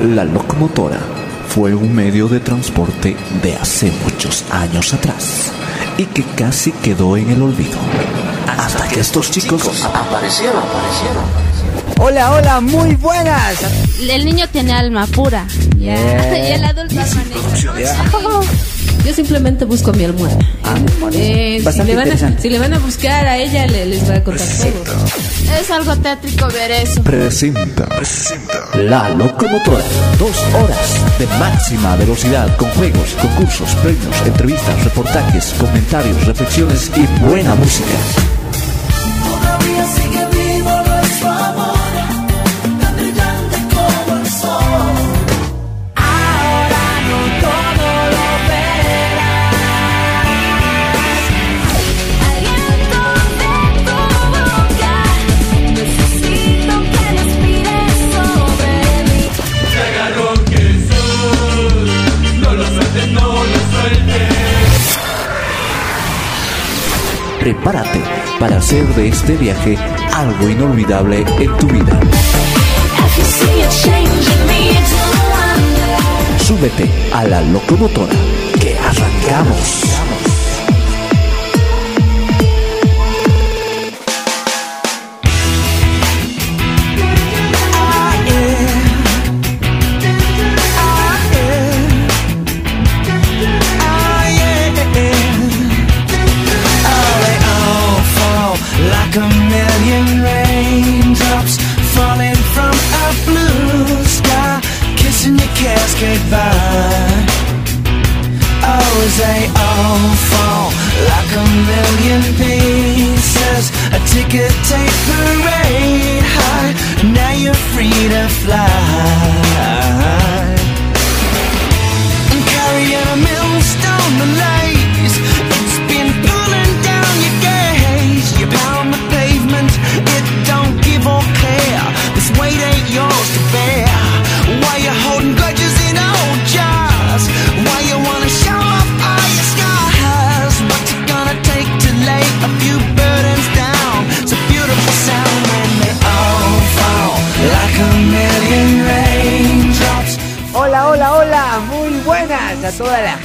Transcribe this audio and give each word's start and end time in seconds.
La 0.00 0.24
locomotora 0.24 0.98
fue 1.48 1.74
un 1.74 1.94
medio 1.94 2.26
de 2.26 2.40
transporte 2.40 3.14
de 3.42 3.54
hace 3.56 3.92
muchos 4.02 4.46
años 4.50 4.94
atrás 4.94 5.52
y 5.98 6.06
que 6.06 6.22
casi 6.24 6.72
quedó 6.72 7.18
en 7.18 7.28
el 7.28 7.42
olvido. 7.42 7.78
Hasta 8.46 8.88
que 8.88 9.00
estos 9.00 9.30
chicos 9.30 9.84
aparecieron, 9.84 10.62
aparecieron. 10.62 11.24
Hola, 11.98 12.32
hola, 12.32 12.60
muy 12.62 12.94
buenas. 12.94 13.58
El 14.00 14.24
niño 14.24 14.48
tiene 14.50 14.72
alma 14.72 15.06
pura. 15.06 15.46
Y 15.78 15.88
el 15.88 16.64
adulto 16.64 16.94
maneja. 16.94 17.94
Yo 19.04 19.14
simplemente 19.14 19.64
busco 19.64 19.92
mi 19.92 20.04
almohada. 20.04 20.38
Ah, 20.64 20.74
Eh, 21.12 21.62
si, 21.72 21.82
le 21.82 21.96
van 21.96 22.10
a, 22.12 22.38
si 22.40 22.48
le 22.50 22.58
van 22.58 22.74
a 22.74 22.78
buscar 22.78 23.26
a 23.26 23.38
ella, 23.38 23.66
le- 23.66 23.86
les 23.86 24.08
va 24.08 24.16
a 24.16 24.22
contar 24.24 24.46
todo. 24.46 24.94
Es 25.60 25.70
algo 25.70 25.96
tétrico 25.96 26.46
ver 26.48 26.70
eso. 26.70 27.02
Presenta, 27.02 27.88
La 28.74 29.08
Locomotora. 29.10 29.82
Dos 30.18 30.36
horas 30.54 31.18
de 31.18 31.26
máxima 31.38 31.96
velocidad 31.96 32.54
con 32.56 32.68
juegos, 32.70 33.08
concursos, 33.20 33.74
premios, 33.76 34.14
entrevistas, 34.26 34.84
reportajes, 34.84 35.54
comentarios, 35.58 36.26
reflexiones 36.26 36.90
y 36.96 37.06
buena 37.24 37.54
música. 37.56 37.96
Prepárate 67.40 68.02
para 68.38 68.58
hacer 68.58 68.86
de 68.94 69.08
este 69.08 69.36
viaje 69.36 69.78
algo 70.14 70.48
inolvidable 70.48 71.24
en 71.38 71.56
tu 71.56 71.66
vida. 71.68 71.98
Súbete 76.38 76.90
a 77.12 77.24
la 77.24 77.40
locomotora 77.40 78.12
que 78.60 78.76
arrancamos. 78.78 79.99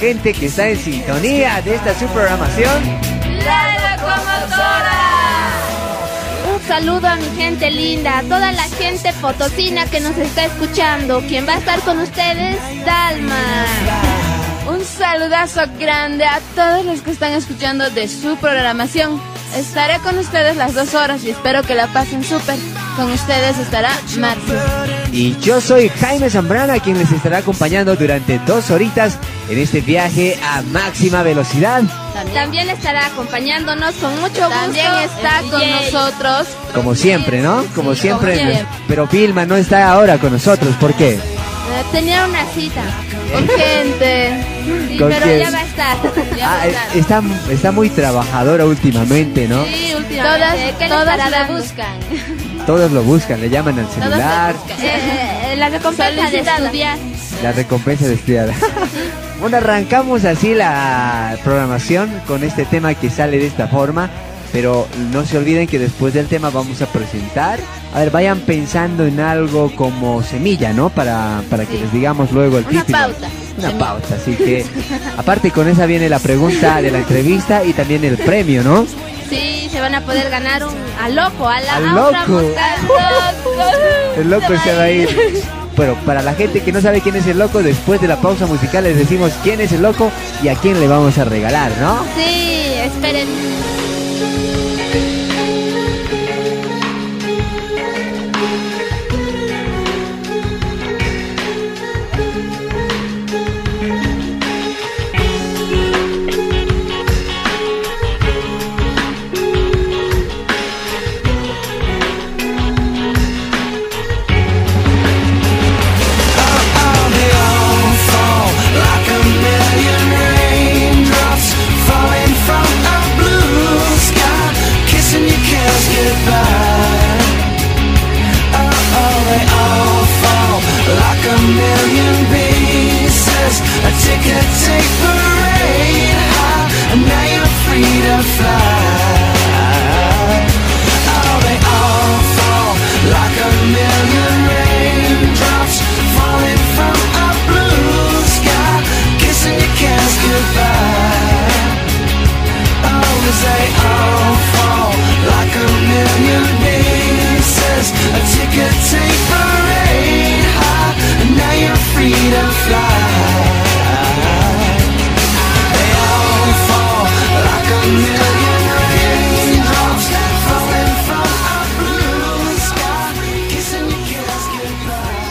Gente 0.06 0.32
que 0.34 0.46
está 0.46 0.68
en 0.68 0.78
sintonía 0.78 1.60
de 1.62 1.74
esta 1.74 1.92
su 1.98 2.06
programación. 2.06 2.80
¡La 3.44 3.96
locomotora! 3.96 5.02
Un 6.54 6.62
saludo 6.68 7.08
a 7.08 7.16
mi 7.16 7.28
gente 7.36 7.68
linda, 7.72 8.18
a 8.18 8.22
toda 8.22 8.52
la 8.52 8.62
gente 8.78 9.12
potosina 9.20 9.86
que 9.86 9.98
nos 9.98 10.16
está 10.16 10.44
escuchando. 10.44 11.22
Quien 11.22 11.44
va 11.44 11.54
a 11.54 11.58
estar 11.58 11.80
con 11.80 11.98
ustedes, 11.98 12.56
Dalma. 12.84 13.66
Un 14.70 14.84
saludazo 14.84 15.62
grande 15.76 16.24
a 16.24 16.38
todos 16.54 16.84
los 16.84 17.00
que 17.00 17.10
están 17.10 17.32
escuchando 17.32 17.90
de 17.90 18.06
su 18.06 18.36
programación. 18.36 19.20
Estaré 19.56 19.98
con 20.00 20.18
ustedes 20.18 20.56
las 20.56 20.74
dos 20.74 20.94
horas 20.94 21.24
y 21.24 21.30
espero 21.30 21.62
que 21.62 21.74
la 21.74 21.88
pasen 21.88 22.22
súper. 22.22 22.58
Con 22.94 23.10
ustedes 23.10 23.58
estará 23.58 23.90
Marcia. 24.18 24.62
Y 25.10 25.36
yo 25.40 25.60
soy 25.60 25.88
Jaime 25.88 26.30
Zambrana, 26.30 26.78
quien 26.78 26.96
les 26.96 27.10
estará 27.10 27.38
acompañando 27.38 27.96
durante 27.96 28.38
dos 28.46 28.70
horitas 28.70 29.18
en 29.48 29.58
este 29.58 29.80
viaje 29.80 30.38
a 30.42 30.62
máxima 30.62 31.22
velocidad. 31.22 31.82
También 32.34 32.68
estará 32.70 33.06
acompañándonos 33.06 33.94
con 33.96 34.10
mucho 34.20 34.28
gusto. 34.46 34.48
También 34.48 34.86
está 35.04 35.40
con 35.50 35.60
DJ. 35.60 35.92
nosotros. 35.92 36.46
Como 36.74 36.94
siempre, 36.94 37.40
¿no? 37.40 37.64
Como 37.74 37.94
Sí, 37.94 38.02
siempre. 38.02 38.34
como 38.38 38.50
siempre. 38.50 38.66
Pero 38.88 39.06
Vilma 39.06 39.44
no 39.46 39.56
está 39.56 39.90
ahora 39.90 40.18
con 40.18 40.32
nosotros, 40.32 40.74
¿por 40.76 40.94
qué? 40.94 41.14
Eh, 41.14 41.18
Tenía 41.92 42.24
una 42.26 42.44
cita. 42.54 42.82
Con 43.32 43.46
gente. 43.48 44.44
Sí, 44.88 44.98
¿Con 44.98 45.08
pero 45.10 45.26
quién? 45.26 45.40
ya 45.40 45.50
va 45.50 45.58
a 45.58 45.62
estar. 45.64 45.96
Ya 46.36 46.46
va 46.48 46.52
Ah, 46.54 46.60
a 46.62 46.66
eh, 46.66 46.70
estar. 46.70 46.96
está, 46.96 47.52
está 47.52 47.72
muy 47.72 47.90
trabajadora 47.90 48.64
últimamente, 48.66 49.46
¿no? 49.48 49.64
Sí, 49.64 49.92
últimamente. 49.96 50.38
Todas- 50.38 50.78
¿Qué 50.78 50.88
todas 50.88 51.30
la 51.30 51.44
buscan. 51.44 51.98
Todos 52.66 52.90
lo 52.92 53.02
buscan, 53.02 53.40
le 53.40 53.48
llaman 53.50 53.78
al 53.78 53.88
celular, 53.90 54.54
Eh, 54.80 55.52
eh, 55.52 55.56
la 55.56 55.68
recompensa 55.68 56.30
de 56.30 56.38
estudiar. 56.40 56.98
la 57.42 57.52
recompensa 57.52 58.06
de 58.06 58.14
estudiar. 58.14 58.48
Bueno, 59.48 59.58
arrancamos 59.58 60.24
así 60.24 60.54
la 60.54 61.36
programación 61.44 62.10
con 62.26 62.42
este 62.42 62.64
tema 62.64 62.94
que 62.94 63.10
sale 63.10 63.38
de 63.38 63.46
esta 63.46 63.68
forma. 63.68 64.10
Pero 64.52 64.88
no 65.12 65.24
se 65.24 65.38
olviden 65.38 65.66
que 65.66 65.78
después 65.78 66.14
del 66.14 66.26
tema 66.28 66.50
vamos 66.50 66.80
a 66.82 66.86
presentar. 66.86 67.58
A 67.94 68.00
ver, 68.00 68.10
vayan 68.10 68.40
pensando 68.40 69.04
en 69.06 69.20
algo 69.20 69.70
como 69.76 70.22
semilla, 70.22 70.72
¿no? 70.72 70.88
Para, 70.88 71.42
para 71.50 71.64
que 71.64 71.74
Sí. 71.76 71.82
les 71.82 71.92
digamos 71.92 72.32
luego 72.32 72.58
el 72.58 72.64
Una 72.66 72.80
título. 72.84 72.98
pauta. 72.98 73.28
Una 73.58 73.68
Semilla. 73.68 73.86
pauta, 73.86 74.14
así 74.16 74.32
que 74.34 74.64
aparte 75.16 75.50
con 75.52 75.68
esa 75.68 75.86
viene 75.86 76.08
la 76.08 76.18
pregunta 76.18 76.80
de 76.82 76.90
la 76.90 76.98
entrevista 76.98 77.64
y 77.64 77.72
también 77.72 78.04
el 78.04 78.16
premio, 78.18 78.62
¿no? 78.64 78.84
Sí, 79.28 79.68
se 79.70 79.80
van 79.80 79.94
a 79.94 80.00
poder 80.02 80.28
ganar 80.30 80.64
un 80.64 80.74
a 81.00 81.08
loco, 81.08 81.48
a 81.48 81.60
la 81.60 81.76
Al 81.76 81.84
loco. 81.94 82.16
al 82.16 82.32
loco. 82.32 82.50
El 84.20 84.30
loco 84.30 84.46
se 84.64 84.74
va 84.74 84.82
a 84.82 84.90
ir. 84.90 85.08
Pero 85.76 85.94
para 86.06 86.22
la 86.22 86.34
gente 86.34 86.62
que 86.62 86.72
no 86.72 86.80
sabe 86.80 87.00
quién 87.00 87.16
es 87.16 87.26
el 87.26 87.38
loco, 87.38 87.62
después 87.62 88.00
de 88.00 88.08
la 88.08 88.16
pausa 88.16 88.46
musical 88.46 88.84
les 88.84 88.96
decimos 88.96 89.32
quién 89.42 89.60
es 89.60 89.72
el 89.72 89.82
loco 89.82 90.10
y 90.42 90.48
a 90.48 90.54
quién 90.54 90.80
le 90.80 90.88
vamos 90.88 91.18
a 91.18 91.24
regalar, 91.24 91.70
¿no? 91.78 92.02
Sí, 92.16 92.74
esperen. 92.82 93.28
million 131.46 132.16
pieces. 132.32 133.54
A 133.86 133.90
ticket 134.02 134.46
tape 134.64 134.94
parade 135.00 136.18
high 136.34 136.66
And 136.92 137.00
now 137.06 137.24
you're 137.32 137.52
free 137.64 137.96
to 138.08 138.16
fly. 138.36 139.46
Oh, 141.14 141.38
they 141.46 141.58
all 141.62 142.14
fall 142.36 142.72
like 143.14 143.36
a 143.48 143.50
million 143.78 144.34
raindrops 144.50 145.76
Falling 146.16 146.62
from 146.74 146.96
a 147.26 147.30
blue 147.46 148.18
sky 148.36 148.76
Kissing 149.22 149.58
your 149.62 149.74
cast 149.78 150.16
goodbye? 150.26 151.62
Oh, 152.90 153.28
as 153.30 153.38
they 153.46 153.66
all 153.86 154.34
fall 154.52 154.90
like 155.30 155.54
a 155.54 155.68
million 155.94 156.44
pieces? 156.62 157.86
A 158.18 158.20
ticket 158.34 158.74
tape 158.90 159.22
parade 159.30 159.55
free 162.06 162.30
to 162.30 162.44
fly. 162.66 162.98
They 165.74 165.90
all 166.06 166.50
fall 166.66 167.02
like 167.48 167.68
a 167.78 167.82
million 168.04 168.62
raindrops 168.78 170.06
falling 170.46 170.94
from 171.06 171.28
a 171.54 171.60
blue 171.78 172.54
sky, 172.68 173.10
kissing 173.50 173.90
your 174.12 174.34
goodbye. 174.54 175.24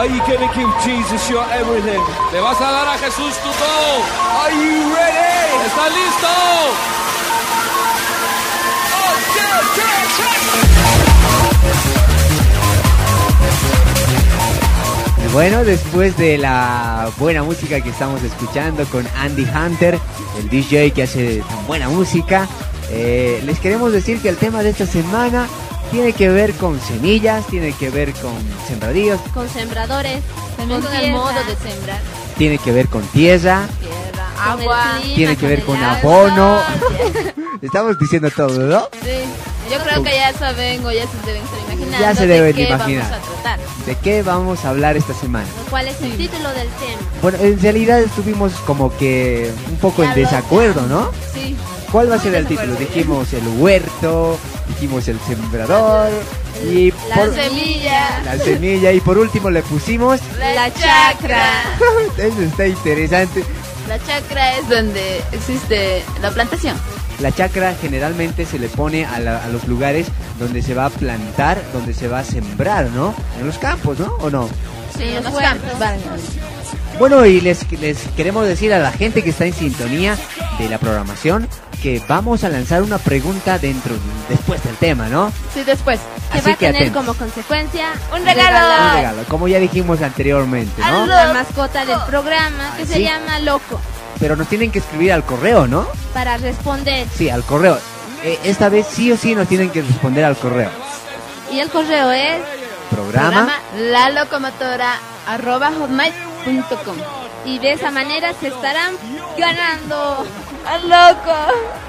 Are 0.00 0.08
you 0.14 0.20
gonna 0.28 0.50
give 0.56 0.72
Jesus 0.86 1.22
your 1.28 1.44
everything? 1.60 2.04
¿Le 2.32 2.40
vas 2.40 2.60
a 2.60 2.70
dar 2.72 2.88
a 2.88 2.96
Jesús 3.04 3.34
tu 3.44 3.50
todo? 3.62 3.90
Are 4.40 4.52
you 4.52 4.94
ready? 4.96 5.66
¿Estás 5.66 5.92
listo? 5.92 6.32
Bueno, 15.32 15.62
después 15.62 16.16
de 16.16 16.38
la 16.38 17.10
buena 17.18 17.42
música 17.42 17.80
que 17.80 17.90
estamos 17.90 18.22
escuchando 18.22 18.84
con 18.86 19.06
Andy 19.18 19.44
Hunter, 19.44 19.98
el 20.38 20.48
DJ 20.48 20.90
que 20.92 21.02
hace 21.04 21.42
tan 21.48 21.66
buena 21.66 21.88
música, 21.88 22.48
eh, 22.90 23.40
les 23.44 23.60
queremos 23.60 23.92
decir 23.92 24.20
que 24.20 24.30
el 24.30 24.36
tema 24.36 24.62
de 24.62 24.70
esta 24.70 24.86
semana 24.86 25.46
tiene 25.90 26.12
que 26.12 26.28
ver 26.28 26.54
con 26.54 26.80
semillas, 26.80 27.46
tiene 27.46 27.72
que 27.72 27.90
ver 27.90 28.12
con 28.14 28.32
sembradíos, 28.66 29.20
Con 29.32 29.48
sembradores. 29.48 30.20
También 30.56 30.80
con 30.80 30.92
el 30.94 31.12
modo 31.12 31.28
de 31.28 31.70
sembrar. 31.70 32.00
tiene 32.36 32.58
que 32.58 32.72
ver 32.72 32.88
con 32.88 33.02
tierra, 33.08 33.68
Tierra, 33.80 34.52
agua. 34.52 34.82
clima, 35.00 35.14
tiene 35.14 35.36
que 35.36 35.46
ver 35.46 35.64
con 35.64 35.76
abono. 35.82 36.58
Estamos 37.62 37.98
diciendo 37.98 38.30
todo, 38.30 38.58
¿no? 38.58 38.88
Sí. 39.02 39.24
Yo 39.70 39.78
creo 39.84 40.02
que 40.02 40.14
ya 40.14 40.32
saben 40.32 40.84
o 40.84 40.90
ya 40.90 41.02
se 41.06 41.26
deben 41.26 41.42
estar 41.42 41.58
imaginando 41.60 41.98
Ya 42.00 42.14
se 42.14 42.26
de 42.26 42.34
deben 42.34 42.54
qué 42.56 42.62
imaginar. 42.68 43.10
vamos 43.10 43.18
a 43.28 43.32
tratar. 43.42 43.60
¿De 43.86 43.94
qué 43.96 44.22
vamos 44.22 44.64
a 44.64 44.70
hablar 44.70 44.96
esta 44.96 45.12
semana? 45.14 45.46
¿Cuál 45.68 45.88
es 45.88 46.00
el 46.00 46.16
título 46.16 46.48
del 46.50 46.68
tema? 46.68 47.02
Bueno, 47.20 47.38
en 47.40 47.60
realidad 47.60 48.00
estuvimos 48.00 48.52
como 48.66 48.96
que 48.96 49.52
un 49.68 49.76
poco 49.76 50.02
en 50.04 50.10
Ya 50.10 50.14
desacuerdo, 50.16 50.82
¿no? 50.86 51.10
Sí. 51.34 51.56
¿Cuál 51.92 52.10
va 52.10 52.16
a 52.16 52.18
ser 52.18 52.34
el 52.34 52.46
título? 52.46 52.74
Dijimos 52.76 53.32
el 53.32 53.46
huerto, 53.58 54.38
dijimos 54.68 55.08
el 55.08 55.18
sembrador 55.20 56.10
y 56.70 56.90
La 57.08 57.14
por- 57.16 57.34
semilla. 57.34 58.20
la 58.24 58.38
semilla 58.38 58.92
y 58.92 59.00
por 59.00 59.18
último 59.18 59.50
le 59.50 59.62
pusimos 59.62 60.20
La 60.38 60.72
chacra. 60.72 61.50
eso 62.18 62.42
está 62.42 62.66
interesante. 62.66 63.44
La 63.86 63.98
chacra 64.04 64.56
es 64.58 64.68
donde 64.68 65.22
existe 65.32 66.04
la 66.22 66.30
plantación. 66.30 66.76
La 67.20 67.32
chacra 67.32 67.74
generalmente 67.80 68.46
se 68.46 68.58
le 68.58 68.68
pone 68.68 69.04
a, 69.04 69.18
la- 69.18 69.42
a 69.44 69.48
los 69.48 69.66
lugares 69.66 70.06
donde 70.38 70.62
se 70.62 70.74
va 70.74 70.86
a 70.86 70.90
plantar, 70.90 71.60
donde 71.72 71.92
se 71.94 72.06
va 72.08 72.20
a 72.20 72.24
sembrar, 72.24 72.86
¿no? 72.90 73.14
En 73.40 73.46
los 73.46 73.58
campos, 73.58 73.98
¿no? 73.98 74.06
¿O 74.20 74.30
no? 74.30 74.48
Sí, 74.96 75.04
En 75.04 75.24
los 75.24 75.34
campos. 75.34 75.78
Vale. 75.78 75.98
Bueno, 76.98 77.24
y 77.26 77.40
les, 77.40 77.70
les 77.80 77.98
queremos 78.16 78.46
decir 78.46 78.72
a 78.72 78.78
la 78.78 78.90
gente 78.90 79.22
que 79.22 79.30
está 79.30 79.46
en 79.46 79.52
sintonía 79.52 80.16
de 80.58 80.68
la 80.68 80.78
programación 80.78 81.48
que 81.82 82.02
vamos 82.08 82.42
a 82.42 82.48
lanzar 82.48 82.82
una 82.82 82.98
pregunta 82.98 83.56
dentro, 83.58 83.94
después 84.28 84.62
del 84.64 84.74
tema, 84.76 85.08
¿no? 85.08 85.30
Sí, 85.54 85.62
después. 85.64 86.00
Que 86.32 86.38
Así 86.38 86.48
va 86.48 86.54
a 86.54 86.56
tener 86.56 86.74
atentos. 86.82 86.96
como 87.04 87.14
consecuencia 87.16 87.86
Un 88.12 88.24
regalo. 88.24 88.88
Un 88.90 88.96
regalo, 88.96 89.22
como 89.28 89.46
ya 89.46 89.58
dijimos 89.60 90.02
anteriormente, 90.02 90.82
¿no? 90.82 91.06
la 91.06 91.32
mascota 91.32 91.84
del 91.86 91.98
programa 92.08 92.74
que 92.76 92.84
se 92.86 93.00
llama 93.00 93.38
Loco 93.40 93.80
Pero 94.20 94.36
nos 94.36 94.48
tienen 94.48 94.70
que 94.70 94.80
escribir 94.80 95.12
al 95.12 95.24
correo, 95.24 95.66
¿no? 95.66 95.86
para 96.12 96.36
responder. 96.36 97.06
Sí, 97.14 97.30
al 97.30 97.44
correo. 97.44 97.78
Eh, 98.24 98.38
esta 98.44 98.68
vez 98.68 98.86
sí 98.90 99.12
o 99.12 99.16
sí 99.16 99.34
nos 99.34 99.46
tienen 99.46 99.70
que 99.70 99.82
responder 99.82 100.24
al 100.24 100.36
correo. 100.36 100.70
Y 101.52 101.60
el 101.60 101.70
correo 101.70 102.10
es 102.10 102.38
Programa. 102.90 103.30
Programa 103.30 103.58
la 103.78 104.10
locomotora 104.10 104.94
arroba 105.26 105.70
y 107.44 107.58
de 107.58 107.72
esa 107.72 107.90
manera 107.90 108.32
se 108.40 108.48
estarán 108.48 108.94
ganando. 109.38 110.26
¡Al 110.66 110.82
loco! 110.88 111.34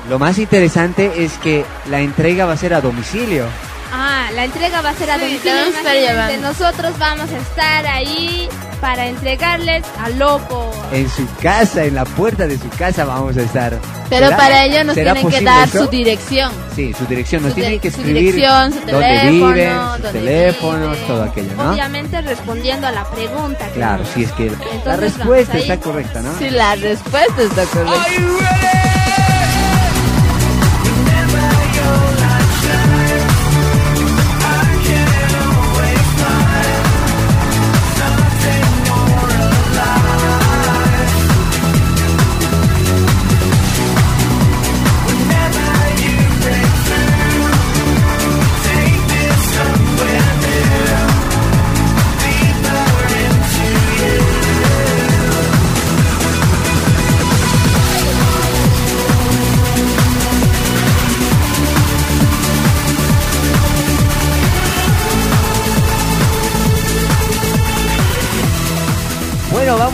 Lo 0.09 0.19
más 0.19 0.37
interesante 0.37 1.23
es 1.23 1.37
que 1.39 1.65
la 1.89 2.01
entrega 2.01 2.45
va 2.45 2.53
a 2.53 2.57
ser 2.57 2.73
a 2.73 2.81
domicilio. 2.81 3.45
Ah, 3.91 4.29
la 4.35 4.45
entrega 4.45 4.81
va 4.81 4.89
a 4.89 4.93
ser 4.95 5.09
a 5.11 5.15
Sí, 5.15 5.21
domicilio. 5.21 5.51
te 5.53 5.59
vamos 5.59 5.75
a 5.75 5.77
estar 5.79 5.95
imagínense, 5.95 6.31
llevando. 6.31 6.47
Nosotros 6.47 6.97
vamos 6.99 7.29
a 7.31 7.37
estar 7.37 7.87
ahí 7.87 8.47
para 8.81 9.07
entregarles 9.07 9.83
al 10.01 10.17
loco. 10.19 10.71
En 10.91 11.09
su 11.09 11.27
casa, 11.41 11.83
en 11.83 11.95
la 11.95 12.05
puerta 12.05 12.47
de 12.47 12.57
su 12.57 12.69
casa 12.69 13.03
vamos 13.05 13.35
a 13.37 13.41
estar. 13.41 13.77
Pero 14.09 14.25
¿Será- 14.27 14.37
para 14.37 14.63
ello 14.65 14.83
nos 14.85 14.95
tienen 14.95 15.27
que 15.29 15.41
dar 15.41 15.67
eso? 15.67 15.83
su 15.85 15.89
dirección. 15.89 16.51
Sí, 16.75 16.93
su 16.97 17.05
dirección. 17.05 17.43
Nos 17.43 17.51
Su 17.53 17.59
tienen 17.59 17.79
que 17.79 17.91
su 17.91 17.97
escribir 17.99 18.33
dirección, 18.35 18.71
su 18.73 18.79
dónde 18.79 18.91
teléfono, 18.93 19.53
viven, 19.53 19.71
sus 19.71 20.01
dónde 20.01 20.11
teléfonos, 20.19 20.95
vive. 20.95 21.07
todo 21.07 21.23
aquello, 21.23 21.55
¿no? 21.57 21.71
Obviamente 21.71 22.21
respondiendo 22.21 22.87
a 22.87 22.91
la 22.91 23.03
pregunta. 23.09 23.65
que 23.67 23.73
Claro, 23.73 24.03
nos- 24.03 24.07
si 24.13 24.23
es 24.23 24.31
que 24.31 24.51
la 24.85 24.95
respuesta 24.95 25.57
está 25.57 25.79
correcta, 25.79 26.21
¿no? 26.21 26.37
Si 26.39 26.49
la 26.49 26.75
respuesta 26.75 27.41
está 27.43 27.63
correcta. 27.65 28.98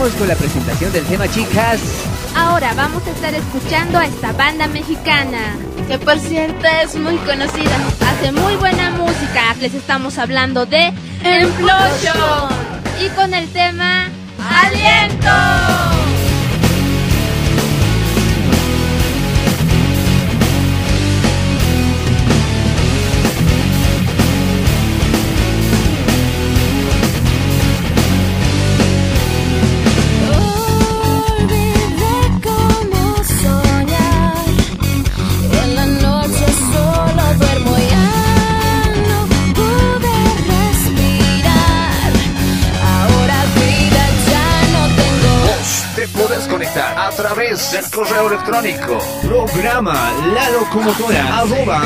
Con 0.05 0.27
la 0.27 0.35
presentación 0.35 0.93
del 0.93 1.03
tema, 1.05 1.27
chicas. 1.27 1.79
Ahora 2.38 2.75
vamos 2.75 3.01
a 3.07 3.09
estar 3.09 3.33
escuchando 3.33 3.97
a 3.97 4.05
esta 4.05 4.33
banda 4.33 4.67
mexicana. 4.67 5.57
Que 5.88 5.97
por 5.97 6.19
cierto 6.19 6.67
es 6.83 6.95
muy 6.95 7.17
conocida. 7.17 7.75
Hace 8.07 8.31
muy 8.31 8.55
buena 8.55 8.91
música. 8.91 9.55
Les 9.59 9.74
estamos 9.74 10.19
hablando 10.19 10.67
de 10.67 10.93
Implosion. 11.24 12.50
Y 13.03 13.09
con 13.15 13.33
el 13.33 13.50
tema 13.50 14.07
Aliento. 14.47 15.94
Través 47.55 47.89
correo 47.89 48.27
electrónico. 48.27 48.97
Programa 49.21 50.12
la 50.33 50.50
locomotora 50.51 51.39
arroba 51.39 51.83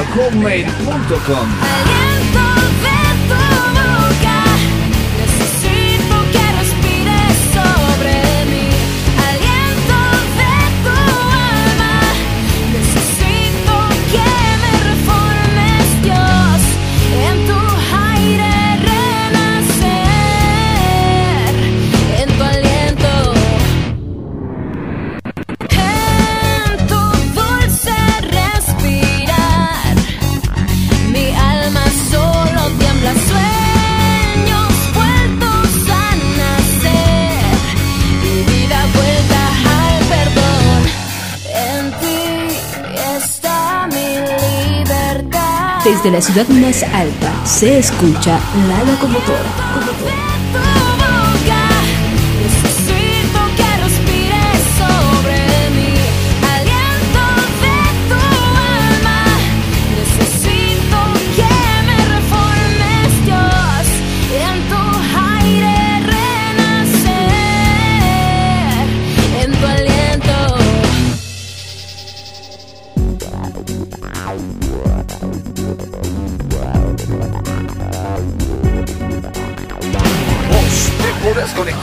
Desde 46.01 46.11
la 46.11 46.21
ciudad 46.21 46.47
más 46.47 46.81
alta 46.81 47.45
se 47.45 47.77
escucha 47.77 48.39
la 48.69 48.83
locomotora. 48.89 50.98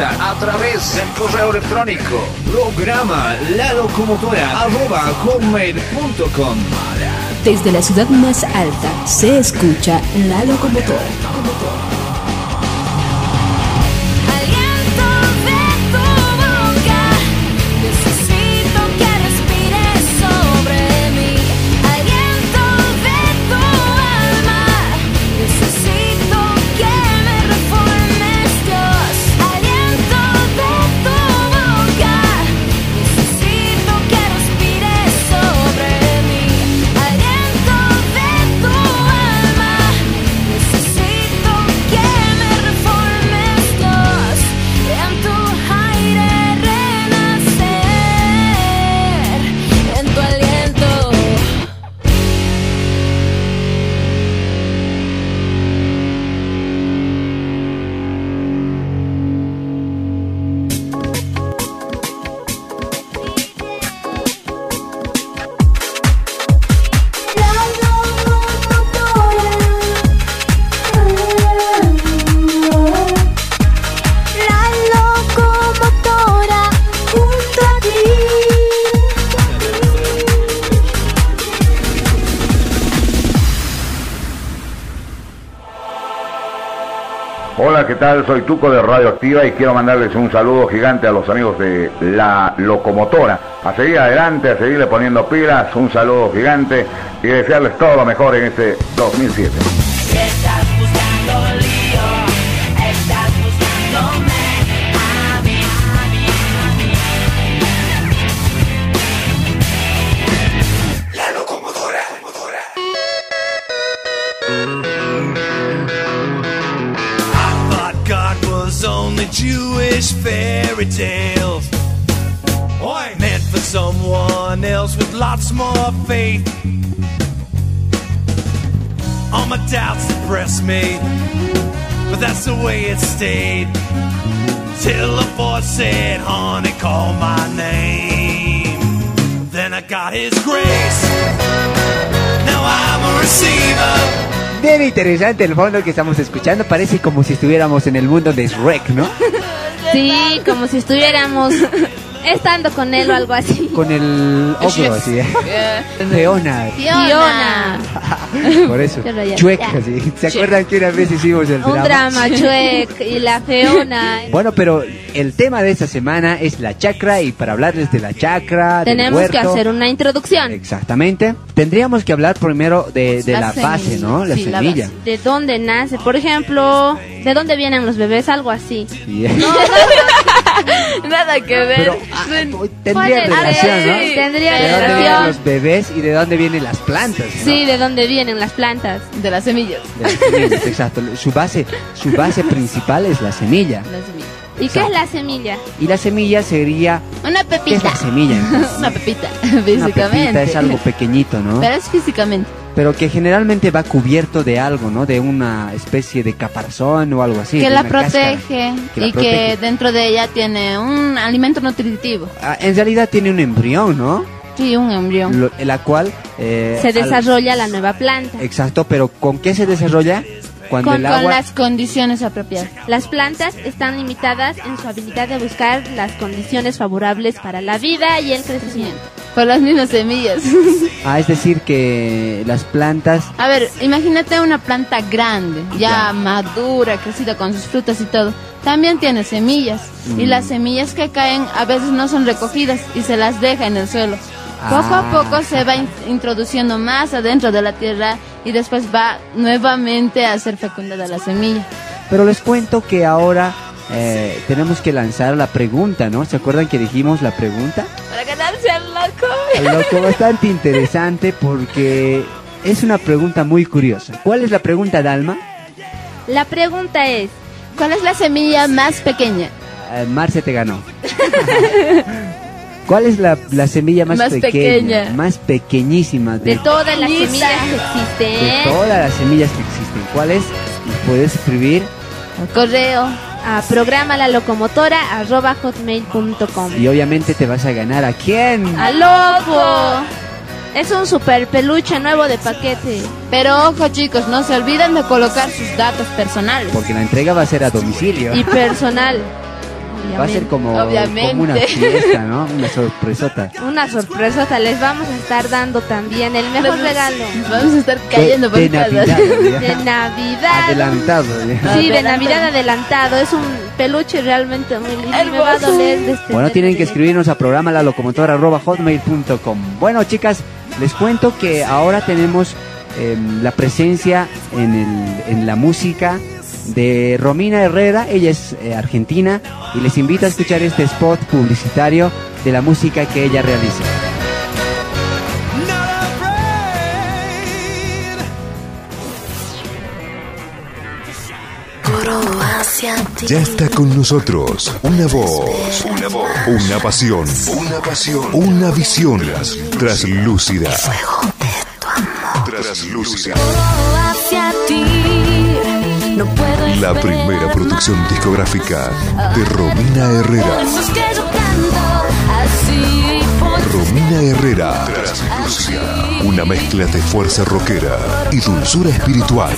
A 0.05 0.35
través 0.39 0.95
del 0.95 1.09
correo 1.11 1.51
electrónico 1.51 2.21
programa 2.53 3.35
la 3.57 3.73
locomotora 3.73 4.61
arroba 4.61 5.01
hotmail.com 5.25 6.59
Desde 7.45 7.73
la 7.73 7.81
ciudad 7.81 8.07
más 8.11 8.45
alta 8.45 9.07
se 9.07 9.39
escucha 9.39 10.03
la 10.29 10.45
locomotora. 10.45 11.26
Soy 88.27 88.43
Tuco 88.43 88.69
de 88.69 88.83
Radio 88.83 89.11
Activa 89.11 89.47
y 89.47 89.53
quiero 89.53 89.73
mandarles 89.73 90.13
un 90.17 90.33
saludo 90.33 90.67
gigante 90.67 91.07
a 91.07 91.13
los 91.13 91.29
amigos 91.29 91.61
de 91.61 91.93
La 92.01 92.55
Locomotora. 92.57 93.39
A 93.63 93.73
seguir 93.73 94.01
adelante, 94.01 94.51
a 94.51 94.59
seguirle 94.59 94.89
poniendo 94.89 95.29
pilas, 95.29 95.75
un 95.77 95.93
saludo 95.93 96.33
gigante 96.33 96.85
y 97.23 97.29
desearles 97.29 97.79
todo 97.79 97.95
lo 97.95 98.05
mejor 98.05 98.35
en 98.35 98.47
este 98.47 98.77
2007. 98.97 99.76
Depress 130.67 130.99
me, 131.01 132.11
but 132.11 132.21
that's 132.21 132.45
the 132.45 132.55
way 132.55 132.85
it 132.85 132.99
stayed. 132.99 133.69
Till 134.83 135.17
the 135.17 135.27
voice 135.37 135.65
said, 135.65 136.21
honey, 136.21 136.73
call 136.81 137.13
my 137.15 137.49
name. 137.57 138.79
Then 139.51 139.73
I 139.73 139.81
got 139.81 140.13
his 140.13 140.33
grace. 140.45 141.03
Now 142.47 142.63
I'm 142.63 143.17
a 143.17 143.21
receiver. 143.21 144.63
Bien 144.63 144.83
interesante 144.83 145.45
el 145.45 145.55
fondo 145.55 145.83
que 145.83 145.91
estamos 145.91 146.19
escuchando. 146.19 146.65
Parece 146.65 146.99
como 146.99 147.23
si 147.23 147.35
estuviéramos 147.35 147.87
en 147.87 147.97
el 147.97 148.09
mundo 148.09 148.33
de 148.33 148.49
Shrek, 148.49 148.89
¿no? 148.91 149.07
Sí, 149.93 150.43
como 150.45 150.67
si 150.67 150.79
estuviéramos 150.79 151.55
estando 152.25 152.71
con 152.73 152.93
él 152.93 153.09
o 153.09 153.15
algo 153.15 153.33
así. 153.33 153.71
Con 153.75 153.91
el 153.91 154.57
ogro 154.61 154.95
así. 154.95 155.19
¿eh? 155.21 155.25
Leona. 156.11 156.69
Fiona. 156.77 157.79
Por 158.69 158.81
eso. 158.81 159.03
Qué 159.03 159.13
rayado. 159.13 159.37
Chuec, 159.37 159.61
Ya. 159.61 159.71
así. 159.79 160.13
¿Se 160.19 160.27
acuerdan 160.29 160.65
que 160.65 160.77
una 160.79 160.91
vez 160.91 161.11
hicimos 161.11 161.49
el 161.51 161.57
Un 161.57 161.63
drama? 161.73 161.85
drama, 161.85 162.29
Chuec 162.31 163.01
y 163.01 163.19
la 163.19 163.41
Feona. 163.41 164.21
Bueno, 164.31 164.53
pero 164.53 164.83
el 165.21 165.33
tema 165.33 165.63
de 165.63 165.71
esta 165.71 165.87
semana 165.87 166.39
es 166.41 166.61
la 166.61 166.77
chacra 166.77 167.23
y 167.23 167.33
para 167.33 167.53
hablarles 167.53 167.91
de 167.91 168.01
la 168.01 168.13
chacra, 168.13 168.85
del 168.85 168.97
Tenemos 168.97 169.31
que 169.31 169.39
hacer 169.39 169.69
una 169.69 169.89
introducción. 169.89 170.53
Exactamente. 170.53 171.35
Tendríamos 171.55 172.05
que 172.05 172.13
hablar 172.13 172.39
primero 172.39 172.89
de, 172.93 173.23
de 173.23 173.33
la, 173.33 173.41
La 173.41 173.53
base, 173.53 173.85
semilla. 173.85 174.07
¿no? 174.07 174.25
La 174.25 174.35
Sí, 174.35 174.45
la 174.47 174.59
semilla. 174.59 174.91
¿De 175.05 175.19
dónde 175.19 175.59
nace? 175.59 175.99
Por 175.99 176.17
ejemplo, 176.17 176.99
¿de 177.25 177.35
dónde 177.35 177.57
vienen 177.57 177.87
los 177.87 177.97
bebés? 177.97 178.29
Algo 178.29 178.51
así. 178.51 178.87
Sí. 178.89 179.27
Nada 181.09 181.41
que 181.41 181.57
ver. 181.57 181.77
Pero 181.77 181.99
ah, 182.13 182.25
tendría 182.83 182.93
Puede 182.93 183.27
relación, 183.27 183.87
¿no? 183.87 183.99
sí, 184.01 184.13
Tendría 184.15 184.53
¿De 184.55 184.71
dónde 184.71 184.87
vienen 184.87 184.97
relación. 184.97 185.27
los 185.27 185.45
bebés 185.45 185.93
y 185.97 186.01
de 186.01 186.13
dónde 186.13 186.37
vienen 186.37 186.65
las 186.65 186.77
plantas? 186.79 187.27
¿no? 187.27 187.45
Sí, 187.45 187.65
¿de 187.65 187.79
dónde 187.79 188.07
vienen 188.07 188.39
las 188.41 188.53
plantas? 188.53 189.03
De 189.23 189.31
las 189.31 189.45
semillas. 189.45 189.81
De 189.99 190.03
las 190.05 190.13
semillas, 190.13 190.67
exacto. 190.67 191.03
Su 191.17 191.31
base, 191.33 191.67
su 191.95 192.11
base 192.13 192.45
principal 192.45 193.07
es 193.07 193.21
la 193.21 193.33
semilla. 193.33 193.83
Las 193.91 194.05
semillas. 194.05 194.36
¿Y 194.59 194.69
qué 194.69 194.81
es 194.81 194.91
la 194.91 195.07
semilla? 195.07 195.57
Y 195.81 195.87
la 195.87 195.97
semilla 195.97 196.43
sería 196.43 197.01
Una 197.23 197.45
¿qué 197.45 197.57
es 197.57 197.61
pepita. 197.61 197.85
la 197.91 197.97
semilla? 197.97 198.37
Una 198.79 198.91
pepita, 198.91 199.29
Una 199.43 199.63
físicamente. 199.63 200.19
pepita 200.33 200.43
es 200.43 200.57
algo 200.57 200.79
pequeñito, 200.79 201.41
¿no? 201.41 201.61
Pero 201.61 201.75
es 201.75 201.85
físicamente. 201.89 202.49
Pero 202.75 202.95
que 202.95 203.09
generalmente 203.09 203.71
va 203.71 203.83
cubierto 203.85 204.45
de 204.45 204.59
algo, 204.61 204.91
¿no? 204.91 205.07
De 205.07 205.19
una 205.19 205.73
especie 205.75 206.23
de 206.23 206.35
caparazón 206.35 207.13
o 207.15 207.23
algo 207.23 207.41
así. 207.41 207.59
que 207.59 207.71
la 207.71 207.81
una 207.81 207.89
protege 207.89 208.75
Que 208.95 209.01
la 209.01 209.07
y 209.07 209.13
protege. 209.13 209.47
que 209.49 209.57
dentro 209.59 209.93
de 209.93 210.09
ella 210.09 210.29
tiene 210.29 210.79
un 210.79 211.17
alimento 211.17 211.61
nutritivo. 211.63 212.29
Ah, 212.43 212.57
en 212.61 212.75
realidad 212.77 213.09
tiene 213.11 213.31
un 213.31 213.41
embrión, 213.41 213.97
¿no? 213.97 214.25
Sí, 214.59 214.75
un 214.77 214.91
embrión. 214.91 215.39
Lo- 215.41 215.51
la 215.65 215.79
cual... 215.85 216.11
eh, 216.39 216.79
Se 216.81 216.89
al- 216.89 216.95
desarrolla 216.95 217.57
la 217.57 217.69
nueva 217.69 217.93
planta. 217.95 218.39
Exacto, 218.43 218.85
pero 218.85 219.09
¿con 219.09 219.39
qué 219.39 219.55
se 219.55 219.67
desarrolla? 219.67 220.23
Cuando 220.69 220.91
Con, 220.91 221.01
el 221.01 221.07
con 221.07 221.19
agua... 221.21 221.31
las 221.31 221.51
condiciones 221.53 222.23
apropiadas. 222.23 222.69
Las 222.87 223.09
plantas 223.09 223.55
están 223.65 223.97
limitadas 223.97 224.57
en 224.59 224.77
su 224.79 224.87
habilidad 224.89 225.29
de 225.29 225.39
buscar 225.39 225.87
las 225.95 226.13
condiciones 226.13 226.79
favorables 226.79 227.37
para 227.37 227.61
la 227.61 227.79
vida 227.79 228.21
y 228.21 228.33
el 228.33 228.43
crecimiento. 228.43 228.99
Por 229.35 229.47
las 229.47 229.61
mismas 229.61 229.91
semillas. 229.91 230.43
Ah, 231.05 231.19
es 231.21 231.27
decir 231.27 231.61
que 231.61 232.43
las 232.47 232.65
plantas... 232.65 233.25
A 233.39 233.49
ver, 233.49 233.71
imagínate 233.83 234.41
una 234.41 234.59
planta 234.59 235.01
grande, 235.03 235.63
ya, 235.79 236.07
Ya. 236.09 236.13
madura, 236.15 236.97
crecida 236.97 237.37
con 237.37 237.53
sus 237.53 237.65
frutas 237.65 238.01
y 238.01 238.05
todo. 238.05 238.33
También 238.65 238.99
tiene 238.99 239.23
semillas. 239.25 239.83
Y 240.17 240.25
Mm. 240.25 240.29
las 240.29 240.47
semillas 240.47 240.95
que 240.95 241.11
caen 241.11 241.45
a 241.55 241.65
veces 241.65 241.89
no 241.91 242.09
son 242.09 242.27
recogidas 242.27 242.81
y 242.95 243.03
se 243.03 243.17
las 243.17 243.41
deja 243.41 243.67
en 243.67 243.77
el 243.77 243.87
suelo. 243.89 244.17
Poco 244.71 244.95
Ah. 244.95 244.99
a 245.01 245.11
poco 245.23 245.43
se 245.43 245.65
va 245.65 245.77
in- 245.77 245.89
introduciendo 246.09 246.79
más 246.79 247.13
adentro 247.15 247.53
de 247.53 247.63
la 247.63 247.73
tierra 247.75 248.17
y 248.45 248.53
después 248.53 248.85
va 248.95 249.19
nuevamente 249.35 250.25
a 250.27 250.39
ser 250.39 250.57
fecundada 250.57 251.07
la 251.09 251.19
semilla. 251.19 251.67
Pero 252.11 252.25
les 252.25 252.41
cuento 252.41 252.83
que 252.87 253.05
ahora 253.05 253.53
eh, 253.93 254.43
tenemos 254.49 254.81
que 254.81 254.93
lanzar 254.93 255.37
la 255.37 255.47
pregunta, 255.47 256.09
¿no? 256.11 256.25
¿Se 256.25 256.37
acuerdan 256.37 256.67
que 256.69 256.79
dijimos 256.79 257.23
la 257.23 257.31
pregunta? 257.33 257.85
Para 258.11 258.25
ganarse 258.25 258.69
al 258.71 258.83
loco. 258.93 259.27
Loco, 259.63 260.03
bastante 260.03 260.47
interesante 260.49 261.33
porque 261.33 262.25
es 262.65 262.83
una 262.83 262.99
pregunta 262.99 263.45
muy 263.45 263.65
curiosa. 263.65 264.21
¿Cuál 264.25 264.43
es 264.43 264.51
la 264.51 264.59
pregunta, 264.61 265.03
Dalma? 265.03 265.37
La 266.27 266.45
pregunta 266.45 267.07
es, 267.07 267.31
¿Cuál 267.77 267.93
es 267.93 268.03
la 268.03 268.15
semilla 268.15 268.67
más 268.69 268.97
pequeña? 269.03 269.49
Eh, 269.93 270.07
Marce 270.09 270.41
te 270.43 270.53
ganó. 270.53 270.81
¿Cuál 272.87 273.07
es 273.07 273.19
la, 273.19 273.37
la 273.51 273.67
semilla 273.67 274.05
más, 274.07 274.19
Más 274.19 274.33
pequeña. 274.33 275.11
Más 275.15 275.39
pequeñísima 275.39 276.39
de 276.39 276.53
de, 276.53 276.59
todas 276.59 276.99
las 276.99 277.11
semillas 277.11 277.51
que 277.61 277.71
de 277.71 277.77
existen, 277.77 278.65
todas 278.73 278.89
las 278.89 279.15
semillas 279.15 279.51
que 279.51 279.61
existen? 279.61 280.03
¿Cuál 280.15 280.31
es? 280.31 280.43
Puedes 281.07 281.35
escribir 281.35 281.83
Al 282.41 282.49
correo. 282.49 283.09
a 283.45 283.63
programa 283.69 284.17
la 284.17 284.29
locomotora 284.29 285.19
arroba 285.19 285.57
hotmail.com. 285.63 286.73
y 286.79 286.87
obviamente 286.89 287.35
te 287.35 287.47
vas 287.47 287.65
a 287.65 287.73
ganar 287.73 288.05
a 288.05 288.13
quién. 288.13 288.65
¡A 288.79 288.91
loco! 288.93 290.07
Es 290.75 290.91
un 290.91 291.07
super 291.07 291.47
peluche 291.47 291.99
nuevo 292.01 292.25
de 292.29 292.37
paquete. 292.39 293.01
Pero 293.31 293.69
ojo 293.71 293.89
chicos, 293.89 294.29
no 294.29 294.43
se 294.43 294.55
olviden 294.55 294.95
de 294.95 295.03
colocar 295.05 295.51
sus 295.51 295.75
datos 295.77 296.07
personales. 296.09 296.69
Porque 296.73 296.93
la 296.93 297.01
entrega 297.01 297.33
va 297.33 297.43
a 297.43 297.47
ser 297.47 297.65
a 297.65 297.71
domicilio. 297.71 298.35
Y 298.37 298.45
personal. 298.45 299.19
Va 300.19 300.25
a 300.25 300.29
ser 300.29 300.45
como, 300.47 300.73
como 300.73 301.43
una 301.43 301.55
fiesta, 301.57 302.19
¿no? 302.23 302.47
Una 302.57 302.69
sorpresota. 302.69 303.51
Una 303.67 303.89
sorpresota, 303.89 304.59
les 304.59 304.81
vamos 304.81 305.07
a 305.09 305.15
estar 305.17 305.49
dando 305.49 305.81
también 305.83 306.35
el 306.37 306.49
mejor 306.51 306.79
regalo. 306.79 307.25
Vamos 307.51 307.75
a 307.75 307.79
estar 307.79 307.99
cayendo 308.11 308.49
de, 308.49 308.69
de 308.69 308.79
por 308.79 308.93
Navidad. 308.93 309.07
¿ya? 309.07 309.61
De 309.61 309.77
Navidad. 309.85 310.65
Adelantado. 310.67 311.27
¿ya? 311.47 311.75
Sí, 311.75 311.89
de. 311.91 312.03
Navidad 312.03 312.45
adelantado. 312.45 313.17
Es 313.17 313.33
un 313.33 313.43
peluche 313.77 314.23
realmente 314.23 314.79
muy 314.79 314.91
lindo. 314.91 315.11
Me 315.33 315.39
va 315.39 315.53
a 315.53 315.59
doler 315.59 316.01
de 316.01 316.13
este 316.13 316.33
Bueno, 316.33 316.51
tienen 316.51 316.77
que 316.77 316.85
escribirnos 316.85 317.29
a 317.29 317.37
programa 317.37 317.73
la 317.73 317.83
locomotora 317.83 318.35
arroba 318.35 318.61
hotmail.com. 318.65 319.59
Bueno, 319.81 320.05
chicas, 320.05 320.39
les 320.81 320.93
cuento 320.95 321.37
que 321.39 321.65
ahora 321.65 322.01
tenemos 322.05 322.55
em, 322.99 323.43
la 323.43 323.51
presencia 323.51 324.27
en, 324.53 324.75
el- 324.75 325.33
en 325.33 325.47
la 325.47 325.57
música 325.57 326.19
de 326.75 327.17
Romina 327.21 327.63
Herrera. 327.63 328.09
Ella 328.09 328.31
es 328.31 328.55
eh, 328.63 328.75
argentina 328.75 329.41
y 329.75 329.81
les 329.81 329.99
invito 329.99 330.27
a 330.27 330.29
escuchar 330.29 330.63
este 330.63 330.85
spot 330.85 331.21
publicitario 331.27 332.11
de 332.45 332.53
la 332.53 332.63
música 332.63 333.07
que 333.07 333.25
ella 333.25 333.43
realiza. 333.43 333.85
Ya 343.27 343.41
está 343.41 343.69
con 343.71 343.97
nosotros 343.97 344.73
una 344.83 345.07
voz, 345.07 345.85
una 345.85 346.09
voz, 346.09 346.29
una 346.47 346.79
pasión, 346.79 347.27
una 347.57 347.81
pasión, 347.81 348.29
una 348.33 348.71
visión 348.71 349.21
traslúcida. 349.79 350.77
Traslúcida. 352.45 353.35
No 356.17 356.25
puedo 356.35 356.67
La 356.81 356.93
primera 356.99 357.53
producción 357.53 358.03
discográfica 358.09 358.91
de 359.35 359.45
Romina 359.45 360.11
Herrera. 360.13 360.65
Romina 363.71 364.23
Herrera. 364.23 364.87
Una 366.25 366.47
mezcla 366.47 366.87
de 366.87 367.03
fuerza 367.03 367.45
rockera 367.45 367.99
y 368.33 368.41
dulzura 368.41 368.89
espiritual. 368.89 369.55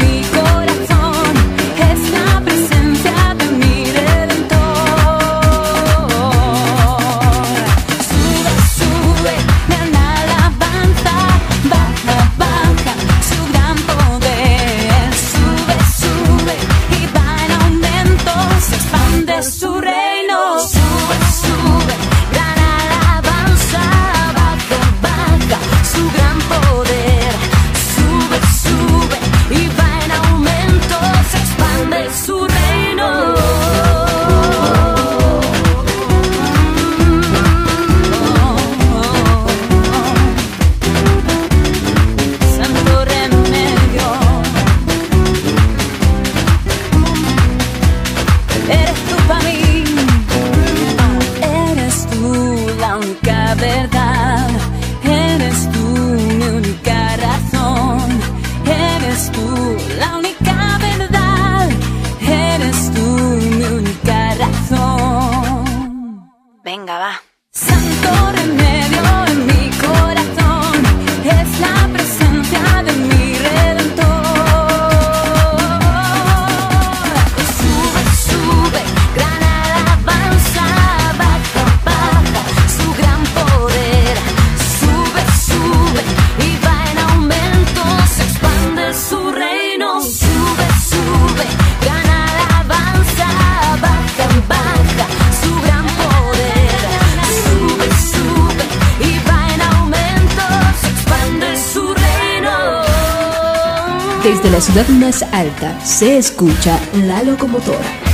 ciudad 104.75 104.89
más 104.89 105.23
alta 105.31 105.79
se 105.85 106.19
escucha 106.19 106.81
la 106.95 107.23
locomotora. 107.23 108.14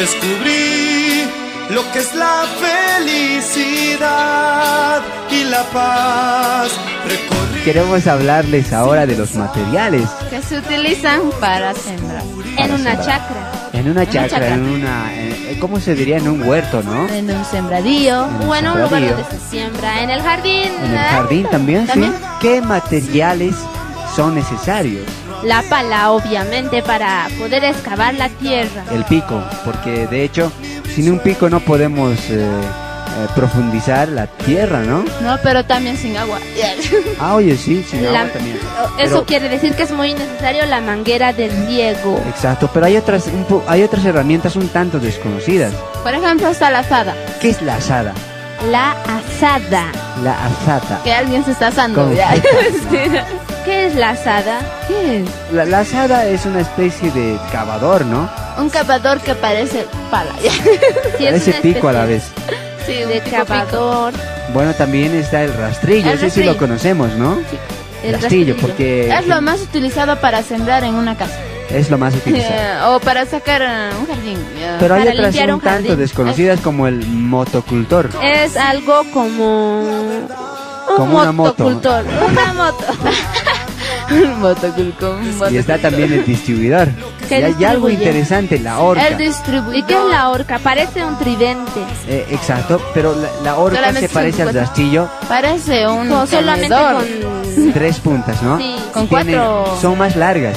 Descubrí 0.00 1.28
lo 1.68 1.82
que 1.92 1.98
es 1.98 2.14
la 2.14 2.46
felicidad 2.96 5.02
y 5.30 5.44
la 5.44 5.62
paz. 5.64 6.70
Recorrí 7.06 7.60
Queremos 7.66 8.06
hablarles 8.06 8.72
ahora 8.72 9.04
de 9.04 9.14
los 9.14 9.34
materiales 9.34 10.08
Que 10.30 10.40
se 10.40 10.56
utilizan 10.58 11.20
para 11.38 11.74
sembrar. 11.74 12.22
En 12.56 12.72
una 12.72 12.96
sembrar. 12.96 13.04
chacra. 13.04 13.52
en 13.74 13.90
una 13.90 14.08
chacra, 14.08 14.54
en 14.54 14.62
una, 14.70 15.12
eh, 15.14 15.58
¿cómo 15.60 15.78
se 15.78 15.94
diría? 15.94 16.16
En 16.16 16.28
un 16.28 16.48
huerto, 16.48 16.82
¿no? 16.82 17.06
En 17.10 17.30
un 17.30 17.44
sembradío. 17.44 18.26
En 18.40 18.48
O 18.48 18.56
en 18.56 18.68
un 18.68 18.80
lugar 18.80 19.06
donde 19.06 19.24
se 19.24 19.38
siembra. 19.50 20.02
En 20.02 20.08
el 20.08 20.22
jardín. 20.22 20.72
En 20.82 20.92
el 20.92 20.98
jardín 20.98 21.46
también, 21.50 21.86
También. 21.86 22.12
¿sí? 22.12 22.18
¿Qué 22.40 22.62
materiales 22.62 23.54
son 24.16 24.34
necesarios? 24.34 25.04
La 25.44 25.62
pala, 25.62 26.10
obviamente, 26.10 26.82
para 26.82 27.28
poder 27.38 27.64
excavar 27.64 28.14
la 28.14 28.28
tierra. 28.28 28.84
El 28.92 29.04
pico, 29.04 29.42
porque 29.64 30.06
de 30.06 30.24
hecho, 30.24 30.52
sin 30.94 31.10
un 31.10 31.18
pico 31.18 31.48
no 31.48 31.60
podemos 31.60 32.18
eh, 32.28 32.38
eh, 32.40 33.26
profundizar 33.34 34.08
la 34.08 34.26
tierra, 34.26 34.80
¿no? 34.80 35.04
No, 35.22 35.38
pero 35.42 35.64
también 35.64 35.96
sin 35.96 36.16
agua. 36.16 36.38
Ah, 37.18 37.34
oye, 37.34 37.56
sí, 37.56 37.84
sin 37.88 38.02
La- 38.04 38.20
agua 38.20 38.32
también. 38.32 38.56
Eso 38.56 38.92
Pero- 38.96 39.24
quiere 39.26 39.48
decir 39.48 39.74
que 39.74 39.82
es 39.84 39.90
muy 39.92 40.14
necesario 40.14 40.64
la 40.66 40.80
manguera 40.80 41.32
del 41.32 41.50
riego. 41.66 42.20
Exacto, 42.28 42.70
pero 42.72 42.86
hay 42.86 42.96
otras, 42.96 43.26
un 43.26 43.44
po- 43.44 43.62
hay 43.66 43.82
otras 43.82 44.04
herramientas 44.04 44.56
un 44.56 44.68
tanto 44.68 44.98
desconocidas. 44.98 45.72
Por 46.02 46.14
ejemplo, 46.14 46.48
está 46.48 46.70
la 46.70 46.78
azada. 46.80 47.14
¿Qué 47.40 47.50
es 47.50 47.60
la 47.62 47.76
asada? 47.76 48.12
La 48.68 48.92
asada. 49.04 49.86
La 50.22 50.46
asada. 50.46 51.00
Que 51.02 51.12
alguien 51.12 51.44
se 51.44 51.52
está 51.52 51.68
asando. 51.68 52.12
Ya. 52.12 52.34
¿Qué 53.64 53.86
es 53.86 53.94
la 53.94 54.10
asada? 54.10 54.60
¿Qué 54.86 55.18
es? 55.22 55.28
La, 55.52 55.64
la 55.64 55.80
asada 55.80 56.26
es 56.26 56.44
una 56.46 56.60
especie 56.60 57.10
de 57.10 57.38
cavador, 57.52 58.04
¿no? 58.04 58.28
Un 58.58 58.68
cavador 58.68 59.20
que 59.20 59.34
parece 59.34 59.86
pala. 60.10 60.32
Sí, 61.18 61.24
Parece 61.24 61.52
pico 61.54 61.88
a 61.88 61.92
la 61.92 62.04
vez. 62.06 62.24
Sí, 62.86 63.02
un 63.02 63.08
De 63.10 63.20
tipo 63.20 63.36
pico. 63.36 63.46
cavador. 63.46 64.12
Bueno, 64.54 64.72
también 64.74 65.14
está 65.14 65.42
el 65.42 65.52
rastrillo, 65.54 66.10
El 66.10 66.18
ese 66.18 66.30
sí 66.30 66.42
lo 66.44 66.56
conocemos, 66.56 67.12
¿no? 67.14 67.38
El 68.02 68.12
rastrillo, 68.14 68.54
rastrillo. 68.54 68.56
porque 68.56 69.14
Es 69.14 69.26
lo 69.26 69.40
más 69.42 69.60
utilizado 69.60 70.16
para 70.20 70.42
sembrar 70.42 70.82
en 70.84 70.94
una 70.94 71.16
casa. 71.16 71.34
Es 71.72 71.90
lo 71.90 71.98
más 71.98 72.14
utilizado. 72.14 72.50
Eh, 72.60 72.78
o 72.88 73.00
para 73.00 73.24
sacar 73.26 73.62
eh, 73.62 73.90
un 73.98 74.06
jardín. 74.06 74.38
ya. 74.60 74.76
Pero 74.80 74.94
hay 74.94 75.08
otras 75.08 75.34
un 75.36 75.60
tanto 75.60 75.96
desconocidas 75.96 76.60
como 76.60 76.86
el 76.86 77.06
motocultor. 77.06 78.10
Es 78.22 78.56
algo 78.56 79.02
como... 79.12 79.80
Un 80.90 80.96
Como 80.96 81.18
una 81.18 81.30
moto. 81.32 81.64
motocultor. 81.64 82.04
Una 82.28 82.52
moto. 82.52 82.84
un 84.10 84.40
motoculco, 84.40 85.10
un 85.12 85.22
Y 85.22 85.26
motocultor. 85.32 85.54
está 85.56 85.78
también 85.78 86.12
el 86.12 86.24
distribuidor. 86.24 86.88
Que 87.30 87.38
Y 87.38 87.42
hay 87.44 87.64
algo 87.64 87.88
interesante, 87.88 88.58
la 88.58 88.80
horca. 88.80 89.06
El 89.06 89.16
distribuidor. 89.18 89.76
¿Y 89.76 89.82
qué 89.84 89.94
es 89.94 90.04
la 90.10 90.30
horca? 90.30 90.58
Parece 90.58 91.04
un 91.04 91.16
tridente. 91.16 91.80
Eh, 92.08 92.26
exacto, 92.30 92.82
pero 92.92 93.14
la, 93.14 93.28
la 93.44 93.56
horca 93.56 93.76
Solamente 93.76 94.08
se 94.08 94.12
parece 94.14 94.42
al 94.42 94.46
cuatro. 94.48 94.60
rastrillo, 94.62 95.08
Parece 95.28 95.86
un 95.86 96.08
Con- 96.08 96.26
solamente 96.26 96.74
con 96.74 97.72
tres 97.72 98.00
puntas, 98.00 98.42
¿no? 98.42 98.58
Sí, 98.58 98.74
con 98.92 99.06
Tiene- 99.06 99.32
cuatro- 99.36 99.78
Son 99.80 99.96
más 99.96 100.16
largas. 100.16 100.56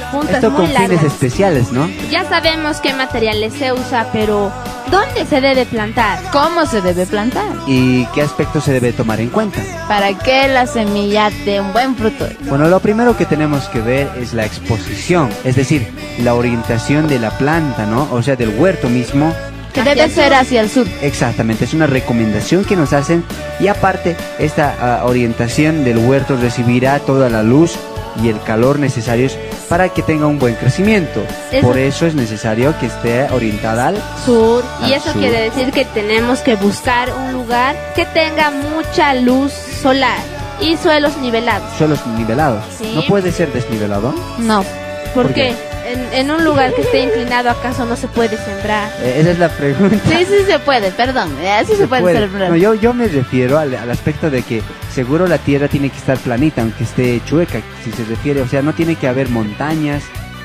Puntas 0.00 0.36
Esto 0.36 0.50
muy 0.50 0.60
con 0.60 0.66
fines 0.68 0.90
largas. 0.90 1.04
especiales, 1.04 1.72
¿no? 1.72 1.88
Ya 2.10 2.28
sabemos 2.28 2.78
qué 2.80 2.92
materiales 2.94 3.52
se 3.54 3.72
usa, 3.72 4.08
pero 4.12 4.50
¿dónde 4.90 5.26
se 5.26 5.40
debe 5.40 5.66
plantar? 5.66 6.18
¿Cómo 6.32 6.66
se 6.66 6.80
debe 6.80 7.06
plantar? 7.06 7.44
¿Y 7.66 8.06
qué 8.14 8.22
aspectos 8.22 8.64
se 8.64 8.72
debe 8.72 8.92
tomar 8.92 9.20
en 9.20 9.28
cuenta? 9.28 9.60
Para 9.88 10.16
que 10.18 10.48
la 10.48 10.66
semilla 10.66 11.30
dé 11.44 11.60
un 11.60 11.72
buen 11.72 11.96
fruto. 11.96 12.28
Bueno, 12.48 12.68
lo 12.68 12.80
primero 12.80 13.16
que 13.16 13.26
tenemos 13.26 13.68
que 13.68 13.80
ver 13.80 14.08
es 14.20 14.32
la 14.34 14.44
exposición, 14.44 15.30
es 15.44 15.56
decir, 15.56 15.86
la 16.22 16.34
orientación 16.34 17.08
de 17.08 17.18
la 17.18 17.30
planta, 17.30 17.86
¿no? 17.86 18.08
O 18.12 18.22
sea, 18.22 18.36
del 18.36 18.50
huerto 18.58 18.88
mismo. 18.88 19.34
Que 19.72 19.82
debe 19.82 20.08
ser 20.08 20.32
hacia 20.34 20.60
el 20.62 20.70
sur. 20.70 20.86
Exactamente, 21.02 21.64
es 21.64 21.74
una 21.74 21.86
recomendación 21.86 22.64
que 22.64 22.74
nos 22.74 22.92
hacen 22.92 23.22
y 23.60 23.68
aparte 23.68 24.16
esta 24.38 24.74
ah, 24.80 25.04
orientación 25.04 25.84
del 25.84 25.98
huerto 25.98 26.36
recibirá 26.36 26.98
toda 27.00 27.28
la 27.28 27.42
luz 27.42 27.78
y 28.22 28.28
el 28.28 28.40
calor 28.42 28.78
necesarios 28.78 29.36
para 29.68 29.88
que 29.90 30.02
tenga 30.02 30.26
un 30.26 30.38
buen 30.38 30.54
crecimiento. 30.54 31.22
Eso- 31.52 31.66
Por 31.66 31.78
eso 31.78 32.06
es 32.06 32.14
necesario 32.14 32.74
que 32.80 32.86
esté 32.86 33.24
orientada 33.32 33.88
al 33.88 33.96
Sur. 34.24 34.64
Al 34.82 34.90
Y 34.90 34.94
eso 34.94 35.12
sur. 35.12 35.20
quiere 35.20 35.40
decir 35.50 35.70
que 35.72 35.84
tenemos 35.86 36.40
que 36.40 36.56
buscar 36.56 37.12
un 37.14 37.32
lugar 37.32 37.76
que 37.94 38.04
tenga 38.06 38.50
mucha 38.50 39.14
luz 39.14 39.52
solar 39.82 40.18
y 40.60 40.76
suelos 40.76 41.16
nivelados. 41.18 41.68
suelos 41.78 42.00
nivelados. 42.16 42.64
Sí. 42.78 42.92
¿No 42.94 43.02
puede 43.02 43.30
ser 43.32 43.52
desnivelado? 43.52 44.12
No. 44.38 44.64
¿Por, 45.14 45.24
¿Por 45.26 45.34
qué? 45.34 45.54
En, 45.88 46.12
en 46.12 46.30
un 46.30 46.44
lugar 46.44 46.72
que 46.74 46.82
esté 46.82 47.00
inclinado, 47.02 47.50
¿acaso 47.50 47.84
no 47.86 47.96
se 47.96 48.08
puede 48.08 48.36
sembrar? 48.36 48.90
Eh, 49.00 49.16
esa 49.20 49.30
es 49.30 49.38
la 49.38 49.48
pregunta. 49.48 49.96
Sí, 50.08 50.24
sí 50.26 50.44
se 50.46 50.58
puede, 50.58 50.90
perdón. 50.90 51.30
eh, 51.40 51.62
Sí 51.66 51.74
se, 51.76 51.86
puede, 51.88 52.02
puede. 52.02 52.18
sembrar. 52.20 52.50
No, 52.50 52.56
yo, 52.56 52.74
yo 52.74 52.92
me 52.94 53.08
refiero 53.08 53.58
al, 53.58 53.74
al 53.74 53.90
aspecto 53.90 54.30
de 54.30 54.42
que 54.42 54.62
seguro 54.92 55.26
la 55.26 55.38
tierra 55.38 55.68
tiene 55.68 55.90
que 55.90 55.96
estar 55.98 56.18
planita, 56.18 56.62
aunque 56.62 56.84
esté 56.84 57.20
chueca, 57.24 57.60
si 57.84 57.92
se 57.92 58.04
refiere. 58.04 58.42
O 58.42 58.48
sea, 58.48 58.60
no 58.62 58.72
tiene 58.74 58.96
que 58.96 59.08
haber 59.08 59.28
montañas 59.30 60.02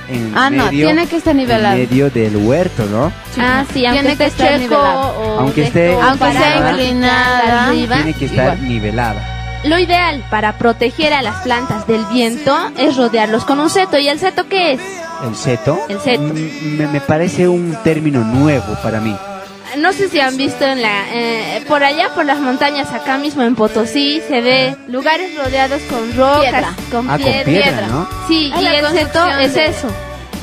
en 0.10 0.32
Ah, 0.36 0.50
no, 0.50 0.66
medio, 0.66 0.86
tiene 0.88 1.08
que 1.08 1.16
estar 1.18 1.32
en 1.32 1.38
nivelado. 1.38 1.76
medio 1.78 2.10
del 2.10 2.36
huerto, 2.38 2.86
¿no? 2.86 3.12
Ah, 3.40 3.64
sí, 3.74 3.86
aunque 3.86 4.02
Tiene 4.02 4.18
que 4.18 4.26
esté 4.26 4.44
estar 4.46 4.48
chueco 4.60 4.76
nivelado. 4.76 5.20
o 5.20 5.40
Aunque 5.40 5.64
esté- 5.64 5.98
Aunque 6.02 6.32
sea 6.34 6.72
inclinada, 6.72 7.68
arriba. 7.68 7.96
Tiene 7.98 8.14
que 8.14 8.26
estar 8.26 8.54
igual. 8.56 8.68
nivelada. 8.68 9.30
Lo 9.66 9.80
ideal 9.80 10.26
para 10.30 10.58
proteger 10.58 11.14
a 11.14 11.22
las 11.22 11.36
plantas 11.42 11.88
del 11.88 12.04
viento 12.12 12.54
es 12.78 12.98
rodearlos 12.98 13.46
con 13.46 13.62
un 13.62 13.70
seto. 13.70 13.98
¿Y 13.98 14.10
el 14.10 14.20
seto 14.20 14.48
qué 14.50 14.74
es? 14.74 14.82
¿El 15.24 15.36
seto? 15.36 15.80
El 15.90 16.00
seto. 16.00 16.22
Mm, 16.24 16.78
Me, 16.78 16.88
me 16.88 17.02
parece 17.02 17.48
un 17.48 17.76
término 17.84 18.22
nuevo 18.24 18.76
para 18.84 19.00
mí. 19.00 19.16
No 19.78 19.92
sé 19.92 20.08
si 20.10 20.20
han 20.20 20.38
visto 20.38 20.64
en 20.66 20.82
la 20.84 21.06
eh, 21.12 21.64
por 21.68 21.84
allá 21.84 22.10
por 22.14 22.26
las 22.26 22.38
montañas 22.40 22.92
acá 22.92 23.18
mismo 23.18 23.42
en 23.42 23.56
Potosí 23.56 24.22
se 24.28 24.40
ve 24.42 24.76
lugares 24.88 25.36
rodeados 25.36 25.82
con 25.90 26.16
rocas, 26.16 26.42
Piedra. 26.42 26.74
con 26.92 27.10
Ah, 27.10 27.14
con 27.18 27.24
piedra. 27.24 27.44
piedra, 27.46 27.88
¿no? 27.88 28.08
Sí, 28.28 28.52
Es 28.56 28.62
y 28.62 28.66
el 28.68 28.86
seto 28.90 29.28
es 29.40 29.54
de- 29.56 29.66
eso, 29.66 29.88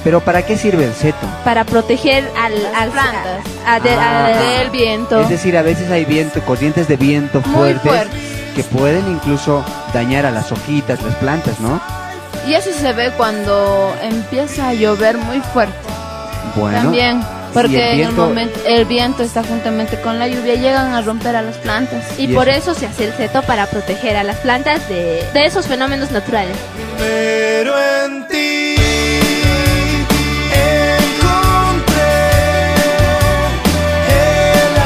Pero 0.03 0.21
¿para 0.21 0.45
qué 0.45 0.57
sirve 0.57 0.85
el 0.85 0.95
seto? 0.95 1.29
para 1.45 1.65
proteger 1.65 2.29
al, 2.37 2.55
al 2.75 2.91
plantas. 2.91 3.45
a- 3.67 3.79
de- 3.79 3.91
a- 3.95 4.27
Ah. 4.27 4.43
Del 4.59 4.71
viento. 4.71 5.21
Es 5.21 5.29
decir, 5.29 5.57
a 5.57 5.63
veces 5.63 5.89
hay 5.93 6.05
viento, 6.07 6.41
corrientes 6.41 6.89
de 6.89 6.97
viento 6.97 7.41
fuertes. 7.41 8.09
que 8.57 8.65
pueden 8.65 9.09
incluso 9.13 9.65
dañar 9.95 10.27
a 10.27 10.33
las 10.33 10.51
hojitas, 10.51 11.01
las 11.03 11.15
plantas, 11.17 11.61
¿no? 11.61 11.81
Y 12.51 12.55
eso 12.55 12.71
se 12.73 12.93
ve 12.93 13.13
cuando 13.17 13.95
empieza 14.03 14.71
a 14.71 14.75
llover 14.75 15.17
muy 15.19 15.39
fuerte. 15.41 15.73
Bueno. 16.57 16.79
También. 16.83 17.23
Porque 17.55 17.77
el 17.77 17.81
en 17.81 17.89
el 17.91 17.97
viento- 17.97 18.27
momento 18.27 18.61
el 18.67 18.85
viento 18.87 19.23
está 19.23 19.43
juntamente 19.45 20.01
con 20.01 20.19
la 20.19 20.27
lluvia 20.27 20.55
llegan 20.55 20.93
a 20.95 21.01
romper 21.03 21.37
a 21.37 21.43
las 21.43 21.57
plantas. 21.59 22.05
y, 22.19 22.25
Y 22.25 22.29
por 22.35 22.49
eso. 22.49 22.73
eso 22.73 22.81
se 22.81 22.87
hace 22.87 23.05
el 23.07 23.13
seto 23.17 23.43
para 23.43 23.67
proteger 23.67 24.17
a 24.17 24.25
las 24.25 24.37
plantas 24.39 24.89
de, 24.89 25.25
de 25.33 25.45
esos 25.47 25.67
fenómenos 25.67 26.11
naturales. 26.11 26.57
Pero 26.99 27.73
en 28.05 28.27
ti 28.29 28.75
encontré 30.53 32.21
el 34.09 34.79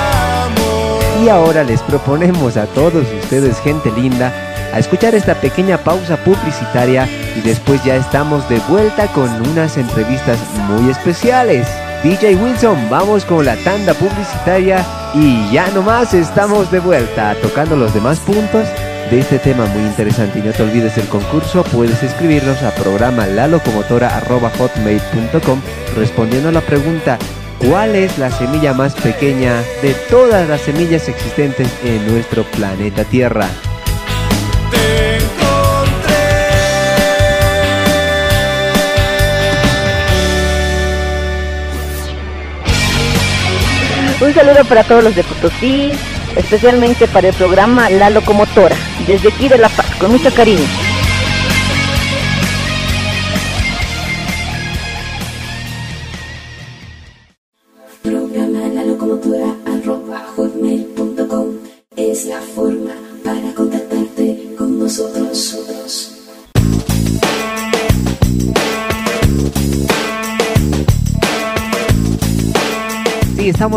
amor. 0.45 1.03
Y 1.25 1.29
ahora 1.29 1.65
les 1.65 1.81
proponemos 1.83 2.57
a 2.57 2.67
todos 2.67 3.05
ustedes, 3.23 3.59
gente 3.61 3.91
linda, 3.93 4.33
a 4.75 4.79
escuchar 4.81 5.15
esta 5.15 5.37
pequeña 5.37 5.79
pausa 5.79 6.17
publicitaria 6.25 7.09
y 7.37 7.41
después 7.43 7.85
ya 7.85 7.95
estamos 7.95 8.49
de 8.49 8.59
vuelta 8.69 9.07
con 9.09 9.31
unas 9.51 9.77
entrevistas 9.77 10.41
muy 10.69 10.91
especiales. 10.91 11.69
DJ 12.03 12.35
Wilson, 12.35 12.91
vamos 12.91 13.25
con 13.25 13.45
la 13.45 13.55
tanda 13.59 13.95
publicitaria 13.95 14.85
y 15.15 15.49
ya 15.53 15.71
nomás 15.71 16.13
estamos 16.13 16.73
de 16.73 16.81
vuelta 16.81 17.37
tocando 17.41 17.77
los 17.77 17.95
demás 17.95 18.19
puntos 18.19 18.67
de 19.13 19.21
este 19.21 19.39
tema 19.39 19.65
muy 19.67 19.85
interesante. 19.85 20.41
Y 20.41 20.43
no 20.43 20.51
te 20.51 20.65
olvides 20.65 20.97
del 20.97 21.07
concurso, 21.07 21.63
puedes 21.63 22.03
escribirnos 22.03 22.61
a 22.65 22.75
programa 22.75 23.29
lalocomotora.hotmail.com 23.29 25.61
respondiendo 25.97 26.49
a 26.49 26.53
la 26.53 26.63
pregunta 26.63 27.17
¿Cuál 27.61 27.95
es 27.95 28.19
la 28.19 28.31
semilla 28.31 28.75
más 28.75 28.95
pequeña 28.95 29.63
de 29.81 29.95
todas 30.11 30.49
las 30.49 30.63
semillas 30.63 31.09
existentes 31.09 31.69
en 31.85 32.05
nuestro 32.11 32.43
planeta 32.45 33.05
Tierra? 33.05 33.49
Un 44.21 44.33
saludo 44.33 44.65
para 44.65 44.85
todos 44.85 45.03
los 45.05 45.15
de 45.15 45.25
Potosí, 45.25 45.91
especialmente 46.37 47.09
para 47.09 47.29
el 47.29 47.35
programa 47.35 47.91
La 47.91 48.11
Locomotora, 48.11 48.77
desde 49.07 49.29
aquí 49.29 49.49
de 49.49 49.59
La 49.59 49.69
Paz, 49.69 49.87
con 49.99 50.13
mucho 50.13 50.33
cariño. 50.33 50.84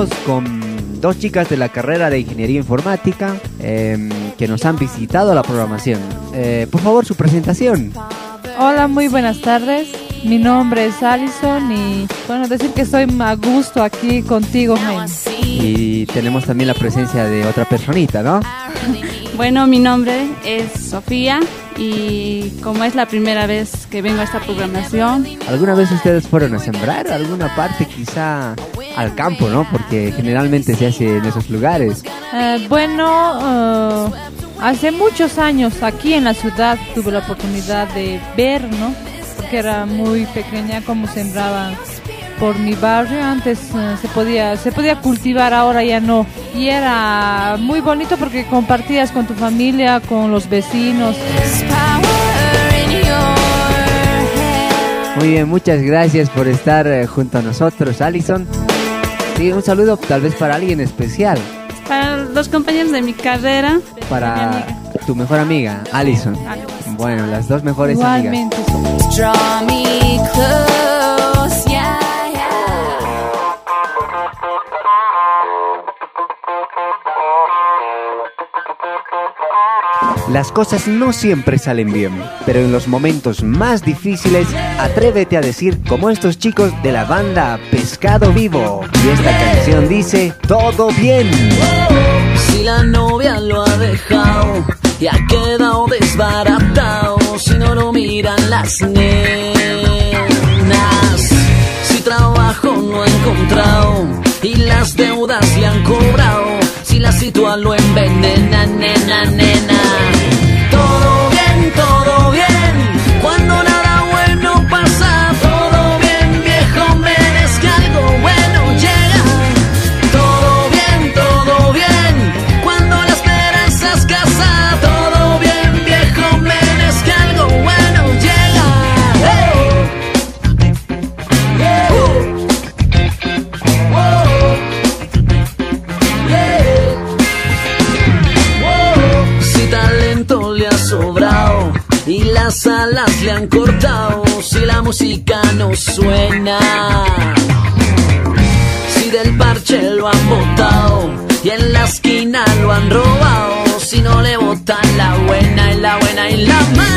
Estamos 0.03 0.25
con 0.25 1.01
dos 1.01 1.17
chicas 1.17 1.49
de 1.49 1.57
la 1.57 1.69
carrera 1.69 2.10
de 2.10 2.19
Ingeniería 2.19 2.57
Informática 2.57 3.36
em, 3.60 4.10
que 4.38 4.47
nos 4.47 4.63
han 4.65 4.77
visitado 4.77 5.33
la 5.33 5.41
programación. 5.41 5.99
Eh, 6.33 6.67
por 6.69 6.81
favor, 6.81 7.05
su 7.05 7.15
presentación. 7.15 7.93
Hola, 8.60 8.88
muy 8.88 9.07
buenas 9.07 9.41
tardes. 9.41 9.88
Mi 10.23 10.38
nombre 10.38 10.88
es 10.88 11.01
Alison 11.01 11.71
y 11.71 12.07
bueno, 12.27 12.47
decir 12.47 12.71
que 12.71 12.81
estoy 12.81 13.07
a 13.19 13.36
gusto 13.36 13.81
aquí 13.81 14.21
contigo, 14.21 14.75
Jaime. 14.75 15.05
Y 15.41 16.05
tenemos 16.07 16.45
también 16.45 16.67
la 16.67 16.73
presencia 16.73 17.23
de 17.25 17.45
otra 17.45 17.65
personita, 17.65 18.21
¿no? 18.21 18.41
Bueno, 19.36 19.67
mi 19.67 19.79
nombre 19.79 20.27
es 20.45 20.89
Sofía 20.89 21.39
y 21.77 22.49
como 22.63 22.83
es 22.83 22.95
la 22.95 23.07
primera 23.07 23.45
vez 23.45 23.86
que 23.88 24.01
vengo 24.01 24.21
a 24.21 24.23
esta 24.23 24.39
programación, 24.39 25.27
¿Alguna 25.47 25.75
vez 25.75 25.91
ustedes 25.91 26.27
fueron 26.27 26.55
a 26.55 26.60
sembrar 26.60 27.07
alguna 27.07 27.55
parte 27.55 27.86
quizá 27.86 28.55
al 28.97 29.13
campo, 29.13 29.47
¿no? 29.47 29.65
Porque 29.71 30.12
generalmente 30.12 30.75
se 30.75 30.88
hace 30.88 31.17
en 31.17 31.25
esos 31.25 31.49
lugares. 31.51 32.03
Eh, 32.33 32.65
bueno, 32.67 34.10
eh, 34.10 34.12
hace 34.60 34.91
muchos 34.91 35.38
años 35.38 35.83
aquí 35.83 36.15
en 36.15 36.23
la 36.23 36.33
ciudad 36.33 36.79
tuve 36.95 37.12
la 37.12 37.19
oportunidad 37.19 37.88
de 37.93 38.19
ver, 38.36 38.63
¿no? 38.63 38.93
Porque 39.36 39.60
era 39.60 39.86
muy 39.86 40.25
pequeña 40.25 40.81
como 40.81 41.07
sembraban 41.07 41.75
por 42.39 42.57
mi 42.57 42.73
barrio. 42.73 43.23
Antes 43.23 43.60
eh, 43.75 43.95
se 44.01 44.07
podía 44.07 44.57
se 44.57 44.71
podía 44.71 44.99
cultivar, 44.99 45.53
ahora 45.53 45.83
ya 45.83 45.99
no. 45.99 46.25
Y 46.55 46.69
era 46.69 47.55
muy 47.60 47.81
bonito 47.81 48.17
porque 48.17 48.47
compartías 48.47 49.12
con 49.12 49.27
tu 49.27 49.36
familia, 49.36 49.99
con 49.99 50.31
los 50.31 50.49
vecinos. 50.49 51.15
Muy 55.17 55.29
bien, 55.29 55.47
muchas 55.47 55.83
gracias 55.83 56.31
por 56.31 56.47
estar 56.47 57.05
junto 57.05 57.38
a 57.38 57.41
nosotros, 57.43 58.01
Alison. 58.01 58.47
Sí, 59.38 59.52
un 59.52 59.62
saludo 59.62 59.97
tal 59.97 60.21
vez 60.21 60.34
para 60.34 60.56
alguien 60.56 60.80
especial, 60.80 61.38
para 61.88 62.17
los 62.17 62.50
compañeros 62.50 62.91
de 62.91 63.04
mi 63.04 63.13
carrera, 63.13 63.80
para 64.10 64.65
tu 65.06 65.13
mejor 65.13 65.38
amiga, 65.38 65.84
Alison. 65.91 66.36
Bueno, 66.97 67.28
las 67.28 67.47
dos 67.47 67.63
mejores 67.63 68.02
amigas. 68.02 68.34
Igualmente. 68.34 68.58
Draw 69.15 69.34
Las 80.31 80.51
cosas 80.51 80.87
no 80.89 81.13
siempre 81.13 81.57
salen 81.57 81.93
bien, 81.93 82.21
pero 82.45 82.59
en 82.59 82.73
los 82.73 82.89
momentos 82.89 83.43
más 83.43 83.83
difíciles, 83.83 84.45
atrévete 84.77 85.37
a 85.37 85.41
decir 85.41 85.79
como 85.87 86.09
estos 86.09 86.37
chicos 86.37 86.71
de 86.83 86.91
la 86.91 87.05
banda 87.05 87.57
Pescado 87.71 88.33
Vivo. 88.33 88.81
Y 89.05 89.09
esta 89.09 89.31
canción 89.31 89.87
dice, 89.87 90.33
todo 90.45 90.89
bien. 90.99 91.31
Si 92.35 92.63
la 92.63 92.83
novia 92.83 93.39
lo 93.39 93.63
ha 93.63 93.77
dejado 93.77 94.65
y 94.99 95.07
ha 95.07 95.17
quedado 95.29 95.85
desbaratado, 95.87 97.17
si 97.39 97.57
no 97.57 97.73
lo 97.73 97.93
miran 97.93 98.49
las 98.49 98.81
nenas, 98.81 99.09
si 101.83 102.01
trabajo 102.01 102.75
no 102.75 103.01
ha 103.01 103.07
encontrado 103.07 104.05
y 104.43 104.55
las 104.55 104.93
deudas 104.93 105.57
le 105.57 105.65
han 105.67 105.83
cobrado, 105.83 106.47
si 106.83 106.99
la 106.99 107.13
situación 107.13 107.63
lo 107.63 107.73
envenena, 107.73 108.65
nena, 108.65 109.25
nena. 109.25 109.76
Si 144.41 144.65
la 144.65 144.82
música 144.82 145.39
no 145.58 145.76
suena, 145.76 146.58
si 148.95 149.12
del 149.12 149.38
parche 149.38 149.91
lo 149.91 150.08
han 150.08 150.30
botado 150.30 151.12
y 151.43 151.50
en 151.50 151.71
la 151.71 151.86
esquina 151.86 152.43
lo 152.62 152.71
han 152.71 152.89
robado, 152.89 153.80
si 153.80 154.02
no 154.02 154.21
le 154.23 154.38
botan 154.38 154.97
la 154.97 155.15
buena 155.17 155.71
y 155.71 155.78
la 155.78 155.97
buena 155.97 156.30
y 156.32 156.45
la 156.47 156.62
mala, 156.76 156.96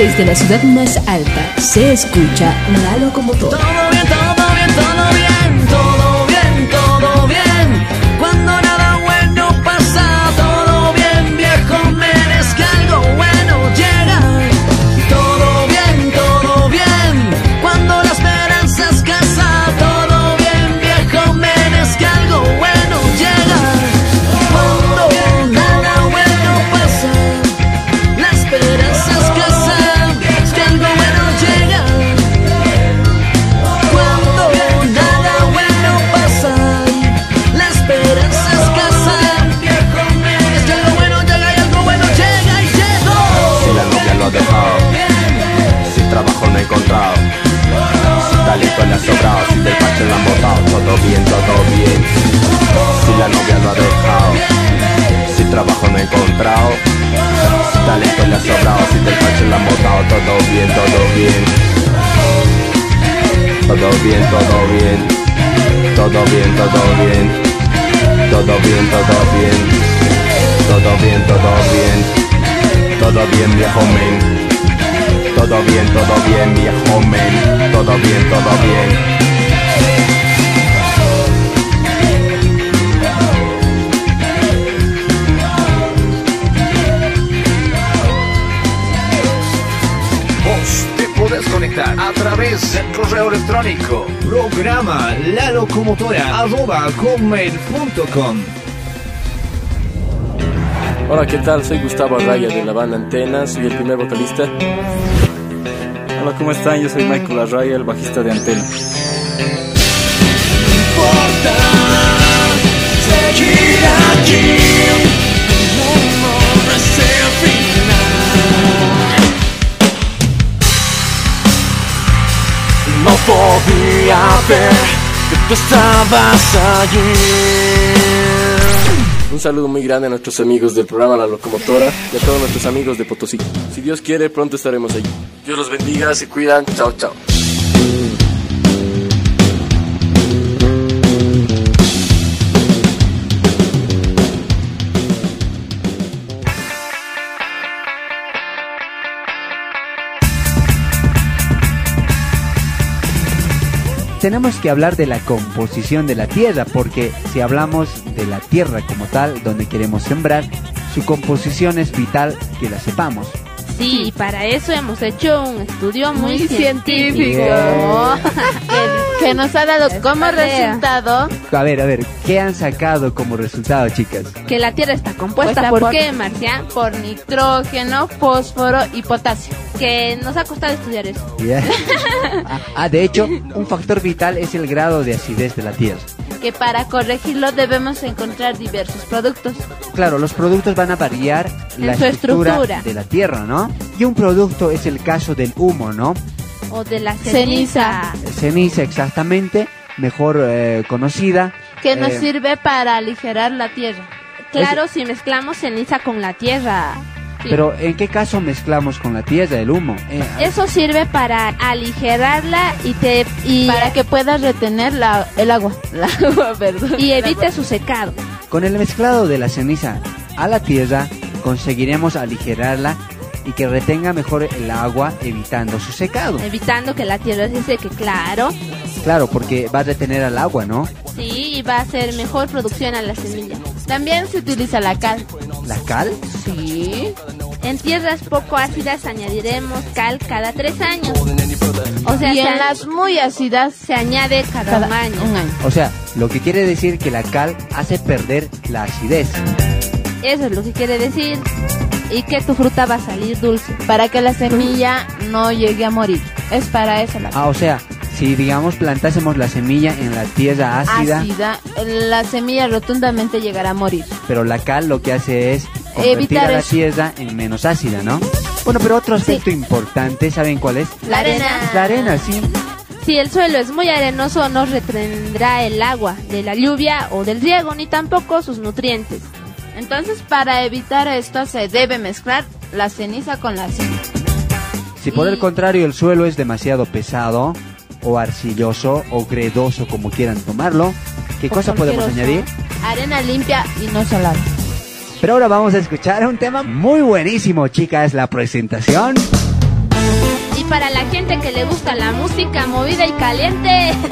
Desde 0.00 0.24
la 0.24 0.34
ciudad 0.34 0.62
más 0.62 0.96
alta 1.06 1.60
se 1.60 1.92
escucha 1.92 2.54
la 2.72 2.96
locomotora. 2.96 3.58
Todo 3.58 3.90
me 55.92 56.00
he 56.00 56.02
encontrado. 56.02 56.70
Tales 57.86 58.12
que 58.14 58.26
le 58.26 58.38
sobrado, 58.40 58.80
si 58.92 58.98
del 58.98 59.14
parche 59.14 59.46
la 59.48 59.58
Todo 60.08 60.34
bien, 60.50 60.68
todo 60.74 61.00
bien. 61.16 61.42
Todo 63.66 63.90
bien, 64.02 64.22
todo 64.30 64.58
bien. 64.72 65.00
Todo 65.96 66.20
bien, 66.24 66.50
todo 66.56 66.82
bien. 67.00 67.26
Todo 68.30 68.54
bien, 68.60 68.84
todo 68.90 69.18
bien. 69.34 69.58
Todo 70.68 70.92
bien, 71.02 71.20
todo 71.26 71.52
bien. 71.72 71.98
Todo 73.00 73.22
bien, 73.26 73.50
viejo 73.56 73.80
men. 73.94 74.14
Todo 75.36 75.62
bien, 75.62 75.86
todo 75.88 76.14
bien, 76.28 76.48
viejo 76.54 77.00
men. 77.00 77.32
Todo 77.72 77.94
bien, 77.98 78.22
todo 78.30 78.52
bien. 78.62 79.29
Correo 93.10 93.28
electrónico 93.32 94.06
programa 94.24 95.16
la 95.34 95.50
locomotora 95.50 96.38
arroba 96.38 96.88
hotmail.com 96.96 98.40
Hola, 101.08 101.26
¿qué 101.26 101.38
tal? 101.38 101.64
Soy 101.64 101.78
Gustavo 101.78 102.18
Arraya 102.18 102.46
de 102.46 102.64
la 102.64 102.72
banda 102.72 102.96
Antena, 102.96 103.48
soy 103.48 103.66
el 103.66 103.74
primer 103.74 103.96
vocalista. 103.96 104.44
Hola, 106.22 106.36
¿cómo 106.38 106.52
están? 106.52 106.80
Yo 106.80 106.88
soy 106.88 107.02
Michael 107.02 107.40
Arraya, 107.40 107.74
el 107.74 107.82
bajista 107.82 108.22
de 108.22 108.30
Antena. 108.30 108.62
Seguir 108.62 109.00
aquí, 114.12 115.29
podía 123.30 124.20
ver 124.48 124.72
que 125.30 125.36
tú 125.48 125.54
estabas 125.54 126.56
allí. 126.80 127.12
Un 129.32 129.38
saludo 129.38 129.68
muy 129.68 129.82
grande 129.84 130.08
a 130.08 130.10
nuestros 130.10 130.40
amigos 130.40 130.74
del 130.74 130.86
programa 130.86 131.16
La 131.16 131.26
Locomotora 131.26 131.92
y 132.12 132.16
a 132.16 132.20
todos 132.20 132.40
nuestros 132.40 132.66
amigos 132.66 132.98
de 132.98 133.04
Potosí. 133.04 133.38
Si 133.72 133.80
Dios 133.80 134.00
quiere, 134.00 134.28
pronto 134.28 134.56
estaremos 134.56 134.92
allí. 134.92 135.08
Dios 135.46 135.56
los 135.56 135.70
bendiga, 135.70 136.14
se 136.14 136.28
cuidan. 136.28 136.64
Chao, 136.76 136.92
chao. 136.96 137.12
Tenemos 154.20 154.56
que 154.56 154.68
hablar 154.68 154.96
de 154.96 155.06
la 155.06 155.18
composición 155.20 156.06
de 156.06 156.14
la 156.14 156.26
tierra, 156.26 156.66
porque 156.66 157.10
si 157.32 157.40
hablamos 157.40 158.04
de 158.14 158.26
la 158.26 158.38
tierra 158.38 158.82
como 158.86 159.06
tal, 159.06 159.42
donde 159.42 159.66
queremos 159.66 160.02
sembrar, 160.02 160.44
su 160.94 161.02
composición 161.06 161.78
es 161.78 161.90
vital 161.96 162.36
que 162.60 162.68
la 162.68 162.78
sepamos. 162.78 163.28
Sí, 163.80 164.02
y 164.06 164.12
para 164.12 164.44
eso 164.46 164.72
hemos 164.72 165.00
hecho 165.02 165.42
un 165.42 165.62
estudio 165.62 166.12
muy, 166.12 166.38
Muy 166.38 166.48
científico. 166.48 167.14
científico. 167.16 168.14
que, 169.20 169.26
que 169.26 169.34
nos 169.34 169.54
ha 169.56 169.64
dado 169.66 169.88
como 170.02 170.26
tarea. 170.26 170.66
resultado 170.66 171.28
A 171.50 171.62
ver, 171.62 171.80
a 171.80 171.86
ver, 171.86 172.04
¿qué 172.26 172.38
han 172.40 172.54
sacado 172.54 173.14
como 173.14 173.36
resultado, 173.36 173.88
chicas? 173.88 174.24
Que 174.46 174.58
la 174.58 174.72
Tierra 174.72 174.92
está 174.92 175.14
compuesta, 175.14 175.54
Puesta 175.54 175.70
¿por, 175.70 175.80
por- 175.80 175.90
qué, 175.92 176.12
Marcia? 176.12 176.62
por 176.74 176.94
nitrógeno, 176.98 178.06
fósforo 178.08 178.78
y 178.92 179.02
potasio. 179.02 179.54
Que 179.78 180.18
nos 180.22 180.36
ha 180.36 180.44
costado 180.44 180.74
estudiar 180.74 181.06
eso. 181.06 181.36
Ya. 181.44 181.62
Ah, 182.76 182.88
de 182.88 183.02
hecho, 183.04 183.26
un 183.26 183.66
factor 183.66 184.00
vital 184.00 184.38
es 184.38 184.54
el 184.54 184.66
grado 184.66 185.02
de 185.04 185.14
acidez 185.14 185.56
de 185.56 185.62
la 185.62 185.72
tierra. 185.72 185.98
Que 186.40 186.52
para 186.52 186.86
corregirlo 186.86 187.52
debemos 187.52 188.02
encontrar 188.02 188.56
diversos 188.56 189.04
productos. 189.04 189.54
Claro, 189.94 190.18
los 190.18 190.32
productos 190.32 190.74
van 190.74 190.90
a 190.90 190.96
variar 190.96 191.50
En 191.76 191.86
la 191.86 191.96
su 191.96 192.04
estructura, 192.06 192.52
estructura. 192.52 192.82
de 192.82 192.94
la 192.94 193.04
tierra, 193.04 193.40
¿no? 193.40 193.70
Y 193.98 194.04
un 194.04 194.14
producto 194.14 194.70
es 194.70 194.86
el 194.86 195.02
caso 195.02 195.34
del 195.34 195.52
humo, 195.56 195.92
¿no? 195.92 196.14
O 196.70 196.82
de 196.84 197.00
la 197.00 197.14
ceniza. 197.14 198.12
Ceniza. 198.14 198.32
Ceniza 198.40 198.82
exactamente, 198.82 199.68
mejor 199.98 200.38
eh, 200.40 200.84
conocida. 200.88 201.52
Que 201.82 201.96
nos 201.96 202.10
Eh, 202.12 202.20
sirve 202.20 202.56
para 202.56 202.96
aligerar 202.96 203.52
la 203.52 203.68
tierra. 203.74 204.08
Claro, 204.52 204.88
si 204.88 205.04
mezclamos 205.04 205.58
ceniza 205.58 205.98
con 205.98 206.20
la 206.22 206.32
tierra. 206.32 206.94
Sí. 207.42 207.48
Pero 207.48 207.74
¿en 207.78 207.96
qué 207.96 208.08
caso 208.08 208.40
mezclamos 208.40 208.98
con 208.98 209.14
la 209.14 209.22
tierra 209.22 209.58
el 209.58 209.70
humo? 209.70 209.96
Eh, 210.10 210.22
Eso 210.40 210.66
sirve 210.66 211.06
para 211.06 211.48
aligerarla 211.58 212.74
y 212.84 212.92
te 212.94 213.26
y, 213.44 213.66
Para 213.66 213.92
que 213.92 214.04
puedas 214.04 214.40
retener 214.40 214.92
la, 214.94 215.26
el 215.36 215.50
agua. 215.50 215.72
La 215.92 216.06
agua, 216.06 216.52
perdón. 216.58 216.94
y 216.98 217.12
evite 217.12 217.50
su 217.52 217.64
secado. 217.64 218.12
Con 218.48 218.64
el 218.64 218.72
mezclado 218.78 219.26
de 219.26 219.38
la 219.38 219.48
ceniza 219.48 220.00
a 220.36 220.48
la 220.48 220.60
tierra 220.60 221.08
conseguiremos 221.42 222.16
aligerarla 222.16 222.96
y 223.46 223.52
que 223.52 223.66
retenga 223.66 224.12
mejor 224.12 224.42
el 224.44 224.70
agua 224.70 225.12
evitando 225.22 225.80
su 225.80 225.92
secado. 225.92 226.38
Evitando 226.40 226.94
que 226.94 227.04
la 227.06 227.18
tierra 227.18 227.48
se 227.48 227.62
seque, 227.62 227.88
claro. 227.88 228.50
Claro, 229.02 229.28
porque 229.28 229.68
va 229.74 229.78
a 229.80 229.82
retener 229.82 230.22
al 230.22 230.36
agua, 230.36 230.66
¿no? 230.66 230.86
Sí, 231.16 231.54
y 231.56 231.62
va 231.62 231.76
a 231.76 231.80
hacer 231.80 232.12
mejor 232.14 232.48
producción 232.48 232.94
a 232.94 233.00
la 233.02 233.14
semilla. 233.14 233.56
También 233.90 234.28
se 234.28 234.38
utiliza 234.38 234.78
la 234.78 234.96
cal. 234.96 235.26
¿La 235.66 235.76
cal? 235.80 236.12
Sí. 236.44 237.12
En 237.64 237.76
tierras 237.76 238.20
poco 238.22 238.56
ácidas 238.56 239.04
añadiremos 239.04 239.80
cal 239.94 240.20
cada 240.20 240.52
tres 240.52 240.80
años. 240.80 241.18
O 242.04 242.16
sea, 242.16 242.32
y 242.32 242.36
se, 242.36 242.48
en 242.48 242.58
las 242.58 242.86
muy 242.86 243.18
ácidas 243.18 243.74
se 243.74 243.92
añade 243.92 244.44
cada, 244.52 244.70
cada 244.70 244.86
un 244.86 244.92
año. 244.92 245.22
un 245.24 245.36
año. 245.36 245.50
O 245.64 245.72
sea, 245.72 245.90
lo 246.14 246.28
que 246.28 246.38
quiere 246.38 246.64
decir 246.66 247.00
que 247.00 247.10
la 247.10 247.24
cal 247.24 247.56
hace 247.74 247.98
perder 247.98 248.48
la 248.68 248.84
acidez. 248.84 249.28
Eso 250.22 250.46
es 250.46 250.52
lo 250.52 250.62
que 250.62 250.70
quiere 250.70 250.96
decir. 250.96 251.36
Y 252.12 252.22
que 252.22 252.40
tu 252.42 252.54
fruta 252.54 252.86
va 252.86 252.94
a 252.94 253.00
salir 253.00 253.40
dulce. 253.40 253.72
Para 253.88 254.08
que 254.08 254.20
la 254.20 254.34
semilla 254.34 255.04
no 255.32 255.50
llegue 255.50 255.84
a 255.84 255.90
morir. 255.90 256.22
Es 256.52 256.66
para 256.66 257.02
eso 257.02 257.18
la 257.18 257.30
Ah, 257.34 257.48
o 257.48 257.54
sea, 257.54 257.80
si 258.20 258.34
digamos 258.36 258.76
plantásemos 258.76 259.38
la 259.38 259.48
semilla 259.48 259.94
en 259.98 260.14
la 260.14 260.24
tierra 260.24 260.80
ácida, 260.80 261.20
ácida, 261.20 261.58
la 261.86 262.22
semilla 262.22 262.68
rotundamente 262.68 263.40
llegará 263.40 263.70
a 263.70 263.74
morir. 263.74 264.04
pero 264.28 264.44
la 264.44 264.58
cal 264.58 264.88
lo 264.88 265.00
que 265.00 265.14
hace 265.14 265.54
es 265.54 265.64
convertir 265.94 266.18
Evitar 266.18 266.44
a 266.44 266.52
la 266.52 266.58
eso. 266.58 266.68
tierra 266.68 267.12
en 267.16 267.34
menos 267.34 267.64
ácida, 267.64 268.02
¿no? 268.02 268.20
Bueno, 268.66 268.78
pero 268.80 268.96
otro 268.96 269.14
aspecto 269.14 269.48
importante, 269.50 270.30
¿saben 270.30 270.58
cuál 270.58 270.76
es? 270.76 270.88
La 271.08 271.20
arena. 271.20 271.46
La 271.72 271.84
arena, 271.84 272.18
sí. 272.18 272.42
Si 273.06 273.16
el 273.16 273.30
suelo 273.30 273.56
es 273.56 273.70
muy 273.70 273.88
arenoso, 273.88 274.50
no 274.50 274.66
retendrá 274.66 275.64
el 275.64 275.80
agua 275.82 276.14
de 276.30 276.42
la 276.42 276.54
lluvia 276.54 277.08
o 277.12 277.24
del 277.24 277.40
riego, 277.40 277.74
ni 277.74 277.86
tampoco 277.86 278.42
sus 278.42 278.58
nutrientes. 278.58 279.22
Entonces, 279.78 280.22
para 280.28 280.62
evitar 280.66 281.08
esto, 281.08 281.46
se 281.46 281.68
debe 281.68 281.96
mezclar 281.96 282.44
la 282.74 282.90
ceniza 282.90 283.38
con 283.40 283.56
la 283.56 283.64
arcilla. 283.64 283.96
Si 285.02 285.10
por 285.10 285.26
el 285.26 285.38
contrario 285.38 285.86
el 285.86 285.94
suelo 285.94 286.26
es 286.26 286.36
demasiado 286.36 286.84
pesado, 286.84 287.54
o 288.02 288.18
arcilloso, 288.18 289.04
o 289.10 289.24
gredoso, 289.26 289.86
como 289.88 290.10
quieran 290.10 290.38
tomarlo, 290.40 290.92
¿qué 291.40 291.48
O 291.48 291.50
cosa 291.50 291.74
podemos 291.74 292.04
añadir? 292.04 292.44
Arena 292.84 293.20
limpia 293.22 293.64
y 293.82 293.86
no 293.92 294.04
salada. 294.04 294.38
Pero 295.20 295.34
ahora 295.34 295.48
vamos 295.48 295.74
a 295.74 295.78
escuchar 295.78 296.26
un 296.26 296.38
tema 296.38 296.62
muy 296.62 297.02
buenísimo, 297.02 297.68
chicas, 297.68 298.14
la 298.14 298.26
presentación. 298.26 299.14
Y 300.58 300.64
para 300.64 300.88
la 300.90 301.00
gente 301.10 301.38
que 301.40 301.52
le 301.52 301.64
gusta 301.64 301.94
la 301.94 302.12
música 302.12 302.66
movida 302.66 303.06
y 303.06 303.12
caliente, 303.12 303.92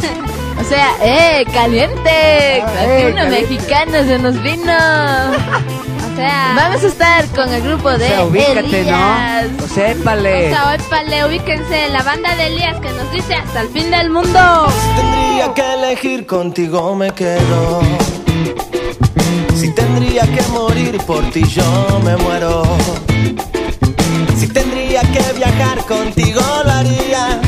O 0.60 0.64
sea, 0.64 0.88
¡eh! 1.02 1.44
¡Caliente! 1.54 2.10
eh, 2.58 2.62
Aquí 2.62 3.12
una 3.12 3.22
caliente. 3.22 3.54
mexicana 3.54 4.04
se 4.04 4.18
nos 4.18 4.42
vino. 4.42 4.72
o 6.18 6.20
sea, 6.20 6.52
Vamos 6.56 6.82
a 6.82 6.86
estar 6.88 7.26
con 7.28 7.52
el 7.52 7.62
grupo 7.62 7.90
O 7.90 7.98
de 7.98 8.08
sea, 8.08 8.24
ubícate, 8.24 8.80
Elías. 8.80 9.50
¿no? 9.56 9.64
O 9.64 9.68
sea, 9.68 9.90
épale. 9.92 10.46
o 10.46 10.50
sea, 10.50 10.74
épale, 10.74 11.24
ubíquense 11.26 11.86
en 11.86 11.92
la 11.92 12.02
banda 12.02 12.34
de 12.34 12.46
Elías 12.48 12.80
que 12.80 12.90
nos 12.90 13.10
dice 13.12 13.34
hasta 13.34 13.60
el 13.60 13.68
fin 13.68 13.88
del 13.90 14.10
mundo. 14.10 14.66
Tendría 14.96 15.54
que 15.54 15.74
elegir 15.74 16.26
contigo 16.26 16.96
me 16.96 17.12
quedo. 17.12 17.82
Si 19.54 19.72
tendría 19.74 20.22
que 20.22 20.42
morir 20.52 20.98
por 21.06 21.22
ti 21.30 21.44
yo 21.44 22.00
me 22.04 22.16
muero. 22.16 22.64
Si 24.36 24.48
tendría 24.48 25.02
que 25.02 25.22
viajar 25.36 25.84
contigo 25.86 26.40
lo 26.64 26.70
haría. 26.72 27.40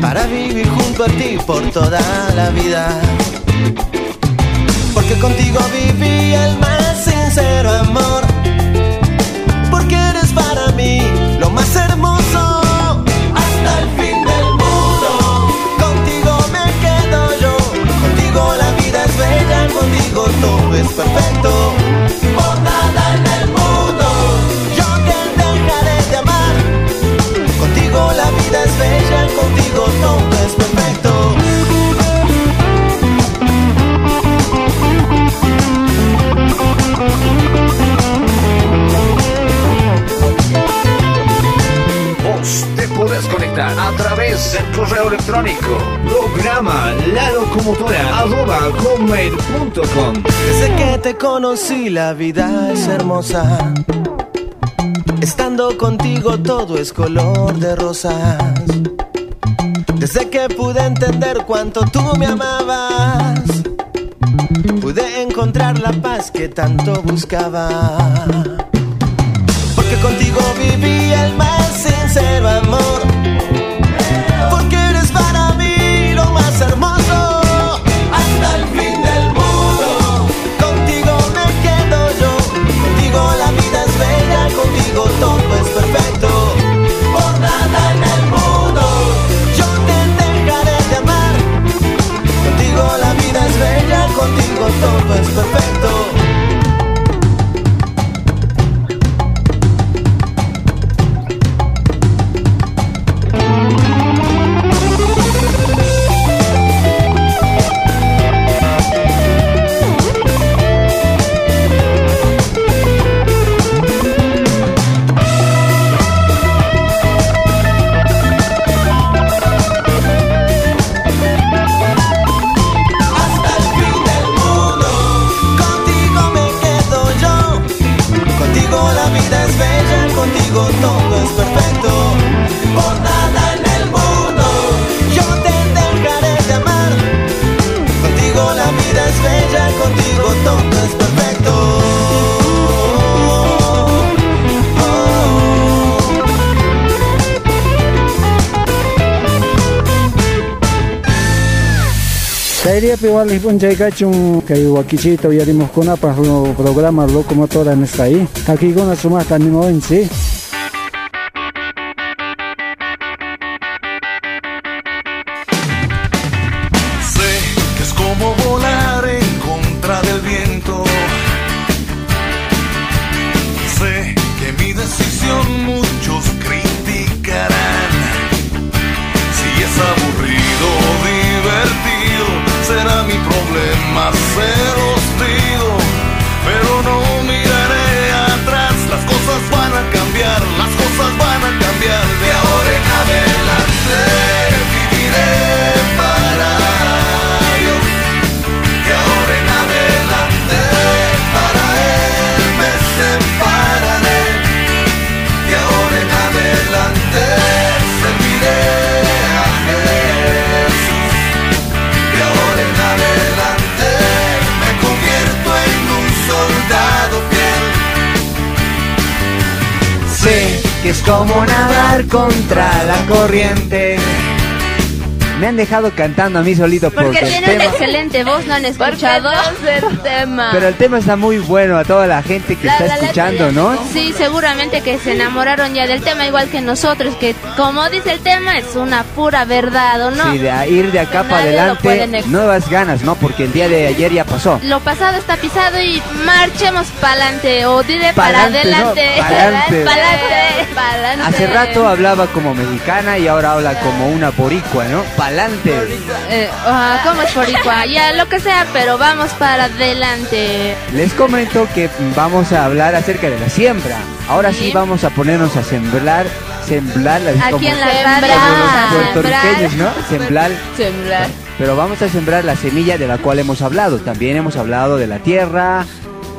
Para 0.00 0.26
vivir 0.26 0.68
junto 0.68 1.04
a 1.04 1.08
ti 1.08 1.38
por 1.46 1.62
toda 1.70 2.00
la 2.34 2.50
vida. 2.50 3.00
Porque 5.08 5.22
contigo 5.22 5.58
viví 5.72 6.34
el 6.34 6.58
más 6.58 7.02
sincero 7.02 7.70
amor. 7.70 8.26
Porque 9.70 9.94
eres 9.94 10.30
para 10.32 10.70
mí 10.72 11.00
lo 11.38 11.48
más 11.48 11.74
hermoso. 11.76 12.60
Hasta 13.34 13.78
el 13.80 13.88
fin 13.96 14.22
del 14.22 14.44
mundo. 14.50 15.48
Contigo 15.80 16.36
me 16.52 16.64
quedo 16.84 17.40
yo. 17.40 17.56
Contigo 18.02 18.54
la 18.58 18.70
vida 18.82 19.04
es 19.06 19.16
bella. 19.16 19.68
Contigo 19.72 20.26
todo 20.42 20.74
es 20.76 20.88
perfecto. 20.88 21.37
Través 44.38 44.52
del 44.52 44.76
correo 44.76 45.08
electrónico. 45.08 45.78
Programa 46.04 46.92
la 47.12 47.30
locomotora 47.32 48.18
arroba 48.18 48.58
hotmail.com. 48.78 50.22
Desde 50.22 50.76
que 50.76 50.98
te 50.98 51.16
conocí 51.16 51.90
la 51.90 52.12
vida 52.12 52.72
es 52.72 52.86
hermosa. 52.86 53.74
Estando 55.20 55.76
contigo 55.76 56.38
todo 56.38 56.78
es 56.78 56.92
color 56.92 57.54
de 57.58 57.74
rosas. 57.76 58.38
Desde 59.96 60.30
que 60.30 60.48
pude 60.48 60.80
entender 60.84 61.38
cuánto 61.46 61.80
tú 61.80 62.02
me 62.18 62.26
amabas, 62.26 63.42
pude 64.80 65.22
encontrar 65.22 65.78
la 65.80 65.90
paz 65.92 66.30
que 66.30 66.48
tanto 66.48 67.02
buscaba. 67.02 67.88
Porque 69.74 69.96
contigo 69.96 70.40
viví 70.56 71.12
el 71.12 71.34
más 71.34 71.66
sincero 71.72 72.48
amor. 72.48 73.17
Kairia 152.88 153.04
piwal 153.04 153.28
ipun 153.28 153.58
jaykachun 153.60 154.40
kay 154.48 154.64
wakichita 154.64 155.28
uyarimos 155.28 155.68
kunapa 155.76 156.16
programa 156.56 157.04
locomotora 157.04 157.72
en 157.72 157.84
esta 157.84 158.04
ahí. 158.04 158.26
Takiguna 158.46 158.96
sumasta 158.96 159.38
como 221.08 221.46
nadar 221.46 222.06
contra 222.06 222.84
la 222.84 223.06
corriente. 223.06 223.87
Me 225.40 225.46
han 225.46 225.56
dejado 225.56 225.92
cantando 225.94 226.38
a 226.40 226.42
mí 226.42 226.54
solito 226.54 226.90
porque, 226.90 227.04
Porque 227.06 227.18
el 227.20 227.28
tiene 227.28 227.46
una 227.46 227.58
tema, 227.58 227.64
excelente 227.72 228.24
voz, 228.24 228.46
¿no 228.46 228.54
han 228.54 228.64
escuchado? 228.64 229.30
el 229.90 229.98
tema. 230.00 230.48
pero 230.52 230.68
el 230.68 230.74
tema 230.74 230.98
está 230.98 231.16
muy 231.16 231.38
bueno 231.38 231.78
a 231.78 231.84
toda 231.84 232.06
la 232.06 232.22
gente 232.22 232.56
que 232.56 232.66
está 232.68 232.86
escuchando, 232.86 233.52
¿no? 233.52 233.76
Sí, 233.92 234.12
seguramente 234.16 234.80
que 234.82 234.98
se 234.98 235.12
enamoraron 235.12 235.74
ya 235.74 235.86
del 235.86 236.02
tema 236.02 236.26
igual 236.26 236.48
que 236.48 236.60
nosotros, 236.60 237.14
que 237.16 237.34
como 237.56 237.88
dice 237.90 238.12
el 238.12 238.20
tema 238.20 238.58
es 238.58 238.74
una 238.76 239.02
pura 239.04 239.44
verdad, 239.44 240.06
¿o 240.06 240.10
no? 240.10 240.32
Sí, 240.32 240.38
de 240.38 240.50
a- 240.50 240.66
ir 240.66 240.90
de 240.92 241.00
acá 241.00 241.22
para 241.24 241.42
adelante, 241.42 242.22
nuevas 242.26 242.68
ganas, 242.68 243.02
¿no? 243.02 243.14
Porque 243.14 243.44
el 243.44 243.52
día 243.52 243.68
de 243.68 243.86
ayer 243.86 244.12
ya 244.12 244.24
pasó. 244.24 244.58
Lo 244.64 244.80
pasado 244.80 245.16
está 245.18 245.36
pisado 245.36 245.80
y 245.80 246.02
marchemos 246.24 246.86
pa'lante 247.00 247.66
o 247.66 247.82
diré 247.82 248.12
para 248.12 248.38
¿no? 248.38 248.44
adelante. 248.46 249.10
Pa'lante. 249.18 249.84
Pa'lante. 249.84 250.74
Pa'lante. 250.74 251.24
Hace 251.26 251.46
rato 251.46 251.88
hablaba 251.88 252.26
como 252.28 252.54
mexicana 252.54 253.18
y 253.18 253.26
ahora 253.28 253.52
habla 253.52 253.78
como 253.80 254.08
una 254.08 254.30
boricua, 254.30 254.84
¿no? 254.86 255.02
Pa'lante. 255.28 255.74
Eh, 256.30 256.48
ah, 256.64 257.00
¿Cómo 257.04 257.20
es 257.20 257.34
boricua? 257.34 257.84
Ya, 257.84 258.14
lo 258.14 258.26
que 258.30 258.40
sea, 258.40 258.66
pero 258.72 258.96
vamos 258.96 259.30
para 259.32 259.64
adelante. 259.64 260.74
Les 260.94 261.12
comento 261.12 261.68
que 261.74 261.90
vamos 262.16 262.50
a 262.52 262.64
hablar 262.64 262.94
acerca 262.94 263.28
de 263.28 263.38
la 263.38 263.50
siembra. 263.50 263.98
Ahora 264.26 264.54
sí, 264.54 264.72
vamos 264.72 265.04
a 265.04 265.10
ponernos 265.10 265.54
a 265.54 265.62
sembrar, 265.62 266.26
sembrar, 266.66 267.20
Aquí 267.28 267.50
como, 267.50 267.68
en 267.68 267.78
la 267.78 267.86
como 267.86 268.26
radio. 268.26 268.98
los 268.98 269.08
puertorriqueños, 269.12 269.72
¿no? 269.74 269.90
Sembrar. 270.08 270.50
Sembrar. 270.78 271.26
Pero 271.58 271.76
vamos 271.76 272.00
a 272.00 272.08
sembrar 272.08 272.46
la 272.46 272.56
semilla 272.56 272.96
de 272.96 273.06
la 273.06 273.18
cual 273.18 273.38
hemos 273.38 273.60
hablado. 273.60 273.98
También 273.98 274.38
hemos 274.38 274.56
hablado 274.56 274.96
de 274.96 275.08
la 275.08 275.18
tierra, 275.18 275.84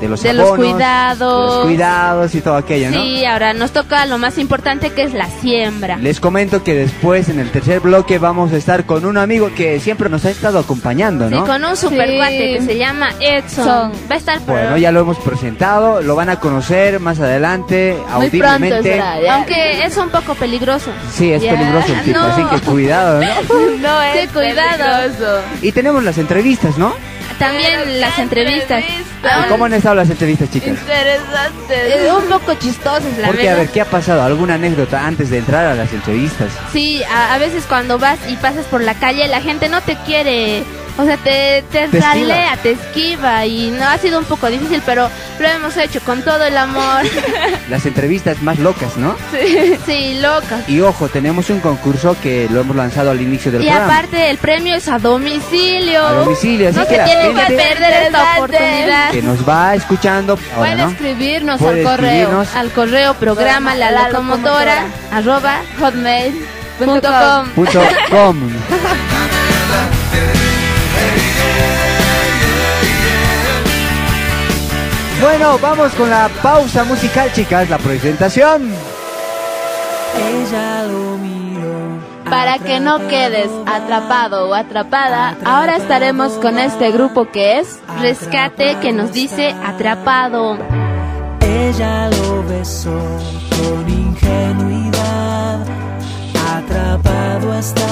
de 0.01 0.07
los 0.07 0.23
De 0.23 0.33
los 0.33 0.47
abonos, 0.47 0.73
cuidados. 0.73 1.49
de 1.51 1.55
los 1.57 1.65
cuidados 1.65 2.35
y 2.35 2.41
todo 2.41 2.55
aquello, 2.55 2.91
¿no? 2.91 3.01
Sí, 3.01 3.25
ahora 3.25 3.53
nos 3.53 3.71
toca 3.71 4.05
lo 4.05 4.17
más 4.17 4.37
importante 4.37 4.91
que 4.91 5.03
es 5.03 5.13
la 5.13 5.27
siembra. 5.27 5.97
Les 5.97 6.19
comento 6.19 6.63
que 6.63 6.73
después 6.73 7.29
en 7.29 7.39
el 7.39 7.51
tercer 7.51 7.79
bloque 7.81 8.17
vamos 8.19 8.51
a 8.53 8.57
estar 8.57 8.85
con 8.85 9.05
un 9.05 9.17
amigo 9.17 9.51
que 9.55 9.79
siempre 9.79 10.09
nos 10.09 10.25
ha 10.25 10.29
estado 10.31 10.59
acompañando, 10.59 11.27
Sí, 11.29 11.35
¿no? 11.35 11.45
con 11.45 11.63
un 11.63 11.75
super 11.75 12.07
Sí. 12.09 12.15
cuate 12.17 12.53
que 12.53 12.61
se 12.61 12.77
llama 12.77 13.09
Edson. 13.19 13.91
Va 14.09 14.15
a 14.15 14.17
estar 14.17 14.39
por 14.41 14.55
Bueno, 14.55 14.77
ya 14.77 14.91
lo 14.91 15.01
hemos 15.01 15.17
presentado, 15.17 16.01
lo 16.01 16.15
van 16.15 16.29
a 16.29 16.39
conocer 16.39 16.99
más 16.99 17.19
adelante, 17.19 17.93
muy 17.95 18.29
pronto, 18.29 18.47
audiblemente. 18.47 18.83
será, 18.93 19.19
ya. 19.21 19.35
Aunque 19.35 19.83
es 19.85 19.97
un 19.97 20.09
poco 20.09 20.35
peligroso. 20.35 20.91
Sí, 21.13 21.31
es 21.33 21.41
Ya. 21.43 21.51
peligroso 21.55 21.93
el 21.93 22.01
tipo, 22.03 22.19
No. 22.19 22.25
así 22.25 22.43
que 22.43 22.61
cuidado, 22.61 23.21
¿no? 23.21 23.27
No 23.81 24.01
es 24.01 24.21
sí, 24.21 24.27
cuidado. 24.33 25.41
Y 25.61 25.71
tenemos 25.71 26.03
las 26.03 26.17
entrevistas, 26.17 26.77
¿no? 26.77 26.93
También 27.39 27.99
las 28.01 28.19
entrevistas. 28.19 28.83
¿Y 28.83 29.49
¿Cómo 29.49 29.65
han 29.65 29.73
estado 29.73 29.95
las 29.95 30.09
entrevistas, 30.09 30.49
chicas? 30.51 30.69
Interesante. 30.69 32.05
Eh, 32.05 32.11
un 32.13 32.25
poco 32.25 32.53
chistosas, 32.55 33.17
la 33.17 33.27
Porque, 33.27 33.47
a 33.47 33.51
verdad. 33.53 33.57
ver, 33.65 33.69
¿qué 33.69 33.81
ha 33.81 33.85
pasado? 33.85 34.21
¿Alguna 34.21 34.55
anécdota 34.55 35.05
antes 35.05 35.29
de 35.29 35.39
entrar 35.39 35.65
a 35.65 35.75
las 35.75 35.91
entrevistas? 35.93 36.51
Sí, 36.71 37.01
a, 37.03 37.33
a 37.33 37.37
veces 37.37 37.63
cuando 37.67 37.97
vas 37.97 38.19
y 38.29 38.35
pasas 38.37 38.65
por 38.65 38.81
la 38.83 38.93
calle, 38.93 39.27
la 39.27 39.41
gente 39.41 39.69
no 39.69 39.81
te 39.81 39.95
quiere. 40.05 40.63
O 40.99 41.05
sea, 41.05 41.15
te, 41.15 41.63
te, 41.71 41.87
Te 41.87 41.97
esquiva. 41.97 42.07
ralea, 42.13 42.57
te 42.61 42.71
esquiva 42.71 43.45
y 43.45 43.71
no 43.71 43.87
ha 43.87 43.97
sido 43.97 44.19
un 44.19 44.25
poco 44.25 44.47
difícil, 44.47 44.81
pero 44.85 45.09
lo 45.39 45.47
hemos 45.47 45.77
hecho 45.77 46.01
con 46.01 46.21
todo 46.23 46.43
el 46.43 46.57
amor. 46.57 47.03
Las 47.69 47.85
entrevistas 47.85 48.41
más 48.41 48.59
locas, 48.59 48.97
¿no? 48.97 49.15
sí, 49.31 49.77
sí, 49.85 50.19
loca. 50.21 50.59
Y 50.67 50.81
ojo, 50.81 51.07
tenemos 51.07 51.49
un 51.49 51.61
concurso 51.61 52.17
que 52.21 52.49
lo 52.51 52.59
hemos 52.59 52.75
lanzado 52.75 53.11
al 53.11 53.21
inicio 53.21 53.49
del 53.49 53.63
Y 53.63 53.67
programa. 53.67 53.97
aparte 53.97 54.29
el 54.29 54.37
premio 54.39 54.75
es 54.75 54.89
a 54.89 54.99
domicilio. 54.99 56.05
A 56.05 56.11
domicilio, 56.11 56.67
así 56.69 56.79
no 56.79 56.85
que 56.87 56.95
se 56.97 57.03
tienen 57.03 57.33
que 57.35 57.45
perder 57.45 57.93
esta 58.07 58.33
oportunidad. 58.35 59.11
Que 59.11 59.21
nos 59.21 59.47
va 59.47 59.75
escuchando 59.75 60.37
ahora, 60.53 60.71
Puede 60.71 60.75
¿no? 60.83 60.89
escribirnos 60.91 61.61
al 61.61 61.83
correo, 61.83 61.93
escribirnos. 61.93 62.55
al 62.55 62.71
correo 62.71 63.13
programa 63.13 63.73
la, 63.75 63.91
La 63.91 64.09
locomotora, 64.09 64.83
arroba 65.13 65.61
hotmail 65.79 66.45
Bueno, 75.21 75.59
vamos 75.59 75.93
con 75.95 76.09
la 76.09 76.29
pausa 76.41 76.85
musical, 76.85 77.31
chicas, 77.33 77.69
la 77.69 77.77
presentación. 77.77 78.73
Ella 80.15 80.83
lo 80.83 81.17
miró. 81.17 81.99
Para 82.29 82.57
que 82.59 82.79
no 82.79 83.05
quedes 83.09 83.49
atrapado 83.65 84.49
o 84.49 84.53
atrapada, 84.53 85.35
ahora 85.43 85.75
estaremos 85.75 86.33
con 86.33 86.57
este 86.57 86.91
grupo 86.91 87.29
que 87.31 87.59
es 87.59 87.79
Rescate 87.99 88.77
que 88.79 88.93
nos 88.93 89.11
dice 89.11 89.53
atrapado. 89.65 90.57
Ella 91.41 92.09
lo 92.09 92.43
besó 92.47 92.97
con 93.49 93.89
ingenuidad. 93.89 95.65
Atrapado 96.55 97.57
está, 97.59 97.88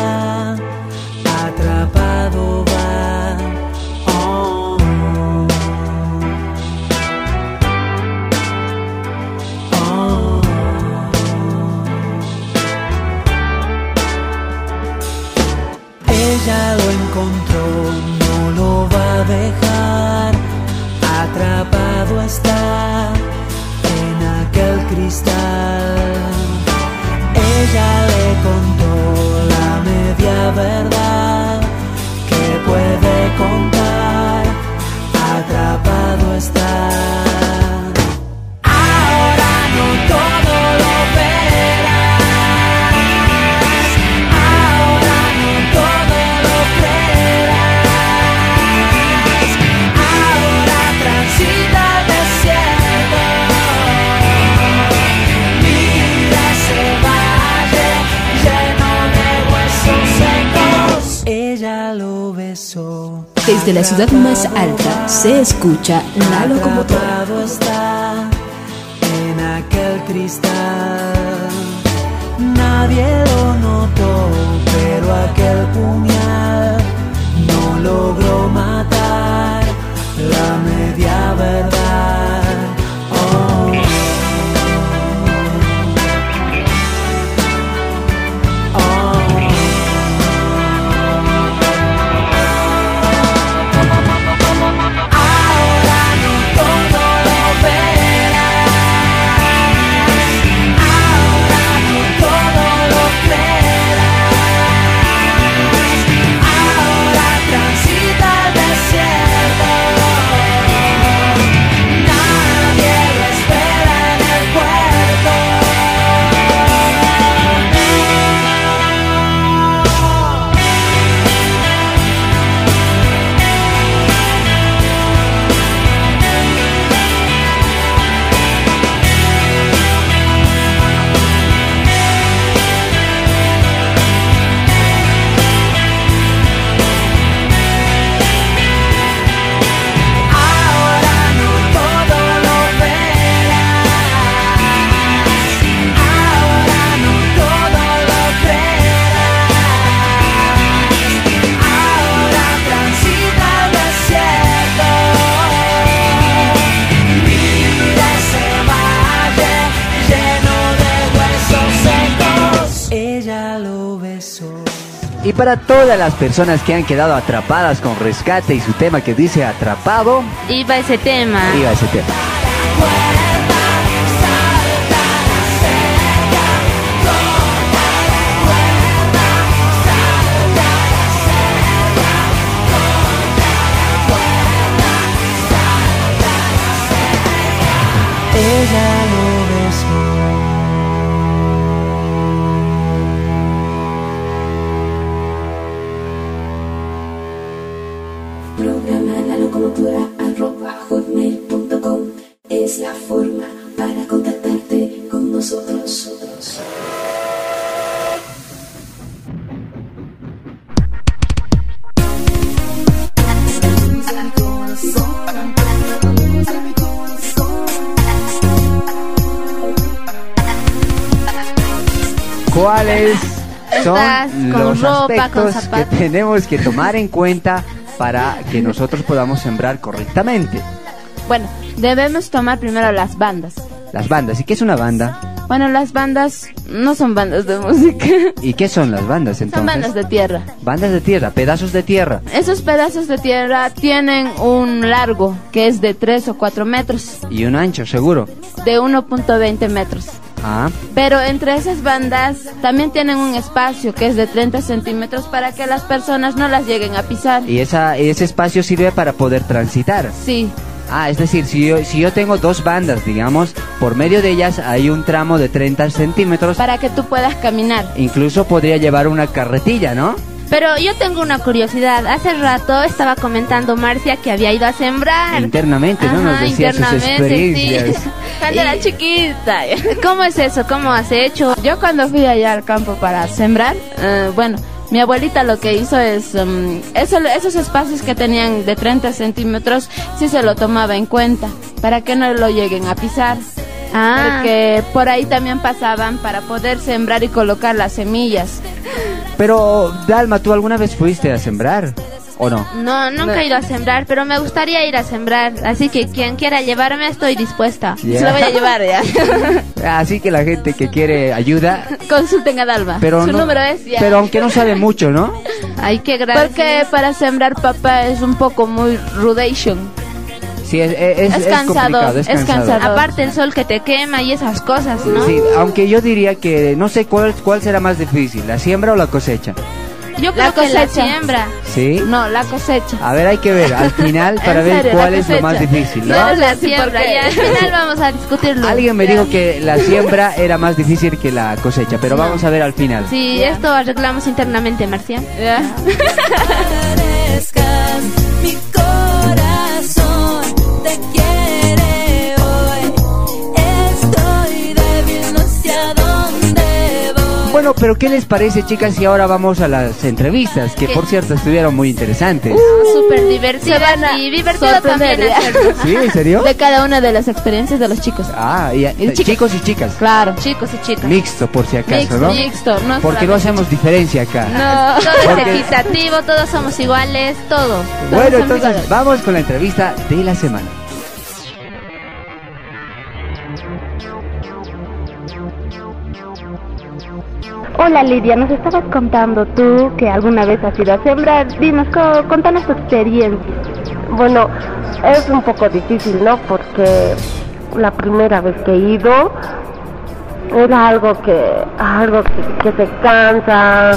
Desde 63.68 63.82
la 63.82 63.86
ciudad 63.86 64.12
más 64.14 64.46
alta 64.56 65.10
se 65.10 65.42
escucha 65.42 66.02
la 66.32 66.46
locomotora. 66.46 67.26
Está 67.44 68.30
en 69.02 69.40
aquel 69.42 70.02
cristal. 70.08 71.50
Nadie 72.40 73.06
lo 73.26 73.56
notó, 73.56 74.30
pero 74.74 75.14
aquel 75.14 75.66
puñal 75.74 76.78
no 77.46 77.80
logró 77.82 78.48
matar 78.48 79.66
la 80.18 80.58
media 80.64 81.34
verdad. 81.34 81.87
Para 165.38 165.56
todas 165.58 165.98
las 165.98 166.16
personas 166.16 166.62
que 166.64 166.74
han 166.74 166.84
quedado 166.84 167.14
atrapadas 167.16 167.80
con 167.80 167.98
rescate 168.00 168.56
y 168.56 168.60
su 168.60 168.74
tema 168.74 169.02
que 169.02 169.14
dice 169.14 169.46
atrapado, 169.46 170.24
Iba 170.50 170.78
ese 170.80 170.98
tema. 170.98 171.52
diga 171.54 171.72
ese 171.72 171.86
tema. 171.88 173.17
¿Cuáles 222.88 223.20
son 223.84 224.52
con 224.52 224.64
los 224.64 224.82
ropa, 224.82 225.30
con 225.30 225.48
aspectos 225.48 225.90
que 225.90 225.96
tenemos 226.10 226.48
que 226.48 226.58
tomar 226.58 226.96
en 226.96 227.10
cuenta 227.10 227.64
para 227.98 228.38
que 228.50 228.62
nosotros 228.62 229.02
podamos 229.04 229.42
sembrar 229.42 229.82
correctamente? 229.82 230.62
Bueno, 231.28 231.48
debemos 231.76 232.30
tomar 232.30 232.60
primero 232.60 232.90
las 232.94 233.18
bandas. 233.18 233.56
Las 233.92 234.08
bandas. 234.08 234.40
¿Y 234.40 234.46
qué 234.46 234.54
es 234.54 234.62
una 234.62 234.78
banda? 234.78 235.36
Bueno, 235.50 235.68
las 235.68 235.92
bandas 235.92 236.48
no 236.70 236.96
son 236.96 237.14
bandas 237.14 237.46
de 237.46 237.58
música, 237.60 238.06
¿Y 238.42 238.54
qué 238.54 238.70
son 238.70 238.92
las 238.92 239.06
bandas 239.06 239.42
entonces? 239.42 239.58
son 239.60 239.66
bandas 239.66 239.94
de 239.94 240.04
tierra. 240.06 240.42
Bandas 240.62 240.92
de 240.92 241.02
tierra, 241.02 241.32
pedazos 241.32 241.74
de 241.74 241.84
tierra. 241.84 242.22
Esos 242.34 242.62
pedazos 242.62 243.08
de 243.08 243.18
tierra 243.18 243.70
tienen 243.70 244.30
un 244.42 244.90
largo 244.90 245.36
que 245.52 245.68
es 245.68 245.82
de 245.82 245.94
3 245.94 246.30
o 246.30 246.38
4 246.38 246.66
metros, 246.66 247.20
Y 247.30 247.44
un 247.46 247.56
ancho, 247.58 247.86
seguro. 247.86 248.28
de 248.66 248.80
1.20 248.80 249.70
metros. 249.70 250.06
Ah, 250.44 250.70
Pero 250.94 251.20
entre 251.22 251.56
esas 251.56 251.82
bandas 251.84 252.38
también 252.62 252.92
tienen 252.92 253.18
un 253.18 253.36
espacio 253.36 253.94
que 253.94 254.08
es 254.08 254.16
de 254.16 254.28
30 254.28 254.62
centímetros 254.62 255.26
para 255.26 255.52
que 255.54 255.66
las 255.68 255.82
personas 255.84 256.36
no 256.36 256.48
las 256.48 256.66
lleguen 256.68 256.96
a 256.96 257.04
pisar. 257.04 257.44
y 257.50 257.60
esa, 257.60 257.98
ese 257.98 258.24
espacio 258.26 258.62
sirve 258.64 258.92
para 258.92 259.14
poder 259.14 259.44
transitar. 259.44 260.12
Sí, 260.26 260.50
Ah, 260.90 261.10
es 261.10 261.18
decir, 261.18 261.46
si 261.46 261.68
yo, 261.68 261.84
si 261.84 262.00
yo 262.00 262.14
tengo 262.14 262.38
dos 262.38 262.64
bandas, 262.64 263.04
digamos, 263.04 263.54
por 263.78 263.96
medio 263.96 264.22
de 264.22 264.30
ellas 264.30 264.58
hay 264.60 264.90
un 264.90 265.04
tramo 265.04 265.38
de 265.38 265.50
30 265.50 265.90
centímetros. 265.90 266.56
Para 266.56 266.78
que 266.78 266.90
tú 266.90 267.04
puedas 267.04 267.36
caminar. 267.36 267.92
Incluso 267.98 268.46
podría 268.46 268.78
llevar 268.78 269.10
una 269.10 269.28
carretilla, 269.28 269.94
¿no? 269.96 270.16
Pero 270.50 270.78
yo 270.78 270.96
tengo 270.96 271.22
una 271.22 271.40
curiosidad. 271.40 272.06
Hace 272.08 272.34
rato 272.36 272.82
estaba 272.84 273.16
comentando 273.16 273.76
Marcia 273.76 274.16
que 274.18 274.32
había 274.32 274.54
ido 274.54 274.66
a 274.66 274.72
sembrar. 274.74 275.42
Internamente, 275.44 276.06
¿no? 276.08 276.22
Nos 276.22 276.40
decía 276.40 276.72
sus 276.72 276.80
internamente, 276.82 277.30
sí. 277.30 277.36
experiencias. 277.76 278.04
Cuando 278.40 278.62
era 278.62 278.80
chiquita. 278.80 279.62
¿Cómo 280.04 280.24
es 280.24 280.38
eso? 280.40 280.66
¿Cómo 280.68 280.92
has 280.92 281.12
hecho? 281.12 281.54
Yo 281.64 281.80
cuando 281.80 282.08
fui 282.08 282.26
allá 282.26 282.54
al 282.54 282.64
campo 282.64 282.96
para 282.96 283.28
sembrar, 283.28 283.76
eh, 283.98 284.32
bueno, 284.36 284.58
mi 284.90 285.00
abuelita 285.02 285.44
lo 285.44 285.60
que 285.60 285.74
hizo 285.74 286.00
es, 286.00 286.34
um, 286.36 286.80
eso- 286.94 287.18
esos 287.18 287.56
espacios 287.56 288.02
que 288.02 288.16
tenían 288.16 288.66
de 288.66 288.76
30 288.78 289.12
centímetros, 289.12 289.90
sí 290.18 290.30
se 290.30 290.44
lo 290.44 290.56
tomaba 290.56 290.96
en 290.96 291.08
cuenta, 291.08 291.50
para 291.82 292.02
que 292.02 292.16
no 292.16 292.32
lo 292.34 292.50
lleguen 292.50 292.86
a 292.88 292.96
pisar. 292.96 293.38
Ah. 293.94 294.38
Porque 294.38 294.84
por 294.94 295.10
ahí 295.10 295.26
también 295.26 295.60
pasaban 295.60 296.18
para 296.20 296.42
poder 296.42 296.80
sembrar 296.80 297.24
y 297.24 297.28
colocar 297.30 297.76
las 297.76 297.94
semillas. 297.94 298.62
Pero, 299.38 299.92
Dalma, 300.08 300.40
¿tú 300.40 300.52
alguna 300.54 300.78
vez 300.78 300.96
fuiste 300.96 301.32
a 301.32 301.38
sembrar? 301.38 301.94
¿O 302.40 302.52
no? 302.52 302.68
No, 302.76 303.10
nunca 303.10 303.42
he 303.42 303.48
ido 303.48 303.56
a 303.58 303.64
sembrar, 303.64 304.06
pero 304.06 304.24
me 304.24 304.38
gustaría 304.38 304.86
ir 304.86 304.96
a 304.96 305.04
sembrar. 305.04 305.54
Así 305.66 305.90
que 305.90 306.08
quien 306.08 306.36
quiera 306.36 306.62
llevarme, 306.62 307.08
estoy 307.08 307.36
dispuesta. 307.36 307.96
Ya. 308.04 308.20
Se 308.20 308.26
lo 308.26 308.32
voy 308.32 308.42
a 308.44 308.50
llevar 308.52 308.82
ya. 308.86 309.02
Así 310.00 310.20
que 310.20 310.30
la 310.30 310.44
gente 310.44 310.74
que 310.74 310.90
quiere 310.90 311.34
ayuda, 311.34 311.88
Consulten 312.08 312.60
a 312.60 312.66
Dalma. 312.66 312.98
pero 313.02 313.26
Su 313.26 313.32
no- 313.32 313.40
número 313.40 313.62
es 313.62 313.86
ya. 313.86 314.00
Pero 314.00 314.18
aunque 314.20 314.40
no 314.40 314.52
sabe 314.52 314.76
mucho, 314.76 315.10
¿no? 315.10 315.34
Ay, 315.82 316.00
qué 316.00 316.18
gracia. 316.18 316.44
Porque 316.44 316.86
para 316.92 317.14
sembrar 317.16 317.56
papa 317.60 318.06
es 318.06 318.22
un 318.22 318.36
poco 318.36 318.68
muy 318.68 318.98
rudation. 319.16 319.90
Sí, 320.68 320.82
es, 320.82 320.92
es, 320.92 321.20
es- 321.20 321.34
Es 321.34 321.40
es 321.42 321.48
cansado, 321.48 321.74
complicado, 321.82 322.20
es 322.20 322.28
es 322.28 322.36
cansado. 322.46 322.68
cansado. 322.70 322.94
Aparte 322.94 323.24
el 323.24 323.34
sol 323.34 323.54
que 323.54 323.64
te 323.66 323.80
quema 323.82 324.22
y 324.22 324.34
esas 324.34 324.62
cosas, 324.62 325.06
¿no? 325.06 325.26
Sí, 325.26 325.40
aunque 325.58 325.88
yo 325.88 326.02
diría 326.02 326.36
que 326.36 326.76
no 326.76 326.90
sé 326.90 327.06
cuál, 327.06 327.34
cuál 327.44 327.62
será 327.62 327.80
más 327.80 327.98
difícil, 327.98 328.46
la 328.48 328.60
siembra 328.60 328.92
o 328.92 328.96
la 328.96 329.08
cosecha. 329.08 329.54
Yo 330.20 330.34
creo 330.34 330.46
La 330.46 330.52
que 330.52 330.70
la 330.70 330.88
siembra. 330.88 331.48
¿Sí? 331.76 332.02
No, 332.04 332.28
la 332.28 332.44
cosecha. 332.44 332.98
A 333.04 333.14
ver, 333.14 333.28
hay 333.28 333.38
que 333.38 333.54
ver 333.54 333.72
al 333.72 333.92
final 333.92 334.42
para 334.46 334.64
ver 334.64 334.82
serio, 334.82 334.98
cuál 334.98 335.14
es 335.14 335.30
lo 335.30 335.42
más 335.42 335.60
difícil, 335.60 336.08
¿no? 336.08 336.16
No 336.16 336.30
es 336.30 336.40
la 336.40 336.56
siembra, 336.56 336.86
porque- 337.02 337.14
ya 337.14 337.26
al 337.28 337.32
final 337.32 337.72
vamos 337.72 338.00
a 338.02 338.12
discutirlo. 338.12 338.68
Alguien 338.74 338.96
me 338.98 339.06
dijo 339.06 339.30
que 339.30 339.60
la 339.62 339.78
siembra 339.78 340.34
era 340.36 340.58
más 340.58 340.76
difícil 340.76 341.20
que 341.20 341.32
la 341.32 341.56
cosecha, 341.62 342.00
pero 342.02 342.18
vamos 342.18 342.44
a 342.44 342.50
ver 342.50 342.64
al 342.64 342.74
final. 342.74 343.06
Sí, 343.12 343.44
esto 343.44 343.72
arreglamos 343.72 344.26
internamente, 344.26 344.88
Marcia. 344.88 345.22
Mi 348.42 348.58
Bueno, 357.58 357.74
pero 357.74 357.96
¿qué 357.96 358.08
les 358.08 358.26
parece, 358.26 358.64
chicas, 358.64 358.94
si 358.94 359.06
ahora 359.06 359.26
vamos 359.26 359.62
a 359.62 359.68
las 359.68 360.04
entrevistas, 360.04 360.74
que 360.76 360.86
¿Qué? 360.86 360.94
por 360.94 361.08
cierto 361.08 361.34
estuvieron 361.34 361.76
muy 361.76 361.90
interesantes? 361.90 362.56
Súper 362.94 363.28
divertida 363.28 363.74
Se 363.74 363.82
van 363.82 364.04
a 364.06 364.18
y 364.20 364.30
divertido 364.30 364.80
también 364.80 365.24
hacerlo. 365.24 365.74
¿Sí? 365.84 365.96
¿En 365.96 366.12
serio? 366.12 366.44
De 366.44 366.56
cada 366.56 366.86
una 366.86 367.02
de 367.02 367.12
las 367.12 367.28
experiencias 367.28 367.80
de 367.80 367.88
los 367.88 368.00
chicos. 368.00 368.28
Ah, 368.36 368.74
y, 368.76 368.86
y 368.86 368.94
chicas. 369.14 369.26
chicos 369.26 369.56
y 369.56 369.60
chicas. 369.62 369.96
Claro. 369.98 370.36
Chicos 370.40 370.70
y 370.76 370.86
chicas. 370.86 371.06
Mixto, 371.06 371.48
por 371.48 371.66
si 371.66 371.78
acaso, 371.78 371.98
Mixto, 371.98 372.18
¿no? 372.20 372.34
mixto. 372.34 372.80
No 372.88 373.00
Porque 373.02 373.26
no 373.26 373.34
hacemos 373.34 373.68
diferencia 373.72 374.22
acá. 374.22 374.46
No. 374.54 375.04
Todo 375.24 375.38
es 375.38 375.48
equitativo, 375.48 376.18
todos 376.28 376.48
somos 376.50 376.80
iguales, 376.80 377.36
todo. 377.50 377.82
Bueno, 378.12 378.38
entonces 378.38 378.70
iguales. 378.70 378.90
vamos 378.90 379.20
con 379.22 379.34
la 379.34 379.40
entrevista 379.40 379.96
de 380.10 380.18
la 380.18 380.36
semana. 380.36 380.68
Hola 387.78 388.04
Lidia, 388.04 388.36
nos 388.36 388.50
estabas 388.50 388.84
contando 388.92 389.46
tú 389.48 389.92
que 389.98 390.10
alguna 390.10 390.46
vez 390.46 390.64
has 390.64 390.78
ido 390.80 390.94
a 390.94 391.04
sembrar. 391.04 391.48
Dinos, 391.60 391.88
co- 391.94 392.28
contanos 392.28 392.64
tu 392.66 392.72
experiencia. 392.74 393.40
Bueno, 394.12 394.48
es 395.06 395.30
un 395.30 395.42
poco 395.44 395.70
difícil, 395.70 396.24
¿no? 396.24 396.38
Porque 396.48 397.14
la 397.76 397.92
primera 397.92 398.42
vez 398.42 398.56
que 398.64 398.72
he 398.72 398.78
ido 398.78 399.32
era 400.56 400.88
algo 400.88 401.14
que 401.22 401.40
algo 401.78 402.24
que, 402.24 402.64
que 402.64 402.72
te 402.72 402.90
cansa. 403.04 403.92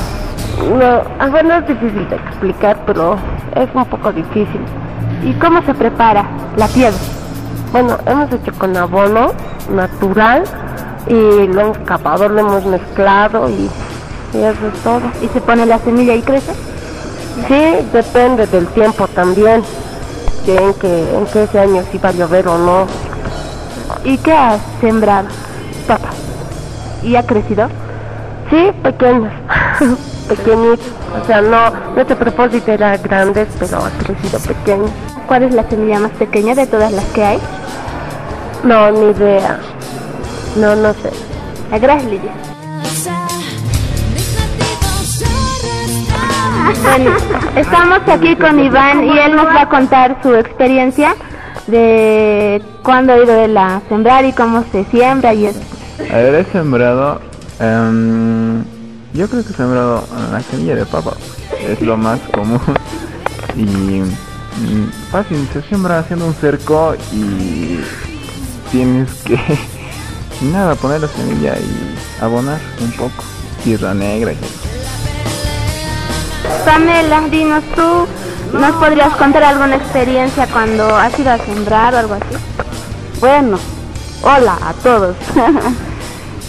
No, 0.79 1.01
ah, 1.19 1.29
bueno, 1.31 1.55
es 1.55 1.67
difícil 1.69 2.09
de 2.11 2.17
explicar, 2.17 2.77
pero 2.87 3.17
es 3.57 3.69
un 3.75 3.85
poco 3.87 4.13
difícil. 4.13 4.61
¿Y 5.25 5.33
cómo 5.35 5.63
se 5.63 5.73
prepara 5.75 6.25
la 6.57 6.67
piedra? 6.69 6.99
Bueno, 7.73 7.97
hemos 8.07 8.31
hecho 8.33 8.53
con 8.59 8.77
abono 8.77 9.29
natural 9.75 10.43
y 11.07 11.47
lo 11.47 11.61
hemos 11.61 11.79
capado, 11.79 12.29
lo 12.29 12.41
hemos 12.41 12.65
mezclado 12.67 13.49
y, 13.49 13.71
y 14.35 14.43
eso 14.43 14.67
es 14.67 14.83
todo. 14.83 15.03
¿Y 15.23 15.29
se 15.29 15.41
pone 15.41 15.67
la 15.67 15.79
semilla 15.79 16.15
y 16.15 16.23
crece? 16.23 16.53
Sí, 17.49 17.87
depende 17.93 18.47
del 18.47 18.67
tiempo 18.69 19.07
también, 19.09 19.63
que 20.45 20.57
en 20.57 20.75
que 20.75 21.17
en 21.17 21.27
que 21.27 21.45
ese 21.45 21.59
año 21.59 21.83
si 21.91 21.99
va 21.99 22.11
a 22.11 22.13
llover 22.13 22.49
o 22.49 22.59
no. 22.59 22.87
¿Y 24.05 24.19
qué 24.19 24.33
has 24.33 24.61
sembrado? 24.81 25.29
Papa. 25.87 26.11
¿Y 27.03 27.17
ha 27.17 27.25
crecido? 27.25 27.69
Sí, 28.51 28.71
pequeños, 28.83 29.33
pequeñitos. 30.29 30.87
O 31.23 31.27
sea, 31.27 31.41
no, 31.41 31.71
nuestro 31.95 32.17
propósito 32.17 32.73
era 32.73 32.97
grandes, 32.97 33.49
pero 33.59 33.79
ha 33.79 33.91
crecido 33.91 34.39
pequeño. 34.41 34.87
¿Cuál 35.27 35.45
es 35.45 35.55
la 35.55 35.69
semilla 35.69 36.01
más 36.01 36.13
pequeña 36.13 36.55
de 36.55 36.67
todas 36.67 36.93
las 36.93 37.05
que 37.07 37.25
hay? 37.25 37.39
No, 38.65 38.91
ni 38.91 39.11
idea. 39.11 39.59
No, 40.57 40.75
no 40.77 40.93
sé. 40.95 41.11
Gracias, 41.81 42.11
Lidia. 42.11 42.33
Bueno, 46.83 47.11
estamos 47.57 48.01
aquí 48.07 48.37
con 48.37 48.59
Iván 48.59 49.05
y 49.05 49.19
él 49.19 49.37
nos 49.37 49.47
va 49.47 49.63
a 49.63 49.69
contar 49.69 50.19
su 50.23 50.35
experiencia 50.35 51.15
de 51.67 52.63
cuándo 52.83 53.13
ha 53.13 53.19
ido 53.19 53.35
él 53.35 53.57
a 53.57 53.81
sembrar 53.89 54.25
y 54.25 54.33
cómo 54.33 54.65
se 54.73 54.85
siembra 54.87 55.35
y 55.35 55.47
eso. 55.47 55.61
A 56.13 56.17
ver, 56.17 56.35
he 56.35 56.45
sembrado. 56.53 57.21
em, 57.59 58.63
yo 59.13 59.29
creo 59.29 59.45
que 59.45 59.53
he 59.53 59.57
sembrado 59.57 60.05
la 60.33 60.41
semilla 60.41 60.75
de 60.77 60.87
papa. 60.87 61.13
Es 61.69 61.81
lo 61.81 61.97
más 61.97 62.21
común. 62.33 62.61
Y. 63.57 63.65
mm, 63.65 64.91
fácil, 65.11 65.49
se 65.53 65.63
siembra 65.63 65.99
haciendo 65.99 66.27
un 66.27 66.35
cerco 66.35 66.95
y. 67.13 67.81
Tienes 68.71 69.11
que. 69.25 69.39
Nada, 70.41 70.75
poner 70.75 71.03
la 71.03 71.09
semilla 71.09 71.55
y 71.59 72.23
abonar 72.23 72.59
un 72.81 72.91
poco. 72.93 73.25
Tierra 73.63 73.93
negra. 73.93 74.33
Pamela, 76.65 77.21
dinos 77.31 77.63
tú, 77.77 78.07
¿nos 78.57 78.73
podrías 78.77 79.15
contar 79.17 79.43
alguna 79.43 79.77
experiencia 79.77 80.47
cuando 80.47 80.97
has 80.97 81.19
ido 81.19 81.31
a 81.31 81.39
sembrar 81.39 81.95
o 81.95 81.99
algo 81.99 82.15
así? 82.15 82.37
Bueno, 83.21 83.59
hola 84.23 84.59
a 84.63 84.73
todos. 84.75 85.17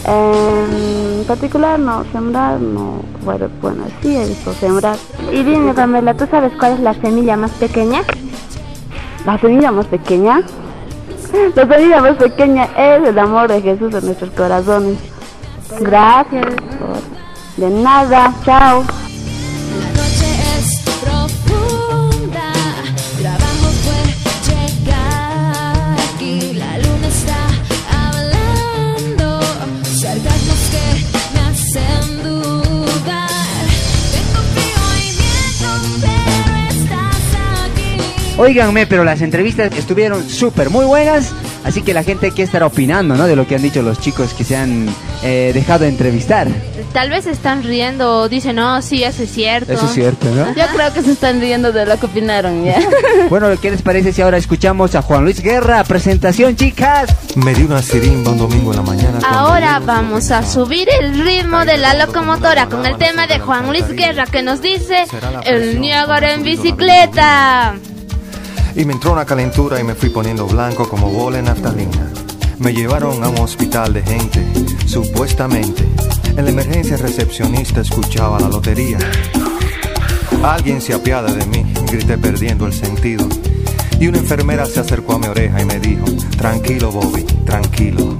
En 0.04 1.26
particular 1.28 1.78
no, 1.78 2.04
sembrar 2.12 2.60
no, 2.60 3.04
bueno, 3.24 3.50
bueno, 3.62 3.84
sí 4.02 4.18
he 4.18 4.28
visto 4.28 4.52
sembrar. 4.54 4.98
Y 5.32 5.44
dime 5.44 5.76
Pamela, 5.76 6.16
¿tú 6.16 6.26
sabes 6.32 6.52
cuál 6.58 6.74
es 6.74 6.80
la 6.80 6.96
semilla 6.96 7.38
más 7.38 7.52
pequeña? 7.52 8.02
La 9.26 9.38
semilla 9.38 9.72
más 9.72 9.86
pequeña. 9.86 10.42
La 11.32 11.68
semilla 11.68 12.02
más 12.02 12.18
pequeña 12.18 12.66
es 12.78 13.08
el 13.08 13.18
amor 13.18 13.48
de 13.48 13.62
Jesús 13.62 13.94
en 13.94 14.06
nuestros 14.06 14.32
corazones. 14.32 14.98
Gracias. 15.80 16.46
De 17.58 17.70
nada, 17.70 18.34
chao. 18.44 18.84
Óiganme, 38.42 38.88
pero 38.88 39.04
las 39.04 39.22
entrevistas 39.22 39.72
estuvieron 39.78 40.28
súper 40.28 40.72
muy 40.72 40.84
buenas, 40.84 41.32
así 41.64 41.84
que 41.84 41.94
la 41.94 42.02
gente 42.02 42.32
que 42.32 42.42
estará 42.42 42.66
opinando, 42.66 43.16
¿no? 43.16 43.28
De 43.28 43.36
lo 43.36 43.46
que 43.46 43.54
han 43.54 43.62
dicho 43.62 43.84
los 43.84 44.00
chicos 44.00 44.34
que 44.34 44.44
se 44.44 44.56
han 44.56 44.88
eh, 45.22 45.52
dejado 45.54 45.86
entrevistar. 45.86 46.48
Tal 46.92 47.12
vez 47.12 47.28
están 47.28 47.62
riendo 47.62 48.22
o 48.22 48.30
dicen, 48.30 48.56
no, 48.56 48.82
sí, 48.82 49.04
eso 49.04 49.22
es 49.22 49.32
cierto. 49.32 49.72
Eso 49.72 49.86
es 49.86 49.92
cierto, 49.94 50.26
¿no? 50.32 50.56
Yo 50.56 50.66
creo 50.74 50.92
que 50.92 51.04
se 51.04 51.12
están 51.12 51.40
riendo 51.40 51.72
de 51.72 51.86
lo 51.86 52.00
que 52.00 52.08
opinaron 52.08 52.66
ya. 52.66 52.80
Bueno, 53.30 53.48
¿qué 53.62 53.70
les 53.70 53.84
parece 53.84 54.12
si 54.12 54.24
ahora 54.24 54.38
escuchamos 54.38 54.96
a 54.96 55.04
Juan 55.04 55.24
Luis 55.24 55.42
Guerra? 55.42 55.84
Presentación, 55.84 56.56
chicas. 56.56 57.16
Me 57.36 57.54
dio 57.54 57.68
una 57.68 57.84
sirimba 57.84 58.32
un 58.32 58.40
domingo 58.40 58.72
en 58.72 58.78
la 58.78 58.84
mañana. 58.84 59.20
Ahora 59.24 59.80
vamos 59.86 60.32
a 60.32 60.44
subir 60.44 60.90
el 61.00 61.24
ritmo 61.24 61.64
de 61.64 61.78
la 61.78 61.94
locomotora 61.94 62.66
con 62.66 62.88
el 62.88 62.98
tema 62.98 63.28
de 63.28 63.38
Juan 63.38 63.68
Luis 63.68 63.88
Guerra 63.90 64.26
que 64.26 64.42
nos 64.42 64.62
dice 64.64 65.06
el 65.46 65.80
Niágara 65.80 66.34
en 66.34 66.42
bicicleta. 66.42 67.76
Y 68.76 68.86
me 68.86 68.94
entró 68.94 69.12
una 69.12 69.26
calentura 69.26 69.80
y 69.80 69.84
me 69.84 69.96
fui 69.96 70.10
poniendo 70.10 70.48
blanco 70.48 70.88
como 70.88 71.10
bola 71.10 71.40
en 71.40 71.46
naftalina. 71.46 72.12
Me 72.60 72.74
llevaron 72.74 73.24
a 73.24 73.30
un 73.30 73.40
hospital 73.40 73.94
de 73.94 74.02
gente, 74.02 74.46
supuestamente. 74.86 75.86
En 76.38 76.46
la 76.46 76.52
emergencia 76.52 76.96
recepcionista 76.96 77.82
escuchaba 77.82 78.40
la 78.40 78.48
lotería. 78.48 78.98
Alguien 80.44 80.80
se 80.80 80.94
apiada 80.94 81.34
de 81.34 81.46
mí, 81.48 81.66
grité 81.92 82.18
perdiendo 82.18 82.66
el 82.66 82.74
sentido. 82.74 83.28
Y 84.00 84.08
una 84.08 84.20
enfermera 84.20 84.66
se 84.66 84.80
acercó 84.80 85.14
a 85.14 85.20
mi 85.20 85.28
oreja 85.28 85.62
y 85.62 85.66
me 85.66 85.80
dijo, 85.80 86.06
tranquilo 86.38 86.92
Bobby, 86.92 87.24
tranquilo. 87.46 88.20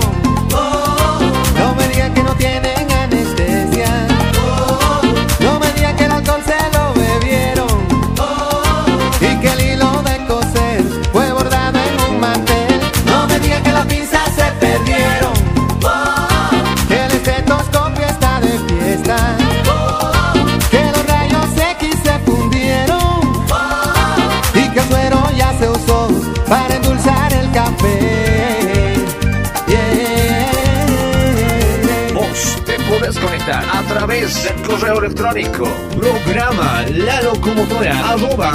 Electrónico. 35.03 35.67
Programa 35.99 36.85
la 36.89 37.21
locomotora 37.21 38.11
arroba 38.11 38.51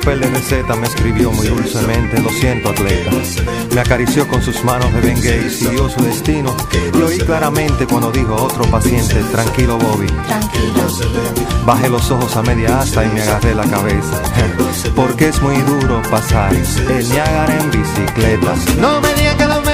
papel 0.00 0.20
de 0.20 0.28
receta 0.28 0.74
me 0.76 0.86
escribió 0.86 1.30
muy 1.30 1.46
dulcemente, 1.48 2.20
lo 2.20 2.30
siento, 2.30 2.70
atleta. 2.70 3.10
Me 3.74 3.80
acarició 3.80 4.26
con 4.26 4.40
sus 4.42 4.64
manos 4.64 4.92
de 4.94 5.00
bengue 5.00 5.46
y 5.46 5.50
siguió 5.50 5.88
su 5.90 6.02
destino. 6.02 6.56
Y 6.94 7.02
oí 7.02 7.18
claramente 7.18 7.86
cuando 7.86 8.10
dijo 8.10 8.34
a 8.34 8.42
otro 8.42 8.64
paciente, 8.70 9.16
tranquilo, 9.30 9.78
Bobby. 9.78 10.06
Bajé 11.66 11.88
los 11.88 12.10
ojos 12.10 12.34
a 12.36 12.42
media 12.42 12.80
asta 12.80 13.04
y 13.04 13.08
me 13.08 13.20
agarré 13.22 13.54
la 13.54 13.64
cabeza. 13.64 14.22
Porque 14.96 15.28
es 15.28 15.40
muy 15.42 15.56
duro 15.62 16.00
pasar 16.10 16.54
el 16.54 17.08
Niágara 17.08 17.58
en 17.60 17.70
bicicleta. 17.70 18.54
No 18.80 19.00
me 19.00 19.14
digan 19.14 19.36
que 19.36 19.46
los 19.46 19.56
médicos 19.64 19.69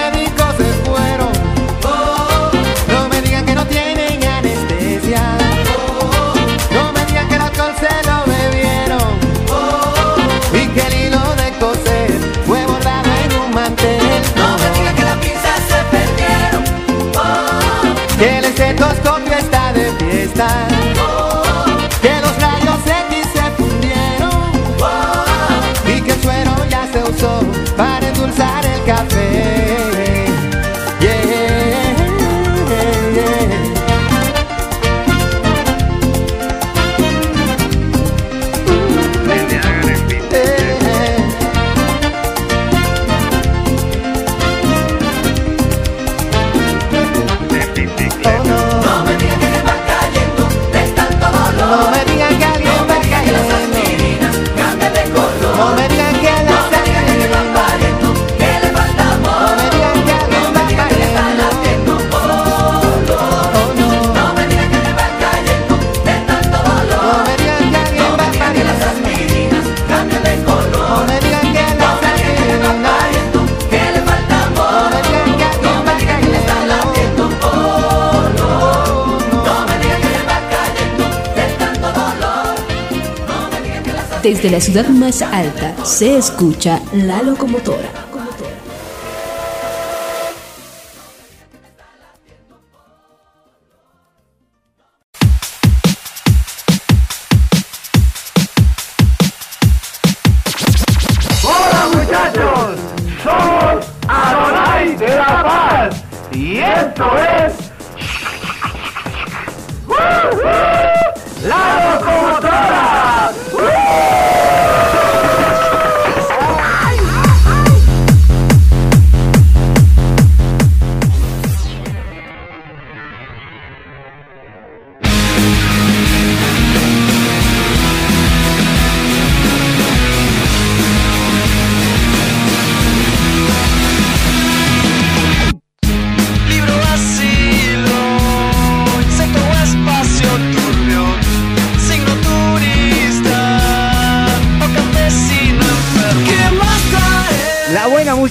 Desde 84.27 84.51
la 84.51 84.61
ciudad 84.61 84.89
más 84.89 85.23
alta 85.23 85.85
se 85.85 86.19
escucha 86.19 86.83
la 86.93 87.23
locomotora. 87.23 88.06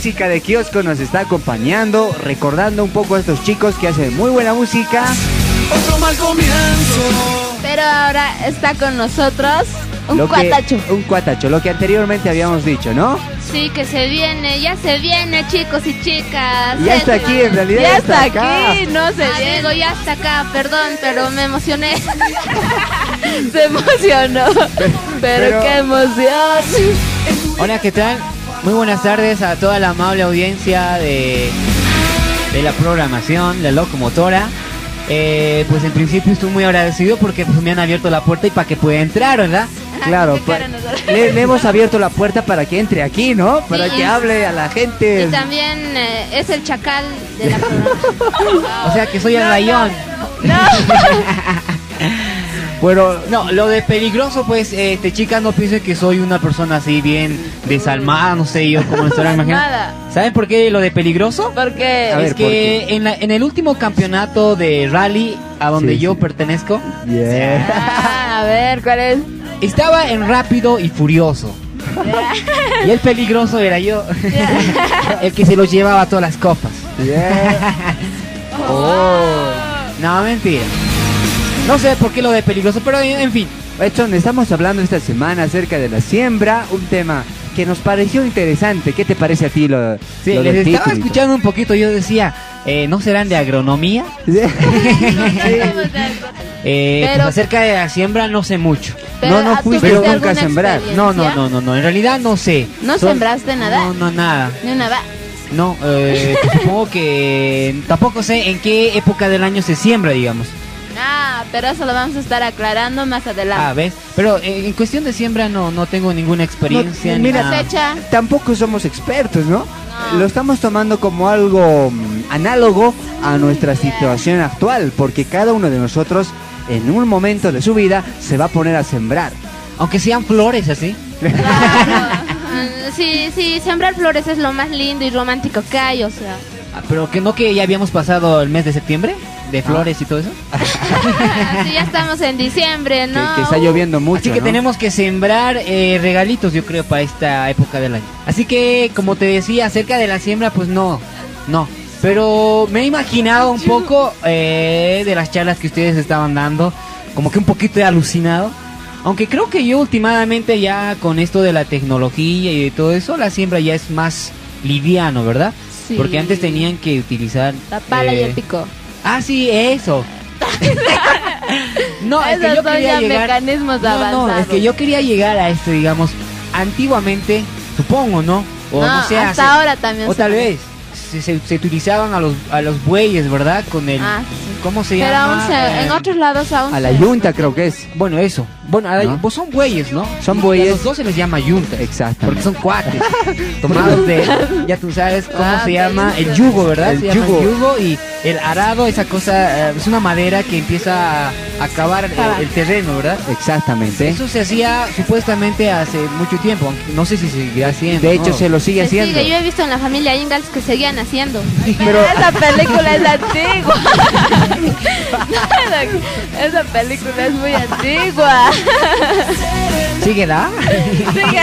Música 0.05 0.27
de 0.29 0.39
kiosco 0.39 0.83
nos 0.83 0.99
está 0.99 1.21
acompañando, 1.21 2.15
recordando 2.21 2.83
un 2.83 2.91
poco 2.91 3.15
a 3.15 3.19
estos 3.21 3.43
chicos 3.43 3.73
que 3.73 3.87
hacen 3.87 4.15
muy 4.15 4.29
buena 4.29 4.53
música. 4.53 5.03
Otro 5.75 5.97
mal 5.97 6.15
comienzo. 6.17 7.57
Pero 7.63 7.81
ahora 7.81 8.45
está 8.47 8.75
con 8.75 8.97
nosotros 8.97 9.63
un 10.07 10.19
Lo 10.19 10.25
que- 10.29 10.47
cuatacho. 10.47 10.77
un 10.91 11.01
cuatacho, 11.01 11.49
lo 11.49 11.59
que 11.59 11.71
anteriormente 11.71 12.29
habíamos 12.29 12.63
dicho, 12.63 12.93
¿no? 12.93 13.17
Sí, 13.51 13.71
que 13.73 13.83
se 13.83 14.07
viene, 14.07 14.61
ya 14.61 14.77
se 14.77 14.99
viene, 14.99 15.43
chicos 15.47 15.81
y 15.87 15.99
chicas. 16.03 16.77
Ya 16.85 16.97
está 16.97 17.15
aquí, 17.15 17.41
en 17.41 17.55
realidad 17.55 17.81
Ya 17.81 17.89
ya 17.89 17.97
está 17.97 18.23
acá. 18.25 18.71
aquí, 18.73 18.85
no 18.85 19.11
se 19.11 19.23
Ah, 19.25 19.55
digo, 19.57 19.71
ya 19.71 19.91
está 19.93 20.11
acá, 20.11 20.45
perdón, 20.53 20.91
pero 21.01 21.31
me 21.31 21.45
emocioné. 21.45 21.95
Se 23.51 23.63
emocionó. 23.63 24.45
Pero, 24.77 24.99
pero- 25.19 25.61
qué 25.61 25.77
emoción. 25.77 27.57
Hola, 27.57 27.79
¿qué 27.81 27.91
tal? 27.91 28.17
Muy 28.66 28.74
buenas 28.74 29.01
tardes 29.03 29.41
a 29.41 29.55
toda 29.55 29.80
la 29.80 29.89
amable 29.91 30.24
audiencia 30.24 30.93
de, 30.93 31.49
de 32.51 32.63
la 32.63 32.72
programación, 32.74 33.61
la 33.63 33.72
locomotora. 33.72 34.47
Eh, 35.07 35.66
pues 35.70 35.84
en 35.84 35.91
principio 35.91 36.34
estoy 36.34 36.49
muy 36.49 36.63
agradecido 36.63 37.18
porque 37.18 37.45
pues, 37.45 37.61
me 37.61 37.70
han 37.72 37.78
abierto 37.80 38.09
la 38.09 38.22
puerta 38.22 38.47
y 38.47 38.49
para 38.49 38.68
que 38.68 38.76
pueda 38.76 39.01
entrar, 39.01 39.38
¿verdad? 39.38 39.68
Claro, 40.03 40.39
le, 41.07 41.32
le 41.32 41.41
hemos 41.41 41.63
abierto 41.66 41.99
la 41.99 42.09
puerta 42.09 42.43
para 42.43 42.66
que 42.66 42.80
entre 42.80 43.03
aquí, 43.03 43.36
¿no? 43.36 43.61
Para 43.68 43.86
Sí. 43.86 43.97
que 43.97 44.05
hable 44.05 44.45
a 44.47 44.51
la 44.51 44.68
gente. 44.70 45.26
Y 45.28 45.32
también 45.32 45.80
eh, 45.95 46.28
es 46.39 46.49
el 46.49 46.63
chacal 46.63 47.05
de 47.38 47.49
la 47.51 47.57
programación. 47.59 48.63
O 48.89 48.93
sea 48.93 49.05
que 49.05 49.20
soy 49.20 49.36
el 49.36 49.43
rayón. 49.47 49.91
No, 50.43 50.55
lo 52.93 53.67
de 53.67 53.81
peligroso, 53.81 54.45
pues, 54.45 54.71
este, 54.73 55.11
chicas, 55.13 55.41
no 55.41 55.51
piensen 55.51 55.81
que 55.81 55.95
soy 55.95 56.19
una 56.19 56.39
persona 56.39 56.77
así 56.77 57.01
bien 57.01 57.38
desalmada, 57.67 58.36
no 58.36 58.45
sé 58.45 58.69
yo 58.69 58.83
cómo 58.89 59.07
estarán 59.07 59.33
imaginando. 59.36 59.65
Nada. 59.67 59.93
¿Saben 60.13 60.33
por 60.33 60.47
qué 60.47 60.69
lo 60.69 60.79
de 60.79 60.91
peligroso? 60.91 61.51
Porque 61.55 62.11
es 62.25 62.33
que 62.33 62.95
en, 62.95 63.03
la- 63.05 63.15
en 63.15 63.31
el 63.31 63.43
último 63.43 63.75
campeonato 63.77 64.55
de 64.55 64.88
rally 64.91 65.38
a 65.59 65.69
donde 65.69 65.93
Sí, 65.93 65.99
yo 65.99 66.15
pertenezco, 66.15 66.79
Ah, 67.73 68.39
a 68.41 68.43
ver, 68.45 68.81
¿cuál 68.81 68.99
es? 68.99 69.17
estaba 69.61 70.09
en 70.09 70.27
rápido 70.27 70.79
y 70.79 70.89
furioso. 70.89 71.55
Y 72.86 72.89
el 72.89 72.99
peligroso 72.99 73.59
era 73.59 73.79
yo, 73.79 74.03
el 75.21 75.31
que 75.33 75.45
se 75.45 75.55
los 75.55 75.71
llevaba 75.71 76.01
a 76.01 76.05
todas 76.07 76.21
las 76.21 76.38
copas. 76.38 76.71
Oh. 78.67 79.51
No, 80.01 80.21
mentira. 80.23 80.63
No 81.68 81.80
sé 81.80 81.95
por 81.95 82.11
qué 82.11 82.22
lo 82.22 82.32
de 82.32 82.43
peligroso, 82.43 82.82
pero 82.86 82.99
en 82.99 83.20
en 83.20 83.32
fin. 83.32 83.47
Edson, 83.80 84.13
estamos 84.13 84.51
hablando 84.51 84.82
esta 84.82 84.99
semana 84.99 85.43
acerca 85.43 85.78
de 85.78 85.89
la 85.89 85.99
siembra, 85.99 86.66
un 86.72 86.82
tema 86.86 87.24
que 87.55 87.66
nos 87.66 87.80
pareció 87.80 88.24
interesante. 88.26 88.93
¿Qué 88.93 89.03
te 89.03 89.16
parece 89.16 89.47
a 89.47 89.49
ti 89.49 89.68
lo, 89.68 89.97
Sí, 90.24 90.34
lo 90.36 90.43
les 90.43 90.53
del 90.53 90.68
estaba 90.76 90.93
escuchando 90.93 91.36
un 91.36 91.41
poquito, 91.41 91.74
yo 91.74 91.89
decía, 91.89 92.34
eh, 92.66 92.88
¿no 92.88 93.01
serán 93.01 93.28
de 93.30 93.36
agronomía? 93.38 94.05
Eh, 96.68 97.03
Pero- 97.05 97.26
pues 97.26 97.38
acerca 97.38 97.61
de 97.61 97.74
la 97.74 97.89
siembra 97.89 98.28
no 98.28 98.41
sé 98.41 98.57
mucho. 98.57 98.95
Pero, 99.22 99.36
no, 99.36 99.43
no 99.43 99.51
¿ah, 99.51 99.61
fuiste 99.63 99.88
¿tuviste 99.88 100.09
nunca 100.16 100.32
a 100.32 100.36
sembrar. 100.36 100.82
No, 100.95 101.13
no, 101.13 101.36
no, 101.36 101.47
no, 101.47 101.61
no, 101.61 101.76
en 101.76 101.84
realidad 101.84 102.20
no 102.20 102.38
sé. 102.38 102.66
¿No 102.82 102.97
Son- 102.97 103.09
sembraste 103.09 103.55
nada? 103.55 103.86
No, 103.86 103.93
no, 103.93 104.09
nada. 104.11 104.49
Ni 104.63 104.72
una 104.72 104.89
va. 104.89 104.97
No, 105.51 105.78
eh, 105.84 106.36
supongo 106.53 106.89
que 106.89 107.76
tampoco 107.88 108.24
sé 108.24 108.49
en 108.49 108.57
qué 108.61 108.97
época 108.97 109.30
del 109.30 109.43
año 109.43 109.61
se 109.61 109.76
siembra, 109.76 110.09
digamos. 110.13 110.47
Ah, 110.97 111.43
pero 111.51 111.67
eso 111.67 111.85
lo 111.85 111.93
vamos 111.93 112.15
a 112.15 112.19
estar 112.19 112.43
aclarando 112.43 113.05
más 113.05 113.25
adelante. 113.27 113.63
Ah, 113.65 113.73
¿ves? 113.73 113.93
Pero 114.15 114.37
eh, 114.37 114.65
en 114.65 114.73
cuestión 114.73 115.03
de 115.03 115.13
siembra 115.13 115.49
no, 115.49 115.71
no 115.71 115.85
tengo 115.85 116.13
ninguna 116.13 116.43
experiencia. 116.43 117.13
No, 117.13 117.17
ni 117.17 117.23
mira, 117.23 117.43
nada. 117.43 117.63
Tampoco 118.11 118.55
somos 118.55 118.85
expertos, 118.85 119.45
¿no? 119.45 119.65
Lo 120.17 120.25
estamos 120.25 120.59
tomando 120.59 120.99
como 120.99 121.29
algo 121.29 121.89
mm, 121.91 122.23
análogo 122.29 122.93
a 123.23 123.37
nuestra 123.37 123.75
situación 123.75 124.41
actual, 124.41 124.91
porque 124.95 125.25
cada 125.25 125.53
uno 125.53 125.69
de 125.69 125.79
nosotros 125.79 126.27
en 126.69 126.89
un 126.89 127.07
momento 127.07 127.51
de 127.51 127.61
su 127.61 127.73
vida 127.73 128.03
se 128.19 128.37
va 128.37 128.45
a 128.45 128.49
poner 128.49 128.75
a 128.75 128.83
sembrar. 128.83 129.31
Aunque 129.77 129.99
sean 129.99 130.23
flores 130.25 130.69
así. 130.69 130.95
Mm, 131.21 131.25
Sí, 132.95 133.29
sí, 133.35 133.59
sembrar 133.61 133.93
flores 133.95 134.25
es 134.27 134.37
lo 134.37 134.53
más 134.53 134.69
lindo 134.69 135.03
y 135.03 135.09
romántico 135.09 135.61
que 135.69 135.77
hay, 135.77 136.03
o 136.03 136.09
sea. 136.09 136.37
Ah, 136.73 136.81
Pero 136.87 137.11
que 137.11 137.19
no 137.19 137.35
que 137.35 137.53
ya 137.53 137.63
habíamos 137.63 137.91
pasado 137.91 138.41
el 138.41 138.47
mes 138.47 138.63
de 138.63 138.71
septiembre, 138.71 139.15
de 139.55 139.63
flores 139.63 140.01
y 140.01 140.05
todo 140.05 140.19
eso. 140.19 140.29
Sí, 141.63 141.73
ya 141.73 141.81
estamos 141.81 142.19
en 142.21 142.37
diciembre, 142.37 143.07
¿no? 143.07 143.35
Que 143.35 143.41
está 143.41 143.57
lloviendo 143.57 143.99
mucho. 143.99 144.19
Así 144.19 144.31
que 144.31 144.39
¿no? 144.39 144.45
tenemos 144.45 144.77
que 144.77 144.91
sembrar 144.91 145.57
eh, 145.57 145.99
regalitos, 146.01 146.53
yo 146.53 146.65
creo, 146.65 146.83
para 146.83 147.01
esta 147.01 147.49
época 147.49 147.79
del 147.79 147.95
año. 147.95 148.03
Así 148.25 148.45
que, 148.45 148.91
como 148.95 149.15
te 149.15 149.25
decía, 149.25 149.65
acerca 149.65 149.97
de 149.97 150.07
la 150.07 150.19
siembra, 150.19 150.51
pues 150.51 150.67
no, 150.67 150.99
no. 151.47 151.67
Pero 152.01 152.67
me 152.71 152.81
he 152.81 152.85
imaginado 152.85 153.51
un 153.51 153.61
poco 153.61 154.13
eh, 154.25 155.03
de 155.05 155.15
las 155.15 155.31
charlas 155.31 155.57
que 155.57 155.67
ustedes 155.67 155.95
estaban 155.95 156.35
dando, 156.35 156.73
como 157.15 157.31
que 157.31 157.39
un 157.39 157.45
poquito 157.45 157.79
he 157.79 157.83
alucinado. 157.83 158.51
Aunque 159.03 159.27
creo 159.27 159.49
que 159.49 159.65
yo 159.65 159.79
últimamente 159.79 160.59
ya 160.59 160.95
con 160.99 161.19
esto 161.19 161.41
de 161.41 161.53
la 161.53 161.65
tecnología 161.65 162.51
y 162.51 162.63
de 162.65 162.71
todo 162.71 162.91
eso, 162.91 163.17
la 163.17 163.29
siembra 163.29 163.59
ya 163.59 163.75
es 163.75 163.89
más 163.89 164.31
liviano, 164.63 165.23
¿verdad? 165.23 165.53
Sí. 165.87 165.93
Porque 165.95 166.17
antes 166.17 166.41
tenían 166.41 166.77
que 166.77 166.99
utilizar... 166.99 167.53
La 167.69 167.79
pala 167.79 168.13
y 168.13 168.17
eh, 168.17 168.25
el 168.25 168.33
pico. 168.33 168.65
Ah, 169.05 169.21
sí, 169.21 169.49
eso. 169.51 170.03
no, 172.03 172.23
es 172.25 172.39
que 172.39 172.47
yo 172.49 172.55
son 172.55 172.65
quería 172.65 172.93
ya 172.93 172.99
llegar... 172.99 173.21
mecanismos 173.21 173.81
No, 173.81 173.89
avanzados. 173.89 174.27
no, 174.27 174.37
es 174.39 174.47
que 174.47 174.61
yo 174.61 174.75
quería 174.75 175.01
llegar 175.01 175.37
a 175.37 175.49
esto, 175.49 175.71
digamos, 175.71 176.11
antiguamente, 176.53 177.43
supongo, 177.77 178.21
¿no? 178.21 178.43
O 178.71 178.81
no, 178.81 178.87
No, 178.87 179.03
sé, 179.07 179.17
hasta 179.17 179.29
hace- 179.29 179.41
ahora 179.41 179.75
también 179.75 180.09
O 180.09 180.13
se 180.13 180.17
tal 180.17 180.31
vez 180.31 180.59
se, 181.11 181.21
se- 181.21 181.39
se 181.39 181.55
utilizaban 181.55 182.13
a 182.13 182.19
los 182.19 182.33
a 182.51 182.61
los 182.61 182.83
bueyes, 182.83 183.29
¿verdad? 183.29 183.63
Con 183.71 183.87
el 183.89 184.01
Ah, 184.01 184.21
¿cómo 184.63 184.83
se 184.83 184.95
Pero 184.97 185.11
llama? 185.11 185.33
aún 185.35 185.47
se, 185.47 185.53
Eh, 185.53 185.83
en 185.85 185.91
otros 185.91 186.15
lados 186.17 186.51
aún 186.51 186.73
A 186.73 186.79
la 186.79 186.89
se- 186.89 186.97
yunta 186.97 187.31
creo 187.31 187.53
que 187.53 187.67
es. 187.67 187.87
Bueno, 187.95 188.17
eso. 188.17 188.45
Bueno, 188.67 188.89
a 188.89 188.95
la- 188.97 189.03
¿No? 189.03 189.21
pues 189.21 189.33
son 189.35 189.49
bueyes, 189.51 189.91
¿no? 189.93 190.05
Son 190.25 190.37
Y 190.37 190.39
a 190.39 190.43
bueyes. 190.43 190.69
los 190.71 190.83
dos 190.83 190.97
se 190.97 191.03
les 191.03 191.15
llama 191.15 191.39
yunta. 191.39 191.79
Exacto. 191.79 192.25
Porque 192.25 192.41
son 192.41 192.55
cuates. 192.55 193.01
tomados 193.61 194.05
de 194.07 194.25
ya 194.67 194.77
tú 194.77 194.91
sabes 194.91 195.25
cómo 195.27 195.43
Ah, 195.43 195.61
se 195.63 195.73
llama 195.73 196.13
el 196.17 196.33
yugo, 196.33 196.65
¿verdad? 196.65 196.93
El 196.93 196.99
se 197.01 197.13
yugo. 197.13 197.37
el 197.39 197.43
yugo 197.45 197.75
y 197.79 197.99
el 198.26 198.39
arado, 198.39 198.88
esa 198.88 199.05
cosa, 199.05 199.69
eh, 199.69 199.73
es 199.78 199.86
una 199.88 199.99
madera 199.99 200.41
que 200.43 200.57
empieza 200.57 201.30
a 201.30 201.34
acabar 201.61 202.05
el, 202.05 202.13
Cavar. 202.13 202.41
el 202.41 202.49
terreno, 202.49 202.97
¿verdad? 202.97 203.19
Exactamente. 203.30 204.09
Eso 204.09 204.28
se 204.28 204.41
hacía 204.41 204.88
supuestamente 204.95 205.71
hace 205.71 205.99
mucho 206.17 206.38
tiempo, 206.39 206.65
aunque 206.65 206.91
no 206.93 207.05
sé 207.05 207.17
si 207.17 207.30
seguirá 207.30 207.67
haciendo. 207.69 208.01
De 208.07 208.15
hecho, 208.15 208.30
¿no? 208.32 208.38
se 208.38 208.49
lo 208.49 208.59
sigue 208.59 208.82
Se 208.82 208.88
haciendo. 208.88 209.19
sigue, 209.19 209.30
yo 209.30 209.36
he 209.38 209.43
visto 209.43 209.61
en 209.63 209.69
la 209.69 209.78
familia 209.78 210.15
Ingalls 210.15 210.47
que 210.49 210.59
seguían 210.61 210.97
haciendo. 210.97 211.43
Pero 211.78 212.03
Esa 212.17 212.32
película 212.32 212.95
es 212.95 213.05
antigua. 213.05 213.76
Esa 216.41 216.63
película 216.63 217.26
es 217.28 217.34
muy 217.34 217.53
antigua. 217.53 218.49
¿Síguela? 220.03 220.49
Sigue. 221.13 221.41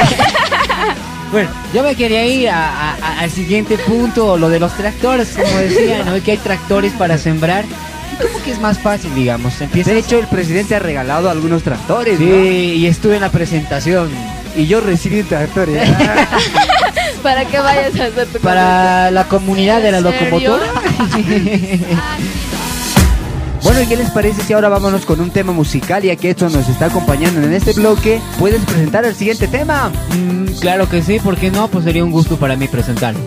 Bueno, 1.32 1.48
yo 1.72 1.82
me 1.82 1.94
quería 1.96 2.24
ir 2.26 2.50
a- 2.50 2.68
a- 2.68 2.94
a- 3.00 3.20
al 3.20 3.30
siguiente 3.30 3.78
punto, 3.78 4.36
lo 4.36 4.48
de 4.50 4.60
los 4.60 4.72
tractores, 4.76 5.30
como 5.30 5.56
decía, 5.58 6.04
¿no? 6.04 6.22
Que 6.22 6.32
hay 6.32 6.36
tractores 6.36 6.92
para 6.92 7.16
sembrar. 7.18 7.64
Y 8.12 8.22
como 8.22 8.42
que 8.44 8.50
es 8.52 8.60
más 8.60 8.78
fácil, 8.78 9.14
digamos. 9.14 9.58
Empieza 9.62 9.92
de 9.92 10.00
hecho, 10.00 10.18
el 10.18 10.26
presidente 10.26 10.74
ha 10.76 10.78
regalado 10.78 11.30
algunos 11.30 11.62
tractores. 11.62 12.18
Sí, 12.18 12.24
¿no? 12.26 12.44
y 12.44 12.86
estuve 12.86 13.14
en 13.16 13.22
la 13.22 13.30
presentación. 13.32 14.10
Y 14.54 14.66
yo 14.66 14.80
recibí 14.82 15.22
tractores. 15.22 15.88
Para 17.22 17.46
que 17.46 17.58
vayas 17.58 17.98
a 17.98 18.04
hacer 18.06 18.26
tu 18.26 18.38
Para 18.40 19.10
la 19.10 19.24
comunidad 19.24 19.80
de 19.80 19.92
la 19.92 20.00
locomotora. 20.00 20.66
Bueno, 23.82 23.94
¿y 23.94 23.96
qué 23.96 24.04
les 24.04 24.12
parece 24.12 24.42
si 24.42 24.52
ahora 24.52 24.68
vámonos 24.68 25.04
con 25.04 25.20
un 25.20 25.30
tema 25.30 25.52
musical? 25.52 26.04
Ya 26.04 26.14
que 26.14 26.30
esto 26.30 26.48
nos 26.48 26.68
está 26.68 26.86
acompañando 26.86 27.42
en 27.42 27.52
este 27.52 27.72
bloque, 27.72 28.20
¿puedes 28.38 28.64
presentar 28.64 29.04
el 29.04 29.16
siguiente 29.16 29.48
tema? 29.48 29.90
Mm, 30.10 30.60
claro 30.60 30.88
que 30.88 31.02
sí, 31.02 31.18
¿por 31.18 31.36
qué 31.36 31.50
no? 31.50 31.66
Pues 31.66 31.82
sería 31.82 32.04
un 32.04 32.12
gusto 32.12 32.36
para 32.36 32.54
mí 32.54 32.68
presentarlo. 32.68 33.18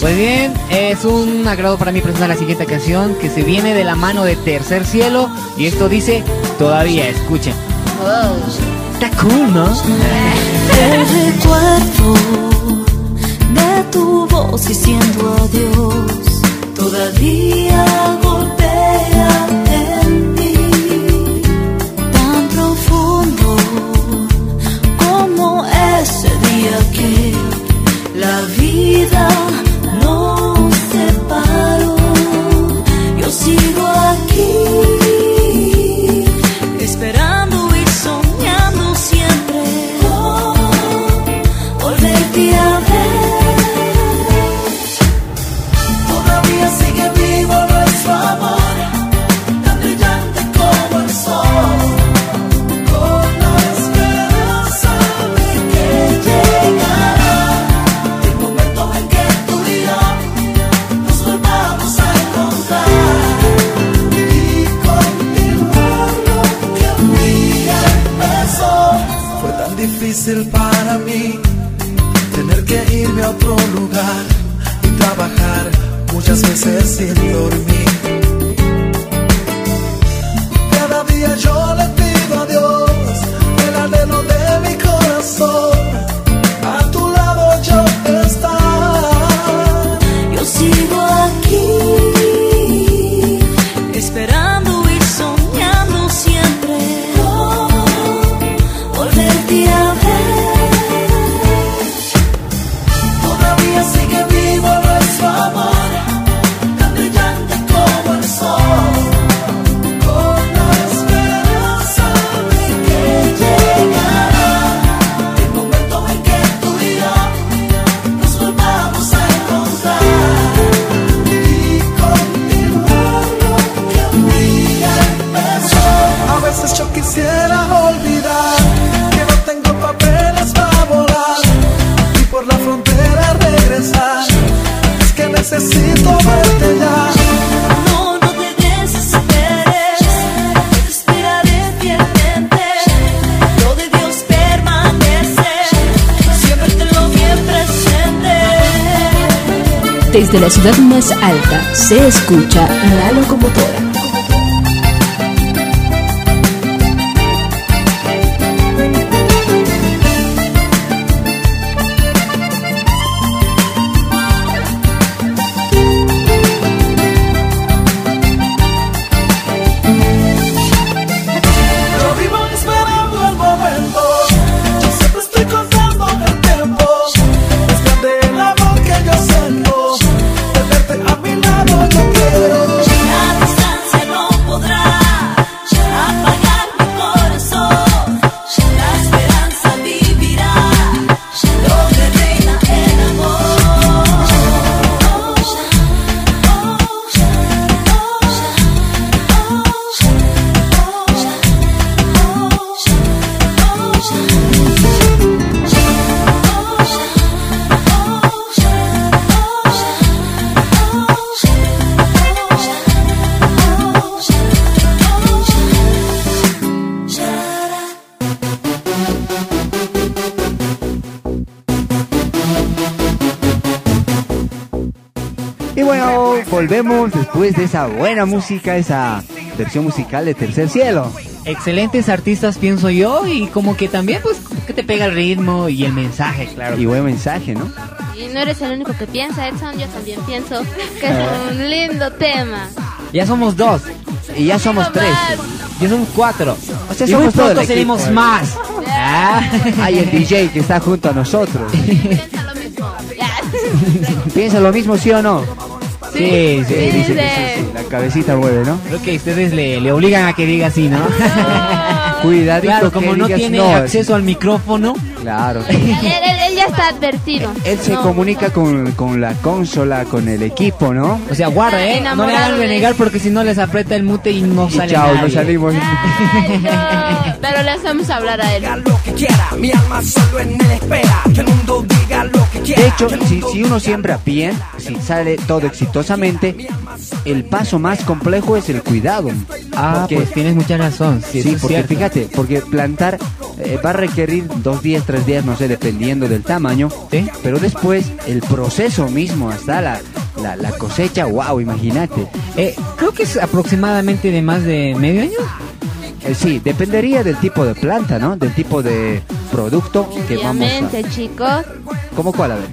Pues 0.00 0.16
bien, 0.16 0.54
es 0.70 1.04
un 1.04 1.46
agrado 1.46 1.76
para 1.76 1.92
mí 1.92 2.00
presentar 2.00 2.30
la 2.30 2.36
siguiente 2.36 2.64
canción 2.64 3.14
que 3.16 3.28
se 3.28 3.42
viene 3.42 3.74
de 3.74 3.84
la 3.84 3.94
mano 3.94 4.24
de 4.24 4.36
Tercer 4.36 4.86
Cielo 4.86 5.28
y 5.58 5.66
esto 5.66 5.90
dice 5.90 6.24
todavía, 6.58 7.06
escuchen. 7.10 7.52
Está 8.94 9.10
cool, 9.20 9.52
¿no? 9.52 9.66
El 10.80 11.34
recuerdo 11.34 12.14
de 13.52 13.84
tu 13.90 14.26
voz 14.28 14.66
diciendo 14.66 15.36
adiós 15.38 16.31
todavía 16.82 17.84
golpea 18.22 19.32
en 19.82 20.34
mí 20.34 20.54
tan 22.12 22.42
profundo 22.54 23.48
como 25.04 25.64
ese 26.00 26.30
día 26.48 26.76
que 26.96 27.01
madrugar 74.02 74.26
y 74.82 74.88
trabajar 74.98 75.70
muchas 76.12 76.42
veces 76.42 76.96
sin 76.96 77.32
dormir. 77.32 77.91
Desde 150.12 150.38
la 150.38 150.50
ciudad 150.50 150.76
más 150.76 151.10
alta 151.10 151.74
se 151.74 152.06
escucha 152.06 152.68
la 152.68 153.12
locomotora. 153.12 153.91
Después 227.52 227.56
de 227.56 227.64
esa 227.64 227.86
buena 227.86 228.24
música, 228.24 228.76
esa 228.76 229.22
versión 229.58 229.84
musical 229.84 230.24
de 230.24 230.34
Tercer 230.34 230.68
Cielo. 230.68 231.10
Excelentes 231.44 232.08
artistas, 232.08 232.58
pienso 232.58 232.88
yo, 232.90 233.26
y 233.26 233.46
como 233.48 233.76
que 233.76 233.88
también, 233.88 234.20
pues, 234.22 234.38
que 234.66 234.72
te 234.72 234.84
pega 234.84 235.06
el 235.06 235.14
ritmo 235.14 235.68
y 235.68 235.84
el 235.84 235.92
mensaje, 235.92 236.46
claro. 236.54 236.78
Y 236.78 236.86
buen 236.86 237.04
mensaje, 237.04 237.54
¿no? 237.54 237.70
Y 238.16 238.32
no 238.32 238.40
eres 238.40 238.60
el 238.62 238.72
único 238.72 238.92
que 238.96 239.06
piensa, 239.06 239.48
Edson, 239.48 239.78
yo 239.78 239.86
también 239.88 240.20
pienso 240.22 240.62
que 241.00 241.06
es 241.06 241.16
un 241.50 241.70
lindo 241.70 242.10
tema. 242.12 242.68
Ya 243.12 243.26
somos 243.26 243.56
dos. 243.56 243.82
Y 244.36 244.46
ya 244.46 244.58
somos 244.58 244.90
tres. 244.92 245.12
Ya 245.80 245.88
somos 245.88 246.08
cuatro. 246.14 246.56
O 246.88 246.94
sea, 246.94 247.06
y 247.06 247.10
somos 247.10 247.34
todo 247.34 247.50
el 247.50 247.54
pronto 247.54 247.60
equipo, 247.60 247.66
seremos 247.66 248.06
eh. 248.06 248.10
más. 248.12 248.56
Ah. 248.86 249.42
Hay 249.82 249.98
el 249.98 250.10
DJ 250.10 250.50
que 250.50 250.60
está 250.60 250.78
junto 250.80 251.10
a 251.10 251.12
nosotros. 251.12 251.72
Piensa 251.72 252.42
lo 252.44 252.54
mismo. 252.54 252.92
¿Piensa 254.34 254.60
lo 254.60 254.72
mismo, 254.72 254.96
sí 254.96 255.10
o 255.10 255.22
no? 255.22 255.42
Sí, 256.12 256.64
sí, 256.66 256.74
Sí, 256.74 256.74
dice 256.96 257.14
que 257.14 257.54
sí, 257.58 257.66
La 257.74 257.82
cabecita 257.84 258.36
mueve, 258.36 258.64
¿no? 258.64 258.78
Creo 258.88 259.02
que 259.02 259.16
ustedes 259.16 259.52
le, 259.52 259.80
le 259.80 259.92
obligan 259.92 260.26
a 260.26 260.32
que 260.34 260.46
diga 260.46 260.66
así, 260.68 260.88
¿no? 260.88 260.98
Cuidadito 262.22 262.66
claro, 262.72 262.88
que 262.90 262.94
como 262.94 263.16
no 263.16 263.24
digas 263.26 263.38
tiene 263.40 263.58
no. 263.58 263.74
acceso 263.74 264.14
al 264.14 264.22
micrófono. 264.22 264.94
Claro. 265.20 265.64
Él, 265.68 265.76
él- 265.76 266.38
él 266.48 266.54
ya 266.56 266.64
está 266.66 266.88
advertido. 266.88 267.50
Él 267.64 267.78
se 267.80 267.92
No. 267.94 268.02
comunica 268.02 268.50
con, 268.50 268.92
con 268.92 269.20
la 269.20 269.32
consola, 269.34 270.04
con 270.04 270.28
el 270.28 270.42
equipo, 270.42 270.92
¿no? 270.92 271.20
O 271.30 271.34
sea, 271.34 271.48
guarda, 271.48 271.84
¿eh? 271.84 272.00
No 272.00 272.26
le 272.26 272.36
hagan 272.36 272.58
renegar 272.58 272.94
porque 272.94 273.18
si 273.18 273.30
no 273.30 273.42
les 273.42 273.58
aprieta 273.58 273.96
el 273.96 274.02
mute 274.02 274.30
y 274.30 274.42
no 274.42 274.68
Y 274.68 274.72
sale 274.72 274.92
chao, 274.92 275.08
nadie. 275.08 275.22
nos 275.22 275.32
salimos. 275.32 275.74
Ay, 275.74 276.58
no. 276.62 277.34
Pero 277.40 277.62
le 277.62 277.70
hacemos 277.70 278.10
hablar 278.10 278.40
a 278.40 278.54
él. 278.54 278.64
lo 278.84 279.02
que 279.02 279.12
quiera, 279.12 279.48
mi 279.58 279.72
alma 279.72 280.02
solo 280.02 280.40
en 280.40 280.52
él 280.60 280.70
espera. 280.72 281.22
Que 281.34 281.40
el 281.40 281.46
mundo 281.48 281.84
De 282.64 282.86
hecho, 282.86 283.08
si, 283.26 283.42
si 283.52 283.64
uno 283.64 283.80
siembra 283.80 284.18
bien, 284.24 284.56
si 284.78 284.94
sale 284.96 285.36
todo 285.46 285.66
exitosamente, 285.66 286.68
el 287.24 287.44
paso 287.44 287.78
más 287.78 288.02
complejo 288.04 288.56
es 288.56 288.68
el 288.68 288.82
cuidado. 288.82 289.30
Ah, 289.74 289.98
Porque- 290.00 290.16
pues 290.16 290.32
tienes 290.32 290.54
mucha 290.54 290.76
razón. 290.76 291.22
Sí, 291.30 291.42
Sí, 291.42 291.50
porque 291.60 291.74
cierto. 291.76 291.88
fíjate, 291.88 292.28
porque 292.34 292.60
plantar 292.60 293.18
eh, 293.58 293.78
va 293.84 293.90
a 293.90 293.94
requerir 293.94 294.46
dos 294.62 294.82
días, 294.82 295.04
tres 295.06 295.26
días, 295.26 295.44
no 295.44 295.56
sé, 295.56 295.68
dependiendo 295.68 296.28
del 296.28 296.42
tamaño. 296.42 296.88
¿Sí? 297.10 297.26
Pero 297.42 297.58
después, 297.58 298.06
el 298.26 298.40
proceso 298.40 299.08
mismo, 299.08 299.50
hasta 299.50 299.80
la, 299.80 300.00
la, 300.40 300.56
la 300.56 300.70
cosecha, 300.72 301.24
wow, 301.26 301.60
imagínate. 301.60 302.26
Eh, 302.56 302.74
creo 302.96 303.12
que 303.12 303.24
es 303.24 303.36
aproximadamente 303.36 304.30
de 304.30 304.42
más 304.42 304.62
de 304.62 304.94
medio 304.98 305.22
año. 305.22 305.38
Eh, 306.24 306.34
sí, 306.36 306.60
dependería 306.62 307.24
del 307.24 307.36
tipo 307.38 307.64
de 307.64 307.74
planta, 307.74 308.18
¿no? 308.18 308.36
Del 308.36 308.54
tipo 308.54 308.80
de 308.82 309.22
producto 309.50 310.08
que 310.28 310.36
vamos 310.36 310.64
Obviamente, 310.66 311.04
chicos. 311.10 311.64
¿Cómo 312.16 312.32
cuál? 312.32 312.52
A 312.52 312.54
ver. 312.56 312.68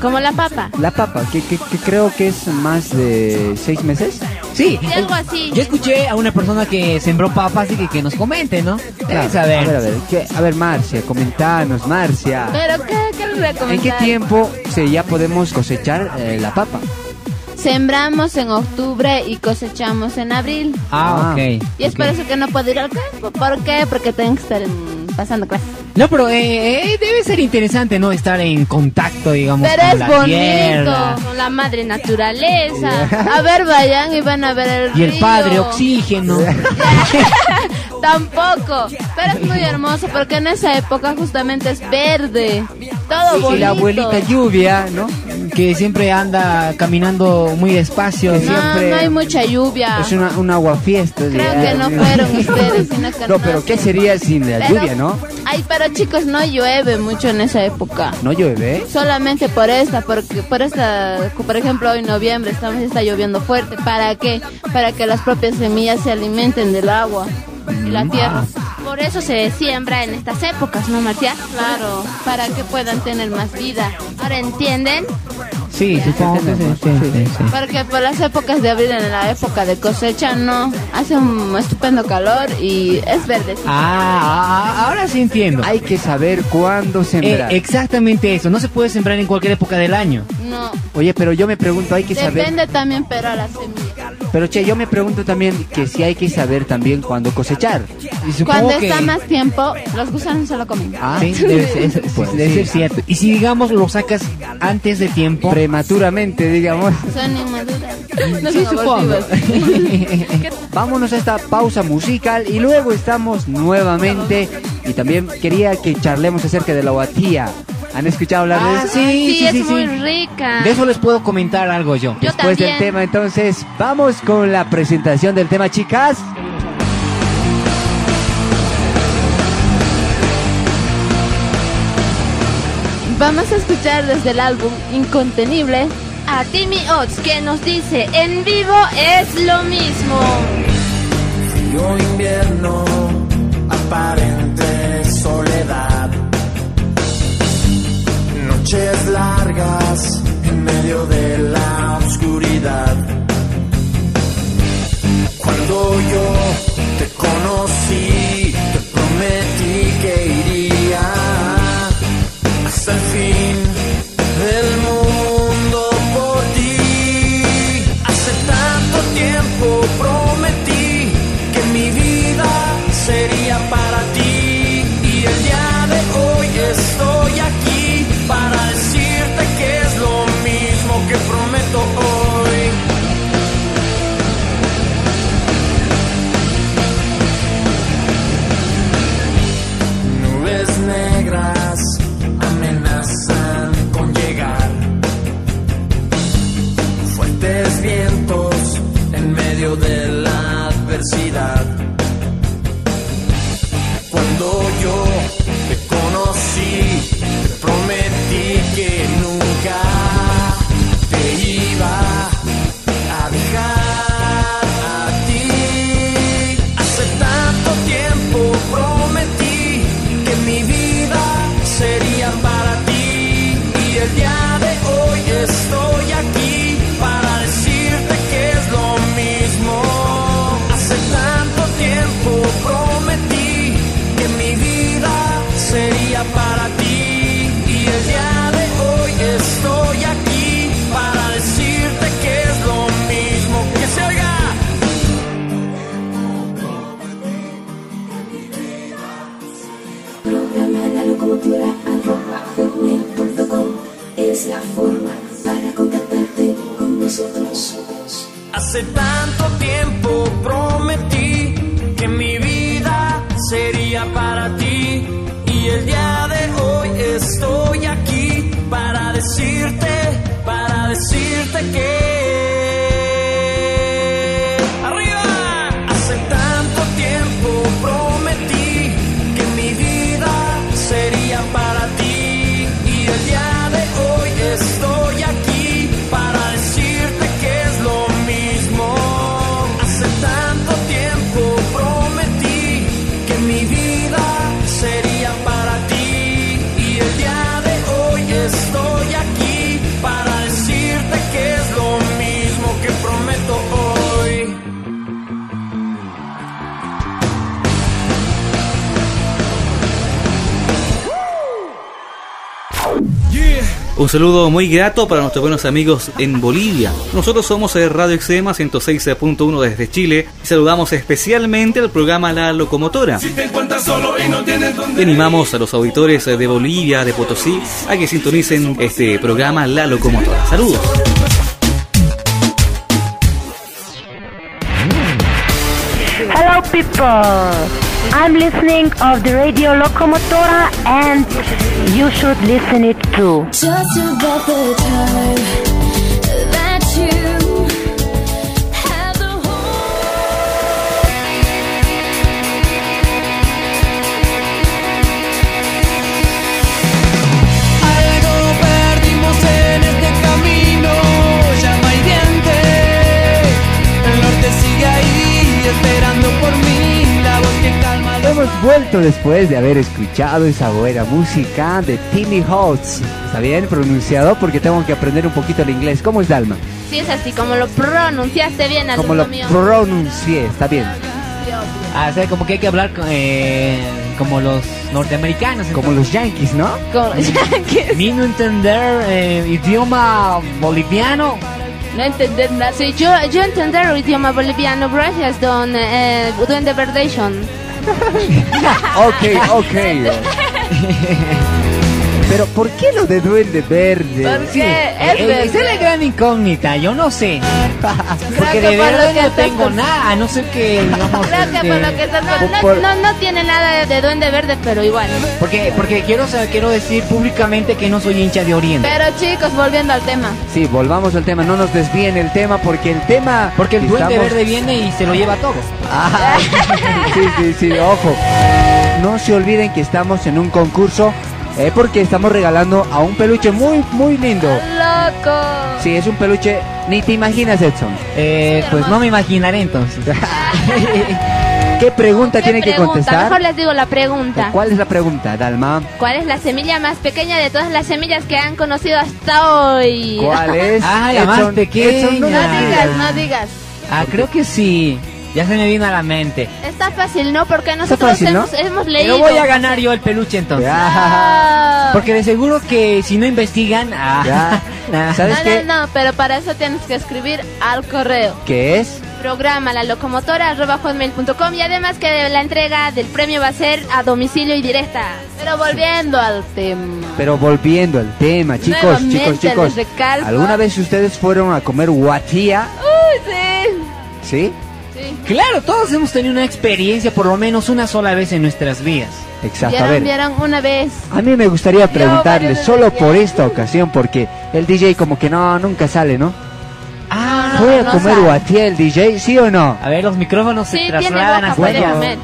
Como 0.00 0.20
la 0.20 0.32
papa. 0.32 0.70
La 0.78 0.90
papa, 0.90 1.24
que, 1.32 1.40
que, 1.42 1.56
que 1.56 1.76
creo 1.78 2.12
que 2.16 2.28
es 2.28 2.46
más 2.46 2.90
de 2.96 3.54
seis 3.62 3.82
meses. 3.82 4.20
Sí, 4.54 4.78
Sí, 4.80 4.86
algo 4.94 5.14
así. 5.14 5.50
yo 5.54 5.62
escuché 5.62 6.08
a 6.08 6.14
una 6.14 6.30
persona 6.32 6.66
que 6.66 7.00
sembró 7.00 7.30
papas 7.30 7.70
y 7.70 7.76
que, 7.76 7.88
que 7.88 8.02
nos 8.02 8.14
comente, 8.14 8.62
¿no? 8.62 8.76
Claro. 9.08 9.30
saber. 9.30 9.58
A 9.60 9.64
ver, 9.66 9.76
a 9.76 9.80
ver, 9.80 9.94
¿qué? 10.10 10.26
a 10.36 10.40
ver, 10.40 10.54
Marcia, 10.54 11.02
comentanos, 11.02 11.86
Marcia. 11.86 12.48
Pero, 12.52 12.84
¿qué, 12.84 12.96
qué 13.16 13.26
les 13.26 13.36
voy 13.36 13.68
a 13.68 13.72
¿En 13.74 13.80
qué 13.80 13.92
tiempo 13.92 14.50
se 14.72 14.88
ya 14.90 15.02
podemos 15.02 15.52
cosechar 15.52 16.12
eh, 16.18 16.38
la 16.40 16.52
papa? 16.54 16.78
Sembramos 17.56 18.36
en 18.36 18.50
octubre 18.50 19.24
y 19.26 19.36
cosechamos 19.38 20.16
en 20.16 20.32
abril. 20.32 20.76
Ah, 20.92 21.30
Ah. 21.30 21.32
ok. 21.32 21.64
Y 21.78 21.84
es 21.84 21.94
por 21.94 22.06
eso 22.06 22.24
que 22.26 22.36
no 22.36 22.46
puedo 22.48 22.70
ir 22.70 22.78
al 22.78 22.90
campo. 22.90 23.30
¿Por 23.32 23.58
qué? 23.64 23.84
Porque 23.88 24.12
tengo 24.12 24.34
que 24.36 24.42
estar 24.42 24.62
en- 24.62 24.97
pasando 25.18 25.48
clases. 25.48 25.66
No, 25.96 26.06
pero 26.06 26.28
eh, 26.28 26.92
eh, 26.94 26.98
debe 27.00 27.24
ser 27.24 27.40
interesante, 27.40 27.98
¿no? 27.98 28.12
Estar 28.12 28.38
en 28.40 28.64
contacto, 28.66 29.32
digamos, 29.32 29.68
Pero 29.68 29.82
con 29.82 29.90
es 29.90 29.98
la 29.98 30.06
bonito, 30.08 30.26
tierra. 30.28 31.16
con 31.24 31.36
la 31.36 31.50
madre 31.50 31.84
naturaleza. 31.84 32.88
A 33.34 33.42
ver, 33.42 33.64
vayan 33.66 34.14
y 34.14 34.20
van 34.20 34.44
a 34.44 34.54
ver 34.54 34.68
el 34.92 34.98
Y 34.98 35.02
el 35.02 35.10
río. 35.10 35.20
padre, 35.20 35.58
oxígeno. 35.58 36.38
Tampoco, 38.00 38.86
pero 39.16 39.32
es 39.34 39.40
muy 39.44 39.58
hermoso 39.60 40.06
porque 40.08 40.36
en 40.36 40.46
esa 40.46 40.78
época 40.78 41.14
justamente 41.18 41.70
es 41.70 41.80
verde, 41.90 42.64
todo 43.08 43.38
Y 43.38 43.40
bonito. 43.42 43.56
la 43.60 43.68
abuelita 43.70 44.18
lluvia, 44.20 44.86
¿no? 44.92 45.08
Que 45.58 45.74
siempre 45.74 46.12
anda 46.12 46.72
caminando 46.76 47.52
muy 47.58 47.72
despacio. 47.72 48.30
No, 48.34 48.38
siempre 48.38 48.90
no 48.90 48.96
hay 48.96 49.08
mucha 49.08 49.44
lluvia. 49.44 49.98
Es 50.00 50.12
una, 50.12 50.30
un 50.38 50.52
aguafiesta. 50.52 51.24
Creo 51.28 51.50
que 51.60 51.74
no 51.74 51.90
fueron 51.90 52.36
ustedes, 52.36 52.88
sino 52.88 53.10
que 53.10 53.26
No, 53.26 53.38
pero 53.40 53.64
¿qué 53.64 53.76
sería 53.76 54.16
sin 54.20 54.48
la 54.48 54.58
Pero- 54.68 54.76
lluvia, 54.80 54.94
no? 54.94 55.18
Ay, 55.44 55.64
pero 55.66 55.92
chicos, 55.92 56.26
no 56.26 56.44
llueve 56.46 56.98
mucho 56.98 57.30
en 57.30 57.40
esa 57.40 57.64
época. 57.64 58.12
No 58.22 58.30
llueve. 58.30 58.84
Solamente 58.88 59.48
por 59.48 59.68
esta, 59.68 60.02
porque 60.02 60.44
por 60.44 60.62
esta, 60.62 61.32
por 61.44 61.56
ejemplo, 61.56 61.90
hoy 61.90 62.02
noviembre 62.02 62.52
estamos 62.52 62.80
está 62.80 63.02
lloviendo 63.02 63.40
fuerte. 63.40 63.74
¿Para 63.84 64.14
qué? 64.14 64.40
Para 64.72 64.92
que 64.92 65.06
las 65.06 65.22
propias 65.22 65.56
semillas 65.56 65.98
se 66.04 66.12
alimenten 66.12 66.72
del 66.72 66.88
agua 66.88 67.26
y 67.70 67.90
la 67.90 68.04
tierra. 68.06 68.44
Por 68.84 69.00
eso 69.00 69.20
se 69.20 69.50
siembra 69.50 70.04
en 70.04 70.14
estas 70.14 70.42
épocas, 70.42 70.88
¿no, 70.88 71.00
Marcia? 71.00 71.34
Claro, 71.52 72.04
para 72.24 72.48
que 72.48 72.64
puedan 72.64 73.00
tener 73.00 73.30
más 73.30 73.52
vida. 73.52 73.90
Ahora 74.18 74.38
entienden. 74.38 75.04
Sí, 75.70 76.00
supongo 76.04 76.40
que 76.40 76.56
sí, 76.56 76.62
sí, 76.82 76.90
sí, 77.00 77.26
sí. 77.26 77.44
Porque 77.52 77.84
por 77.84 78.00
las 78.00 78.18
épocas 78.18 78.60
de 78.62 78.70
abril, 78.70 78.90
en 78.90 79.12
la 79.12 79.30
época 79.30 79.64
de 79.64 79.76
cosecha, 79.78 80.34
no, 80.34 80.72
hace 80.92 81.16
un 81.16 81.54
estupendo 81.56 82.04
calor 82.04 82.46
y 82.60 82.96
es 83.06 83.26
verde. 83.28 83.54
Ah, 83.64 84.74
ah, 84.80 84.86
ahora 84.88 85.06
sí 85.06 85.20
entiendo. 85.20 85.62
Hay 85.64 85.78
que 85.78 85.96
saber 85.96 86.42
cuándo 86.44 87.04
sembrar. 87.04 87.52
Eh, 87.52 87.56
exactamente 87.56 88.34
eso. 88.34 88.50
No 88.50 88.58
se 88.58 88.68
puede 88.68 88.88
sembrar 88.88 89.20
en 89.20 89.26
cualquier 89.26 89.52
época 89.52 89.76
del 89.76 89.94
año. 89.94 90.24
No, 90.48 90.72
Oye, 90.94 91.14
pero 91.14 91.32
yo 91.32 91.46
me 91.46 91.56
pregunto, 91.56 91.94
hay 91.94 92.02
que 92.02 92.16
saber. 92.16 92.34
depende 92.34 92.66
también, 92.66 93.04
pero 93.08 93.28
a 93.28 93.36
la 93.36 93.46
semilla. 93.46 93.87
Pero 94.32 94.48
che, 94.48 94.64
yo 94.64 94.76
me 94.76 94.86
pregunto 94.86 95.24
también 95.24 95.54
que 95.72 95.86
si 95.86 96.02
hay 96.02 96.14
que 96.14 96.28
saber 96.28 96.64
también 96.66 97.00
cuándo 97.00 97.30
cosechar. 97.32 97.82
Y 98.26 98.42
Cuando 98.44 98.70
está 98.72 99.00
más 99.00 99.20
tiempo, 99.22 99.72
los 99.96 100.10
gusanos 100.12 100.48
se 100.48 100.56
lo 100.56 100.66
comen. 100.66 100.94
Ah, 101.00 101.18
Sí, 101.22 101.32
debe 101.32 101.66
ser, 101.66 101.82
es- 101.84 101.92
sí, 101.94 102.00
Pues 102.14 102.32
debe 102.36 102.48
sí. 102.50 102.54
ser 102.56 102.66
cierto. 102.66 103.00
Y 103.06 103.14
si 103.14 103.32
digamos 103.32 103.70
lo 103.70 103.88
sacas 103.88 104.22
antes 104.60 104.98
de 104.98 105.08
tiempo, 105.08 105.50
Prematuramente, 105.50 106.50
digamos. 106.50 106.92
Son 107.14 107.36
inmaduras. 107.36 107.96
No 108.42 108.50
Sí, 108.52 108.64
supongo. 108.68 109.14
Vámonos 110.72 111.12
a 111.12 111.16
esta 111.16 111.38
pausa 111.38 111.82
musical 111.82 112.44
y 112.48 112.58
luego 112.58 112.92
estamos 112.92 113.46
nuevamente. 113.48 114.48
Y 114.84 114.92
también 114.92 115.28
quería 115.40 115.76
que 115.76 115.94
charlemos 115.94 116.44
acerca 116.44 116.74
de 116.74 116.82
la 116.82 116.90
guatía. 116.90 117.48
¿Han 117.94 118.06
escuchado 118.06 118.42
hablar 118.42 118.62
de 118.62 118.68
Ah, 118.68 118.82
eso? 118.84 118.94
sí, 118.94 119.00
Sí, 119.00 119.36
sí, 119.38 119.46
es 119.46 119.52
sí, 119.52 119.62
muy 119.64 119.86
sí. 119.86 119.96
rica. 120.02 120.62
De 120.62 120.70
eso 120.70 120.84
les 120.84 120.98
puedo 120.98 121.22
comentar 121.22 121.68
algo 121.70 121.96
yo. 121.96 122.14
Yo 122.20 122.30
Después 122.32 122.56
del 122.58 122.76
tema, 122.78 123.02
entonces, 123.02 123.64
vamos 123.78 124.16
con 124.24 124.52
la 124.52 124.68
presentación 124.68 125.34
del 125.34 125.48
tema, 125.48 125.68
chicas. 125.70 126.18
Vamos 133.18 133.50
a 133.50 133.56
escuchar 133.56 134.06
desde 134.06 134.30
el 134.30 134.40
álbum 134.40 134.70
Incontenible. 134.92 135.88
A 136.30 136.44
Timmy 136.44 136.78
Ots 136.90 137.18
que 137.20 137.40
nos 137.40 137.64
dice 137.64 138.06
en 138.12 138.44
vivo 138.44 138.74
es 138.96 139.34
lo 139.46 139.62
mismo. 139.64 140.20
Frío 141.54 141.96
invierno, 141.98 142.84
aparente 143.70 144.47
Noches 148.70 149.06
largas 149.06 150.22
en 150.44 150.62
medio 150.62 151.06
de 151.06 151.38
la 151.38 152.00
oscuridad. 152.04 152.96
Cuando 155.38 156.00
yo 156.12 156.26
te 156.98 157.08
conocí, 157.16 158.54
Un 313.98 314.08
saludo 314.08 314.48
muy 314.48 314.68
grato 314.68 315.08
para 315.08 315.22
nuestros 315.22 315.42
buenos 315.42 315.64
amigos 315.64 316.12
en 316.18 316.40
Bolivia. 316.40 316.92
Nosotros 317.12 317.44
somos 317.44 317.74
el 317.74 317.90
Radio 317.90 318.14
Extrema 318.14 318.52
106.1 318.52 319.60
desde 319.60 319.90
Chile 319.90 320.28
y 320.40 320.46
saludamos 320.46 320.92
especialmente 320.92 321.80
al 321.80 321.90
programa 321.90 322.32
La 322.32 322.52
Locomotora. 322.52 323.18
Si 323.18 323.30
te 323.30 323.42
encuentras 323.42 323.84
solo 323.84 324.14
y 324.16 324.28
no 324.28 324.44
tienes 324.44 324.70
Y 324.70 324.76
dónde 324.76 325.02
animamos 325.02 325.52
a 325.52 325.58
los 325.58 325.74
auditores 325.74 326.26
de 326.26 326.46
Bolivia, 326.46 327.04
de 327.04 327.12
Potosí, 327.12 327.60
a 327.88 327.96
que 327.96 328.06
sintonicen 328.06 328.76
este 328.78 329.18
programa 329.18 329.66
La 329.66 329.88
Locomotora. 329.88 330.46
Saludos. 330.46 330.80
Hello 336.30 336.62
people. 336.70 337.87
I'm 338.12 338.34
listening 338.34 338.92
of 339.00 339.22
the 339.22 339.34
radio 339.34 339.78
Locomotora 339.80 340.70
and 340.86 341.26
you 341.96 342.10
should 342.10 342.38
listen 342.42 342.84
it 342.84 343.00
too. 343.14 343.46
Just 343.52 343.96
about 343.98 344.46
the 344.46 344.74
time 344.78 345.67
Hemos 368.30 368.62
vuelto 368.62 369.00
después 369.00 369.48
de 369.48 369.56
haber 369.56 369.78
escuchado 369.78 370.44
esa 370.44 370.68
buena 370.70 371.04
música 371.04 371.80
de 371.80 371.96
Timmy 372.12 372.44
Holtz. 372.46 373.00
¿Está 373.26 373.40
bien 373.40 373.66
pronunciado? 373.66 374.34
Porque 374.38 374.60
tengo 374.60 374.84
que 374.84 374.92
aprender 374.92 375.26
un 375.26 375.32
poquito 375.32 375.62
el 375.62 375.70
inglés. 375.70 376.02
¿Cómo 376.02 376.20
es 376.20 376.28
Dalma? 376.28 376.56
Sí, 376.90 376.98
es 376.98 377.08
así, 377.08 377.32
como 377.32 377.54
lo 377.56 377.66
pronunciaste 377.68 378.68
bien, 378.68 378.86
Como 378.96 379.14
lo 379.14 379.26
mío. 379.26 379.46
pronuncié, 379.48 380.44
está 380.46 380.66
bien. 380.68 380.84
Ah, 381.94 382.08
o 382.10 382.14
sea, 382.14 382.26
como 382.26 382.46
que 382.46 382.54
hay 382.54 382.58
que 382.58 382.68
hablar 382.68 382.90
eh, 383.06 383.78
como 384.18 384.40
los 384.42 384.62
norteamericanos. 384.92 385.66
Como 385.68 385.92
los 385.92 386.12
yankees, 386.12 386.52
¿no? 386.52 386.68
Como 386.92 387.14
los 387.14 387.32
yankees. 387.32 387.96
Ni 387.96 388.12
no 388.12 388.24
entender 388.24 389.04
eh, 389.08 389.46
idioma 389.48 390.40
boliviano. 390.60 391.38
No 391.96 392.04
entender 392.04 392.52
nada. 392.52 392.72
Sí, 392.76 392.94
yo, 392.98 393.10
yo 393.32 393.42
entender 393.42 393.86
el 393.86 393.96
idioma 393.98 394.32
boliviano 394.32 394.90
gracias, 394.90 395.40
don 395.40 395.74
eh, 395.74 396.30
Duende 396.46 396.74
Verdation. 396.74 397.34
ok, 399.08 399.22
ok. 399.50 399.76
Pero 402.28 402.44
¿por 402.46 402.68
qué 402.70 402.92
lo 402.92 403.06
de 403.06 403.20
duende 403.20 403.62
verde? 403.62 404.38
Sí, 404.52 404.60
esa 404.60 405.42
es 405.42 405.54
la 405.54 405.76
gran 405.80 406.02
incógnita, 406.02 406.76
yo 406.76 406.94
no 406.94 407.10
sé. 407.10 407.40
Porque 408.36 408.60
de 408.60 408.76
verdad 408.76 409.12
no 409.14 409.30
tengo 409.32 409.64
con- 409.64 409.76
nada, 409.76 410.10
a 410.10 410.16
no 410.16 410.28
ser 410.28 410.44
que 410.50 410.82
digamos, 410.82 411.26
Creo 411.28 411.50
que 411.62 411.68
por 411.68 411.80
lo 411.80 411.96
que 411.96 412.04
estás 412.04 412.22
no, 412.24 412.60
por- 412.60 412.76
no, 412.78 412.94
no 412.96 413.14
tiene 413.14 413.44
nada 413.44 413.80
de, 413.80 413.86
de 413.94 414.00
Duende 414.02 414.30
Verde, 414.30 414.58
pero 414.62 414.84
igual. 414.84 415.08
porque 415.40 415.72
porque 415.74 416.02
quiero 416.02 416.26
saber- 416.26 416.48
quiero 416.50 416.68
decir 416.68 417.02
públicamente 417.04 417.76
que 417.76 417.88
no 417.88 417.98
soy 418.00 418.20
hincha 418.22 418.44
de 418.44 418.54
Oriente. 418.54 418.86
Pero 418.92 419.06
chicos, 419.18 419.54
volviendo 419.56 419.94
al 419.94 420.02
tema. 420.02 420.30
Sí, 420.52 420.66
volvamos 420.66 421.14
al 421.14 421.24
tema, 421.24 421.44
no 421.44 421.56
nos 421.56 421.72
desvíen 421.72 422.16
el 422.18 422.30
tema 422.32 422.58
porque 422.58 422.92
el 422.92 423.00
tema... 423.06 423.52
Porque 423.56 423.76
el 423.76 423.88
duende 423.88 424.14
estamos- 424.14 424.30
verde 424.32 424.44
viene 424.44 424.74
y 424.74 424.92
se 424.92 425.06
lo 425.06 425.14
lleva 425.14 425.36
todo. 425.36 425.54
Ah, 425.90 426.36
sí, 427.14 427.20
sí, 427.38 427.54
sí, 427.58 427.72
ojo. 427.78 428.14
No 429.02 429.18
se 429.18 429.32
olviden 429.32 429.72
que 429.72 429.80
estamos 429.80 430.26
en 430.26 430.38
un 430.38 430.50
concurso 430.50 431.12
eh, 431.58 431.72
porque 431.74 432.00
estamos 432.00 432.30
regalando 432.30 432.86
a 432.92 433.00
un 433.00 433.14
peluche 433.16 433.50
muy, 433.50 433.84
muy 433.92 434.16
lindo. 434.16 434.48
¡Loco! 434.48 435.36
Sí, 435.82 435.96
es 435.96 436.06
un 436.06 436.16
peluche, 436.16 436.60
ni 436.88 437.02
te 437.02 437.12
imaginas, 437.12 437.60
Edson. 437.60 437.90
Eh, 438.16 438.64
pues 438.70 438.86
no 438.88 438.98
me 438.98 439.06
imaginaré 439.06 439.60
entonces. 439.62 440.04
¿Qué 441.80 441.92
pregunta 441.92 442.42
tiene 442.42 442.60
que 442.60 442.74
contestar? 442.74 443.24
mejor 443.24 443.40
les 443.40 443.56
digo 443.56 443.72
la 443.72 443.86
pregunta. 443.86 444.50
¿Cuál 444.52 444.72
es 444.72 444.78
la 444.78 444.84
pregunta, 444.84 445.36
Dalma? 445.36 445.82
¿Cuál 445.98 446.16
es 446.16 446.26
la 446.26 446.38
semilla 446.38 446.80
más 446.80 446.96
pequeña 446.98 447.38
de 447.38 447.50
todas 447.50 447.70
las 447.70 447.86
semillas 447.86 448.24
que 448.24 448.36
han 448.36 448.56
conocido 448.56 448.98
hasta 448.98 449.74
hoy? 449.76 450.20
¿Cuál 450.22 450.54
es? 450.54 450.82
Ah, 450.88 451.12
la 451.12 451.24
más 451.24 451.52
pequeña. 451.54 452.08
Edson, 452.08 452.20
no 452.20 452.26
digas. 452.28 452.88
no 452.96 453.12
digas. 453.12 453.48
Ah, 453.90 454.04
creo 454.10 454.28
que 454.30 454.42
sí. 454.42 454.98
Ya 455.38 455.46
se 455.46 455.54
me 455.54 455.68
vino 455.68 455.84
a 455.84 455.92
la 455.92 456.02
mente. 456.02 456.48
Está 456.64 456.90
fácil, 456.90 457.32
¿no? 457.32 457.46
Porque 457.46 457.76
nosotros 457.76 458.10
fácil, 458.10 458.32
¿no? 458.32 458.40
hemos, 458.40 458.54
hemos 458.54 458.86
leído. 458.88 459.18
voy 459.18 459.36
a 459.36 459.46
ganar 459.46 459.78
yo 459.78 459.92
el 459.92 460.00
peluche 460.00 460.36
entonces. 460.36 460.68
Ah. 460.68 461.90
Porque 461.92 462.12
de 462.12 462.24
seguro 462.24 462.60
que 462.60 463.04
si 463.04 463.18
no 463.18 463.24
investigan, 463.24 463.92
ah, 463.94 464.60
nah. 464.90 465.14
¿Sabes 465.14 465.38
no, 465.38 465.44
qué? 465.44 465.62
no, 465.62 465.82
no, 465.82 465.88
pero 465.92 466.12
para 466.12 466.38
eso 466.38 466.56
tienes 466.56 466.82
que 466.82 466.96
escribir 466.96 467.40
al 467.60 467.86
correo. 467.86 468.34
¿Qué 468.46 468.80
es? 468.80 469.00
Programa 469.22 469.72
la 469.72 469.84
locomotora 469.84 470.50
arroba 470.50 470.78
hotmail.com 470.78 471.54
y 471.54 471.62
además 471.62 471.98
que 471.98 472.28
la 472.30 472.40
entrega 472.40 472.90
del 472.90 473.06
premio 473.06 473.40
va 473.40 473.46
a 473.46 473.52
ser 473.52 473.80
a 473.94 474.02
domicilio 474.02 474.56
y 474.56 474.60
directa. 474.60 475.04
Pero 475.38 475.56
volviendo 475.56 476.18
al 476.18 476.42
tema. 476.56 477.06
Pero 477.16 477.38
volviendo 477.38 478.00
al 478.00 478.12
tema, 478.18 478.58
chicos, 478.58 478.82
Nuevamente 478.82 479.38
chicos, 479.38 479.72
chicos. 479.76 480.00
¿Alguna 480.00 480.56
vez 480.56 480.76
ustedes 480.78 481.16
fueron 481.16 481.54
a 481.54 481.60
comer 481.60 481.90
guatía? 481.90 482.66
Uy, 482.80 483.32
sí. 483.32 484.28
¿Sí? 484.28 484.52
Claro, 485.26 485.60
todos 485.62 485.92
hemos 485.92 486.10
tenido 486.12 486.32
una 486.32 486.44
experiencia 486.44 487.10
por 487.10 487.26
lo 487.26 487.36
menos 487.36 487.68
una 487.68 487.86
sola 487.86 488.14
vez 488.14 488.32
en 488.32 488.42
nuestras 488.42 488.82
vidas. 488.82 489.10
Exacto, 489.42 489.66
a 489.76 489.80
Vieron, 489.88 489.90
ver. 489.90 490.02
vieron 490.02 490.32
una 490.42 490.60
vez. 490.60 490.90
A 491.12 491.22
mí 491.22 491.36
me 491.36 491.46
gustaría 491.48 491.86
preguntarle, 491.86 492.56
solo 492.56 492.90
por 492.92 493.14
esta 493.14 493.46
ocasión, 493.46 493.90
porque 493.90 494.26
el 494.52 494.66
DJ 494.66 494.94
como 494.96 495.18
que 495.18 495.30
no, 495.30 495.58
nunca 495.58 495.86
sale, 495.86 496.18
¿no? 496.18 496.32
Ah, 497.10 497.56
¿Fue 497.58 497.80
a 497.80 497.84
comer 497.84 498.18
guatía 498.20 498.66
el 498.66 498.76
DJ, 498.76 499.18
sí 499.18 499.38
o 499.38 499.50
no? 499.50 499.76
A 499.82 499.88
ver, 499.88 500.04
los 500.04 500.16
micrófonos 500.16 500.68
Sí, 500.68 500.78
se 500.78 500.84
tiene 500.86 500.98
trasladan 501.08 501.44
hasta 501.44 501.92
comer. 501.92 502.18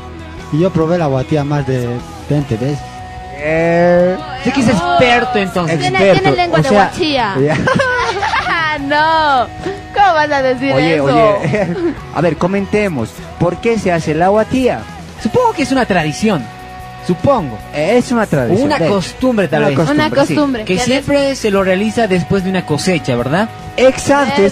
Y 0.52 0.60
yo 0.60 0.70
probé 0.72 0.98
la 0.98 1.06
guatía 1.06 1.44
más 1.44 1.66
de 1.66 1.88
20 2.28 2.56
veces. 2.56 2.78
Eh, 3.36 4.16
Sí 4.42 4.50
que 4.50 4.60
es 4.60 4.68
experto 4.68 5.38
entonces. 5.38 5.78
Tiene, 5.78 5.98
Experto, 5.98 6.22
tiene 6.22 6.36
lengua 6.36 6.58
o 6.58 6.62
de 6.62 6.68
guachía. 6.70 7.34
ya. 7.40 8.78
no. 8.80 9.46
¿Cómo 9.94 10.14
vas 10.14 10.30
a 10.30 10.42
decir 10.42 10.72
Oye, 10.72 10.94
eso? 10.96 11.04
oye, 11.04 11.74
a 12.14 12.20
ver, 12.20 12.36
comentemos, 12.36 13.10
¿por 13.38 13.56
qué 13.60 13.78
se 13.78 13.92
hace 13.92 14.14
la 14.14 14.28
guatía? 14.28 14.80
Supongo 15.22 15.52
que 15.52 15.62
es 15.62 15.72
una 15.72 15.86
tradición. 15.86 16.44
Supongo. 17.06 17.58
Es 17.74 18.10
una 18.12 18.26
tradición. 18.26 18.64
una 18.66 18.78
costumbre 18.78 19.46
tal 19.48 19.60
Una 19.60 19.68
vez. 19.68 19.76
costumbre, 19.76 20.06
Una 20.06 20.08
sí. 20.26 20.34
costumbre. 20.34 20.64
Que 20.64 20.78
siempre 20.78 21.36
se 21.36 21.50
lo 21.50 21.62
realiza 21.62 22.06
después 22.06 22.44
de 22.44 22.50
una 22.50 22.64
cosecha, 22.64 23.14
¿verdad? 23.14 23.48
Exacto. 23.76 24.42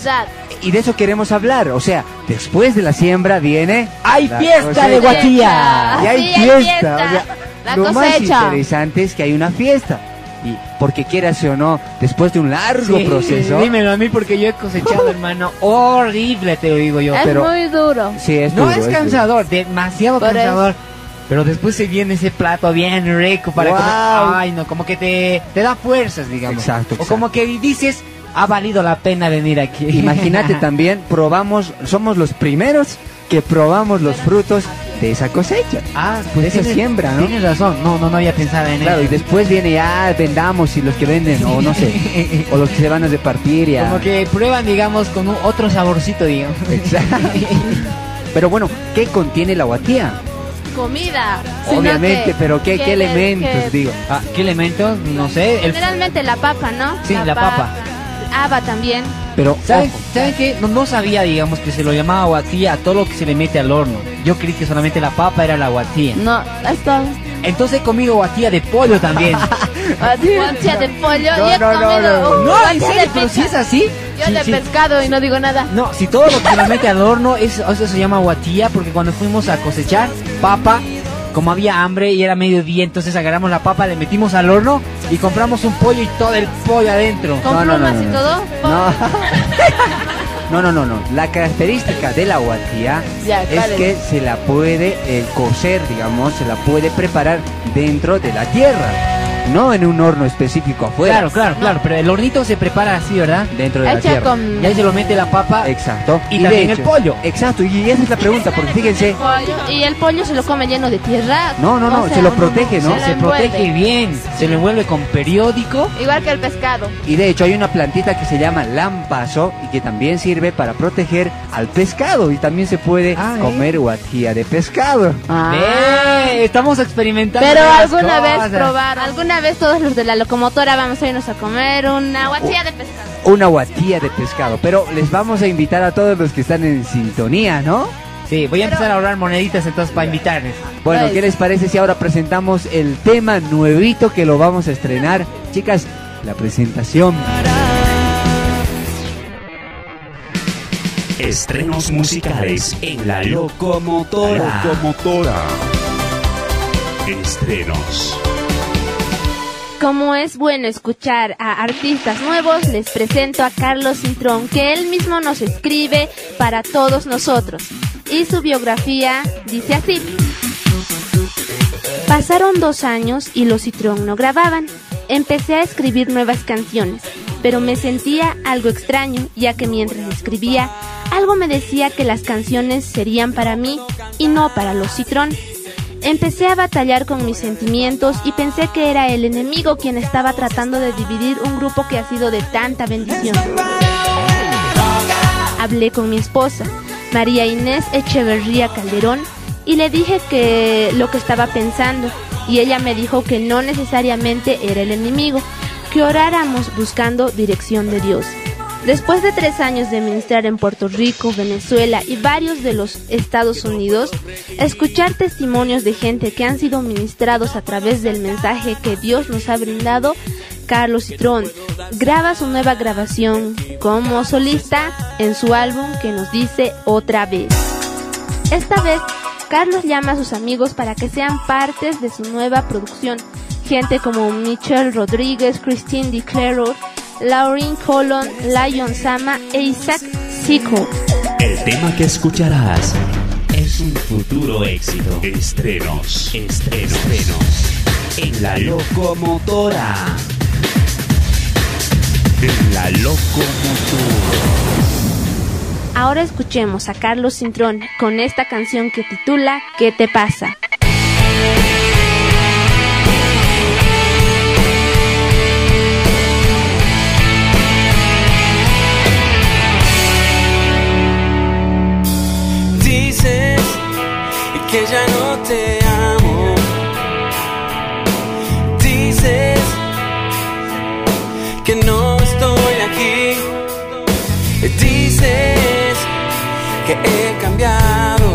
y 0.61 0.71
de 0.71 0.79
eso 0.79 0.95
queremos 0.95 1.33
hablar. 1.33 1.69
O 1.69 1.81
sea, 1.81 2.05
después 2.29 2.75
de 2.75 2.83
la 2.83 2.93
siembra 2.93 3.39
viene. 3.39 3.89
¡Hay 4.05 4.29
fiesta 4.29 4.63
cosecha. 4.69 4.89
de 4.89 5.01
guatía! 5.01 5.99
Y 6.03 6.07
hay 6.07 6.19
Sí, 6.35 6.35
hay 6.35 6.45
fiesta. 6.45 6.59
fiesta. 6.59 6.95
o 6.95 6.99
sea, 6.99 7.25
La 7.65 7.77
lo 7.77 7.93
más 7.95 8.21
interesante 8.21 9.03
es 9.05 9.15
que 9.15 9.23
hay 9.23 9.33
una 9.33 9.51
fiesta. 9.51 9.99
Y 10.45 10.57
porque 10.81 11.05
quieras 11.05 11.43
o 11.45 11.57
no, 11.57 11.79
después 12.01 12.33
de 12.33 12.41
un 12.41 12.51
largo 12.51 12.99
Sí, 12.99 13.05
proceso. 13.05 13.61
Dímelo 13.61 13.93
a 13.93 13.97
mí 13.97 14.09
porque 14.09 14.39
yo 14.41 14.49
he 14.49 14.53
cosechado, 14.53 15.09
hermano. 15.11 15.53
Horrible, 15.61 16.57
te 16.57 16.69
lo 16.69 16.75
digo 16.77 17.01
yo. 17.01 17.15
es 17.15 17.21
pero- 17.25 17.45
muy 17.45 17.69
duro. 17.69 18.13
Sí, 18.19 18.37
es 18.39 18.53
No 18.55 18.63
duro, 18.65 18.75
es 18.75 18.87
duro. 18.87 18.99
cansador, 18.99 19.47
demasiado 19.49 20.19
Por 20.19 20.33
cansador. 20.33 20.75
Pero 21.29 21.45
después 21.45 21.77
se 21.77 21.87
viene 21.87 22.15
ese 22.15 22.31
plato 22.31 22.73
bien 22.73 23.17
rico 23.19 23.53
para 23.53 23.71
Wow. 23.71 23.79
comer. 23.79 24.35
Ay, 24.35 24.53
no, 24.53 24.67
como 24.67 24.85
que 24.85 24.97
te, 24.97 25.41
te 25.55 25.61
da 25.63 25.77
fuerzas, 25.77 26.29
digamos. 26.29 26.59
Exacto, 26.59 26.97
O 26.99 27.07
como 27.07 27.31
que 27.31 27.47
dices, 27.47 28.03
ha 28.35 28.47
valido 28.47 28.83
la 28.83 28.97
pena 28.97 29.29
venir 29.29 29.61
aquí. 29.61 29.87
Imagínate 29.89 30.55
también, 30.61 31.01
probamos, 31.09 31.73
somos 31.85 32.17
los 32.17 32.33
primeros 32.35 32.97
que 33.31 33.41
probamos 33.41 34.03
los 34.03 34.17
frutos 34.17 34.65
de 35.03 35.11
esa 35.11 35.29
cosecha. 35.29 35.81
Ah, 35.95 36.21
de 36.25 36.31
pues 36.33 36.55
esa 36.55 36.63
siembra, 36.73 37.13
¿no? 37.13 37.27
Tienes 37.27 37.43
razón, 37.43 37.77
no, 37.83 37.99
no, 37.99 38.09
no 38.09 38.17
había 38.17 38.33
pensado 38.33 38.69
en 38.69 38.81
Claro, 38.81 39.03
y 39.03 39.07
eso. 39.07 39.11
después 39.13 39.49
viene 39.49 39.73
ya 39.73 40.15
vendamos 40.17 40.77
y 40.77 40.83
los 40.83 40.95
que 40.95 41.05
venden, 41.07 41.45
o 41.45 41.61
no 41.61 41.75
sé, 41.75 42.47
o 42.53 42.57
los 42.57 42.71
que 42.71 42.77
se 42.77 42.89
van 42.89 43.03
a 43.05 43.09
repartir 43.09 43.69
ya. 43.69 43.85
Como 43.89 44.01
que 44.01 44.27
prueban, 44.33 44.65
digamos, 44.65 45.09
con 45.09 45.27
un 45.29 45.37
otro 45.43 45.69
saborcito, 45.69 46.25
digamos. 46.25 46.57
Exacto. 46.71 47.17
Pero 48.33 48.49
bueno, 48.49 48.71
¿qué 48.95 49.07
contiene 49.07 49.55
la 49.57 49.65
guatía? 49.65 50.15
Comida. 50.77 51.43
Obviamente, 51.69 52.31
que- 52.31 52.35
pero 52.35 52.63
¿qué, 52.63 52.79
que- 52.79 52.85
qué 52.85 52.93
elementos, 52.95 53.51
que- 53.65 53.71
digo? 53.71 53.93
Ah, 54.09 54.21
¿Qué 54.35 54.41
elementos? 54.41 54.97
No 55.01 55.29
sé. 55.29 55.57
El... 55.57 55.73
Generalmente 55.75 56.23
la 56.23 56.37
papa, 56.37 56.71
¿no? 56.71 56.95
Sí, 57.07 57.15
la 57.27 57.35
papa. 57.35 57.75
Haba 58.35 58.63
también. 58.63 59.03
Pero, 59.37 59.57
¿Saben, 59.65 59.91
ojo, 59.91 59.99
¿saben 60.13 60.35
qué? 60.35 60.57
No, 60.61 60.69
no 60.69 60.87
sabía, 60.87 61.23
digamos, 61.23 61.59
que 61.59 61.73
se 61.73 61.83
lo 61.83 61.93
llamaba 61.93 62.27
guatía 62.27 62.75
a 62.75 62.77
todo 62.77 62.95
lo 62.95 63.05
que 63.07 63.15
se 63.15 63.27
le 63.27 63.35
mete 63.35 63.59
al 63.59 63.71
horno. 63.71 63.99
Yo 64.25 64.37
creí 64.37 64.53
que 64.53 64.67
solamente 64.67 65.01
la 65.01 65.11
papa 65.11 65.45
era 65.45 65.57
la 65.57 65.69
guatía. 65.69 66.15
No, 66.17 66.43
esto. 66.71 66.93
Entonces 67.43 67.81
he 67.81 67.83
comido 67.83 68.15
guatía 68.15 68.51
de 68.51 68.61
pollo 68.61 69.01
también. 69.01 69.37
Guachía 69.99 70.77
de 70.77 70.89
pollo. 70.89 71.37
No, 71.37 71.49
y 71.49 71.53
he 71.53 71.59
no, 71.59 71.73
no, 71.73 71.81
comido 71.81 72.21
no. 72.23 72.45
no, 72.45 72.71
en 72.71 72.81
serio, 72.81 73.11
pero 73.13 73.29
si 73.29 73.43
es 73.43 73.53
así. 73.53 73.89
Yo 74.19 74.27
sí, 74.27 74.33
de 74.33 74.45
sí. 74.45 74.51
pescado 74.53 75.03
y 75.03 75.09
no 75.09 75.21
digo 75.21 75.41
nada. 75.41 75.67
No, 75.75 75.93
si 75.93 76.07
todo 76.07 76.27
lo 76.27 76.39
que 76.39 76.49
se 76.49 76.57
le 76.57 76.69
mete 76.69 76.89
al 76.89 77.01
horno, 77.01 77.37
es, 77.37 77.59
eso 77.59 77.89
se 77.89 77.99
llama 77.99 78.19
guatía, 78.19 78.69
porque 78.69 78.91
cuando 78.91 79.13
fuimos 79.13 79.49
a 79.49 79.57
cosechar 79.59 80.09
papa, 80.41 80.81
como 81.33 81.51
había 81.51 81.83
hambre 81.83 82.13
y 82.13 82.23
era 82.23 82.35
mediodía, 82.35 82.85
entonces 82.85 83.15
agarramos 83.17 83.51
la 83.51 83.61
papa, 83.61 83.87
le 83.87 83.97
metimos 83.97 84.35
al 84.35 84.51
horno 84.51 84.81
y 85.11 85.17
compramos 85.17 85.65
un 85.65 85.73
pollo 85.75 86.03
y 86.03 86.07
todo 86.19 86.35
el 86.35 86.47
pollo 86.67 86.91
adentro. 86.91 87.39
Con 87.43 87.55
No, 87.55 87.65
no, 87.65 87.79
no, 87.79 87.93
no, 87.93 88.03
y 88.03 88.07
todo. 88.07 88.43
No. 90.53 90.61
No, 90.61 90.71
no, 90.71 90.85
no. 90.85 90.99
La 91.15 91.33
característica 91.33 92.13
de 92.13 92.27
la 92.27 92.37
guatía 92.37 93.03
Ya, 93.27 93.43
es 93.43 93.49
¿cuál 93.49 93.71
es? 93.73 93.77
que 93.79 93.97
se 93.97 94.21
la 94.21 94.37
puede 94.37 94.99
eh, 95.07 95.25
cocer, 95.35 95.81
digamos, 95.89 96.35
se 96.35 96.45
la 96.45 96.57
puede 96.57 96.91
preparar 96.91 97.39
dentro 97.75 98.19
de 98.19 98.33
la 98.35 98.45
tierra. 98.53 99.12
No 99.53 99.73
en 99.75 99.85
un 99.87 100.01
horno 100.01 100.25
específico 100.25 100.87
afuera. 100.87 101.15
Claro, 101.15 101.31
claro, 101.31 101.57
claro, 101.59 101.81
pero 101.83 101.97
el 101.97 102.09
hornito 102.09 102.45
se 102.45 102.57
prepara 102.57 102.97
así, 102.97 103.15
¿verdad? 103.19 103.47
Dentro 103.57 103.83
de 103.83 103.95
la 103.95 104.01
tierra. 104.01 104.21
con- 104.31 104.63
Y 104.63 104.67
ahí 104.67 104.75
se 104.75 104.83
lo 104.83 104.93
mete 104.93 105.15
la 105.17 105.31
papa. 105.31 105.69
Exacto. 105.69 106.21
Y 106.31 106.39
de 106.39 106.45
también 106.45 106.71
el 106.71 106.79
pollo. 106.81 107.17
Exacto, 107.23 107.63
y 107.63 107.91
esa 107.91 108.03
es 108.03 108.09
la 108.11 108.17
pregunta, 108.17 108.51
porque 108.55 108.73
fíjense, 108.75 109.15
y 109.69 109.83
el 109.83 109.95
pollo 109.97 110.25
se 110.25 110.35
lo 110.35 110.43
come 110.43 110.67
lleno 110.67 110.91
de 110.91 110.99
tierra. 110.99 111.55
No, 111.61 111.79
no, 111.79 111.91
no, 111.91 112.03
O 112.03 112.07
sea, 112.07 112.17
se 112.17 112.23
lo 112.23 112.33
protege, 112.35 112.81
¿no? 112.81 112.91
se 112.95 112.99
lo 113.01 113.05
Se 113.05 113.13
envuelve. 113.13 113.49
protege 113.49 113.73
bien, 113.73 114.21
se 114.39 114.49
lo 114.49 114.55
envuelve 114.55 114.85
con 114.85 115.01
periódico. 115.05 115.89
Igual 116.01 116.23
que 116.23 116.31
el 116.31 116.39
pescado. 116.39 116.89
y 117.07 117.17
de 117.17 117.29
hecho 117.29 117.45
hay 117.45 117.55
una 117.55 117.69
plantita 117.69 118.19
que 118.19 118.25
se 118.27 118.39
llama 118.39 118.65
lampazo 118.65 119.53
y 119.65 119.69
que 119.69 119.81
también 119.81 120.19
sirve 120.19 120.53
para 120.53 120.73
proteger 120.73 121.31
al 121.53 121.67
pescado 121.69 122.31
y 122.31 122.37
también 122.37 122.67
se 122.69 122.79
puede 122.79 123.17
Ah, 123.19 123.35
¿eh? 123.37 123.41
comer 123.41 123.79
guatía 123.79 124.35
de 124.35 124.45
pescado. 124.45 125.15
Ve, 125.29 126.45
estamos 126.45 126.79
experimentando. 126.79 127.47
Pero 127.49 127.69
alguna 127.71 128.21
vez 128.21 128.35
cosas. 128.37 128.51
probaron. 128.51 129.05
Alguna 129.33 129.49
vez 129.49 129.59
todos 129.59 129.81
los 129.81 129.97
de 129.97 130.05
la 130.05 130.15
locomotora 130.15 130.77
vamos 130.77 131.01
a 131.01 131.09
irnos 131.09 131.27
a 131.27 131.33
comer 131.33 131.89
una 131.89 132.29
guachilla 132.29 132.65
de 132.65 132.73
pescado. 132.73 133.09
Una 133.25 133.47
guatía 133.47 133.99
de 133.99 134.11
pescado, 134.11 134.59
pero 134.61 134.85
les 134.95 135.11
vamos 135.11 135.41
a 135.41 135.47
invitar 135.47 135.83
a 135.83 135.93
todos 135.93 136.19
los 136.19 136.33
que 136.33 136.43
están 136.43 136.63
en 136.65 136.85
sintonía, 136.85 137.63
¿no? 137.63 137.89
Sí, 138.29 138.47
voy 138.47 138.61
a 138.61 138.65
empezar 138.67 138.91
a 138.91 138.95
ahorrar 138.97 139.17
moneditas 139.17 139.65
entonces 139.65 139.95
para 139.95 140.05
invitarles. 140.05 140.55
Bueno, 140.85 141.05
Pues- 141.05 141.15
¿qué 141.15 141.23
les 141.23 141.37
parece 141.37 141.71
si 141.71 141.79
ahora 141.79 141.95
presentamos 141.95 142.67
el 142.67 142.95
tema 142.99 143.41
nuevito 143.41 144.13
que 144.13 144.27
lo 144.27 144.37
vamos 144.37 144.69
a 144.69 144.73
estrenar? 144.73 145.25
Chicas, 145.55 145.87
la 146.25 146.35
presentación. 146.35 147.15
Estrenos 151.19 151.91
musicales 151.91 152.77
en 152.83 153.09
la 153.09 153.23
locomotora. 153.23 154.63
Locomotora. 154.63 155.43
Estrenos. 157.09 158.19
Como 159.83 160.15
es 160.15 160.37
bueno 160.37 160.69
escuchar 160.69 161.35
a 161.41 161.61
artistas 161.61 162.21
nuevos, 162.21 162.69
les 162.69 162.89
presento 162.89 163.43
a 163.43 163.51
Carlos 163.51 163.99
Cintrón, 163.99 164.47
que 164.47 164.73
él 164.73 164.87
mismo 164.87 165.21
nos 165.21 165.43
escribe 165.43 166.09
para 166.39 166.63
todos 166.63 167.07
nosotros. 167.07 167.65
Y 168.09 168.25
su 168.25 168.43
biografía 168.43 169.25
dice 169.47 169.75
así. 169.75 170.01
Pasaron 172.07 172.61
dos 172.61 172.85
años 172.85 173.33
y 173.35 173.45
los 173.45 173.63
Citrón 173.63 174.07
no 174.07 174.15
grababan. 174.15 174.67
Empecé 175.09 175.57
a 175.57 175.63
escribir 175.63 176.11
nuevas 176.11 176.45
canciones, 176.45 177.03
pero 177.43 177.59
me 177.59 177.75
sentía 177.75 178.37
algo 178.45 178.69
extraño, 178.69 179.27
ya 179.35 179.55
que 179.55 179.67
mientras 179.67 180.15
escribía, 180.15 180.71
algo 181.11 181.35
me 181.35 181.49
decía 181.49 181.91
que 181.91 182.05
las 182.05 182.23
canciones 182.23 182.85
serían 182.85 183.33
para 183.33 183.57
mí 183.57 183.81
y 184.17 184.29
no 184.29 184.55
para 184.55 184.75
los 184.75 184.95
Citrón. 184.95 185.31
Empecé 186.05 186.49
a 186.49 186.57
batallar 186.57 187.07
con 187.07 187.25
mis 187.25 187.39
sentimientos 187.39 188.17
y 188.25 188.33
pensé 188.33 188.69
que 188.75 188.91
era 188.91 189.09
el 189.09 189.25
enemigo 189.25 189.77
quien 189.77 189.97
estaba 189.97 190.33
tratando 190.33 190.81
de 190.81 190.93
dividir 190.93 191.39
un 191.45 191.57
grupo 191.59 191.87
que 191.89 191.99
ha 191.99 192.09
sido 192.09 192.33
de 192.33 192.43
tanta 192.43 192.87
bendición. 192.87 193.37
Hablé 195.61 195.93
con 195.93 196.11
mi 196.11 196.17
esposa, 196.17 196.65
María 197.13 197.47
Inés 197.47 197.85
Echeverría 197.93 198.69
Calderón, 198.69 199.21
y 199.65 199.77
le 199.77 199.91
dije 199.91 200.21
que 200.29 200.91
lo 200.97 201.09
que 201.09 201.19
estaba 201.19 201.47
pensando, 201.47 202.11
y 202.49 202.59
ella 202.59 202.81
me 202.81 202.97
dijo 202.97 203.23
que 203.23 203.39
no 203.39 203.63
necesariamente 203.63 204.59
era 204.63 204.83
el 204.83 204.91
enemigo, 204.91 205.41
que 205.93 206.03
oráramos 206.03 206.75
buscando 206.77 207.31
dirección 207.31 207.89
de 207.91 208.01
Dios. 208.01 208.27
Después 208.85 209.23
de 209.23 209.31
tres 209.31 209.61
años 209.61 209.91
de 209.93 210.01
ministrar 210.01 210.45
en 210.45 210.59
Puerto 210.59 210.89
Rico, 210.89 211.33
Venezuela 211.37 212.03
y 212.05 212.17
varios 212.17 212.65
de 212.65 212.73
los 212.73 212.99
Estados 213.09 213.65
Unidos, 213.65 214.11
escuchar 214.59 215.15
testimonios 215.15 215.85
de 215.85 215.95
gente 215.95 216.33
que 216.33 216.45
han 216.45 216.59
sido 216.59 216.83
ministrados 216.83 217.55
a 217.55 217.63
través 217.63 218.03
del 218.03 218.21
mensaje 218.21 218.77
que 218.83 218.97
Dios 218.97 219.29
nos 219.29 219.49
ha 219.49 219.57
brindado, 219.57 220.15
Carlos 220.67 221.05
Citrón 221.05 221.45
graba 221.93 222.35
su 222.35 222.49
nueva 222.49 222.75
grabación 222.75 223.55
como 223.79 224.25
solista 224.25 224.93
en 225.19 225.37
su 225.37 225.55
álbum 225.55 225.87
que 226.01 226.11
nos 226.11 226.33
dice 226.33 226.73
otra 226.85 227.27
vez. 227.27 227.55
Esta 228.51 228.83
vez, 228.83 229.01
Carlos 229.49 229.85
llama 229.85 230.13
a 230.13 230.17
sus 230.17 230.33
amigos 230.33 230.75
para 230.75 230.97
que 230.97 231.09
sean 231.09 231.39
partes 231.47 232.01
de 232.01 232.11
su 232.11 232.25
nueva 232.25 232.67
producción. 232.69 233.19
Gente 233.65 234.01
como 234.01 234.31
Michelle 234.31 234.91
Rodríguez, 234.91 235.61
Christine 235.61 236.11
DiClaro, 236.11 236.75
Lauren 237.23 237.77
Colon, 237.77 238.29
Lion 238.43 238.95
Sama 238.95 239.39
e 239.53 239.61
Isaac 239.61 240.01
Siko. 240.45 240.89
El 241.39 241.63
tema 241.63 241.95
que 241.97 242.05
escucharás 242.05 242.95
es 243.55 243.79
un 243.79 243.93
futuro 243.93 244.65
éxito. 244.65 245.21
Estrenos. 245.23 246.35
Estrenos. 246.35 246.93
Estrenos. 246.93 248.19
En 248.19 248.43
la 248.43 248.59
locomotora. 248.59 249.95
En 252.43 252.75
la 252.75 252.91
locomotora. 252.91 254.43
Ahora 255.95 256.23
escuchemos 256.23 256.89
a 256.89 256.95
Carlos 256.95 257.35
Cintrón 257.35 257.83
con 258.01 258.19
esta 258.19 258.49
canción 258.49 258.91
que 258.91 259.05
titula 259.05 259.63
¿Qué 259.79 259.93
te 259.93 260.09
pasa? 260.09 260.57
Que 274.73 274.87
ya 274.87 275.05
no 275.15 275.27
te 275.49 275.79
amo. 275.85 276.55
Dices 278.79 279.61
que 281.63 281.75
no 281.89 282.17
estoy 282.17 282.75
aquí. 282.89 283.19
Dices 284.81 285.97
que 286.87 286.93
he 286.93 287.39
cambiado, 287.43 288.29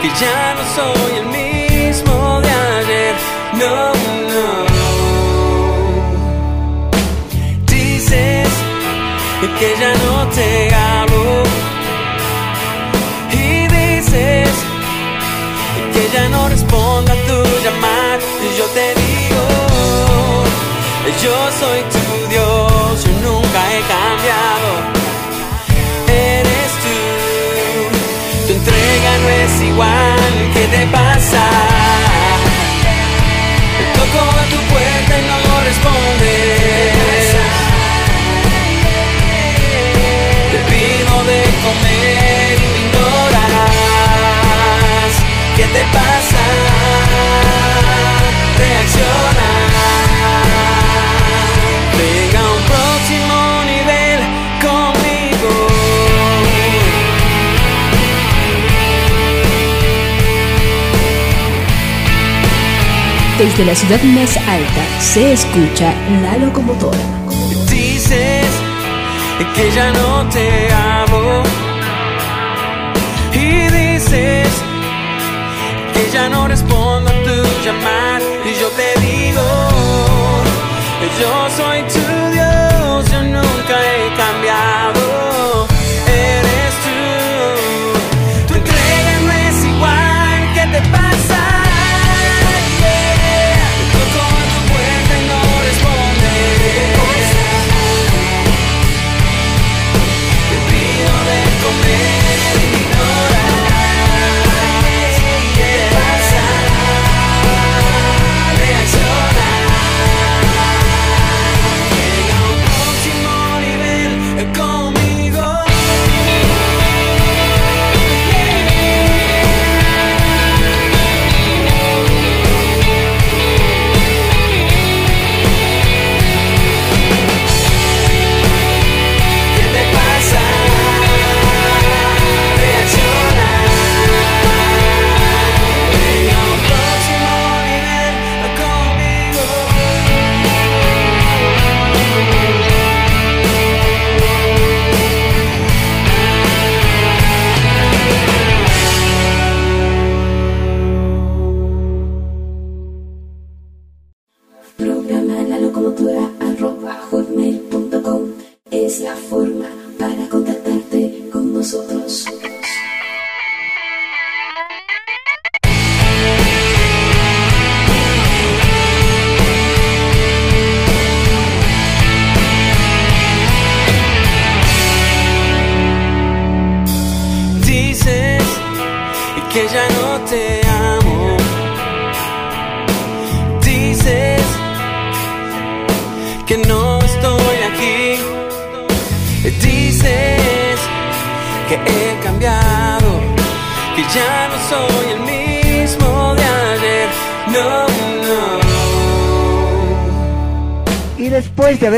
que 0.00 0.08
ya 0.22 0.40
no 0.56 0.64
soy 0.76 1.12
el 1.22 1.26
mismo 1.38 2.40
de 2.40 2.50
ayer. 2.78 3.14
No, 3.60 3.74
no. 4.32 4.46
Dices 7.66 8.48
que 9.58 9.68
ya 9.80 9.92
no 10.04 10.14
te 10.36 10.74
amo. 10.74 10.99
Ya 16.12 16.28
no 16.28 16.48
respondo 16.48 17.12
a 17.12 17.16
tu 17.26 17.38
llamar. 17.64 18.18
Y 18.42 18.58
yo 18.58 18.64
te 18.76 18.94
digo, 19.00 19.42
yo 21.22 21.36
soy 21.60 21.80
tu 21.94 22.28
Dios, 22.28 23.04
yo 23.04 23.12
nunca 23.26 23.60
he 23.72 23.80
cambiado. 23.94 24.70
Eres 26.08 26.72
tú, 26.82 26.96
tu 28.46 28.52
entrega 28.54 29.10
no 29.22 29.28
es 29.28 29.62
igual. 29.62 30.50
¿Qué 30.54 30.66
te 30.76 30.86
pasa? 30.86 31.42
Toco 33.94 34.22
a 34.42 34.44
tu 34.52 34.58
puerta 34.72 35.12
y 35.18 35.22
no 35.28 35.60
respondes. 35.68 37.26
Te 40.52 40.58
pido 40.70 41.24
de 41.24 41.40
comer. 41.64 42.10
¿Qué 45.60 45.66
te 45.66 45.84
pasa? 45.92 45.99
Desde 63.40 63.64
la 63.64 63.74
ciudad 63.74 64.02
más 64.02 64.36
alta 64.36 64.82
se 65.00 65.32
escucha 65.32 65.94
la 66.20 66.36
locomotora. 66.36 66.98
Dices 67.70 68.44
que 69.54 69.70
ya 69.74 69.90
no 69.92 70.28
te 70.28 70.70
amo. 70.70 71.42
Y 73.32 73.62
dices 73.70 74.46
que 75.94 76.10
ya 76.12 76.28
no 76.28 76.48
respondo 76.48 77.08
a 77.08 77.14
tu 77.24 77.64
llamar. 77.64 78.20
Y 78.44 78.60
yo 78.60 78.68
te 78.76 79.00
digo, 79.00 79.40
yo 81.18 81.48
soy 81.56 81.82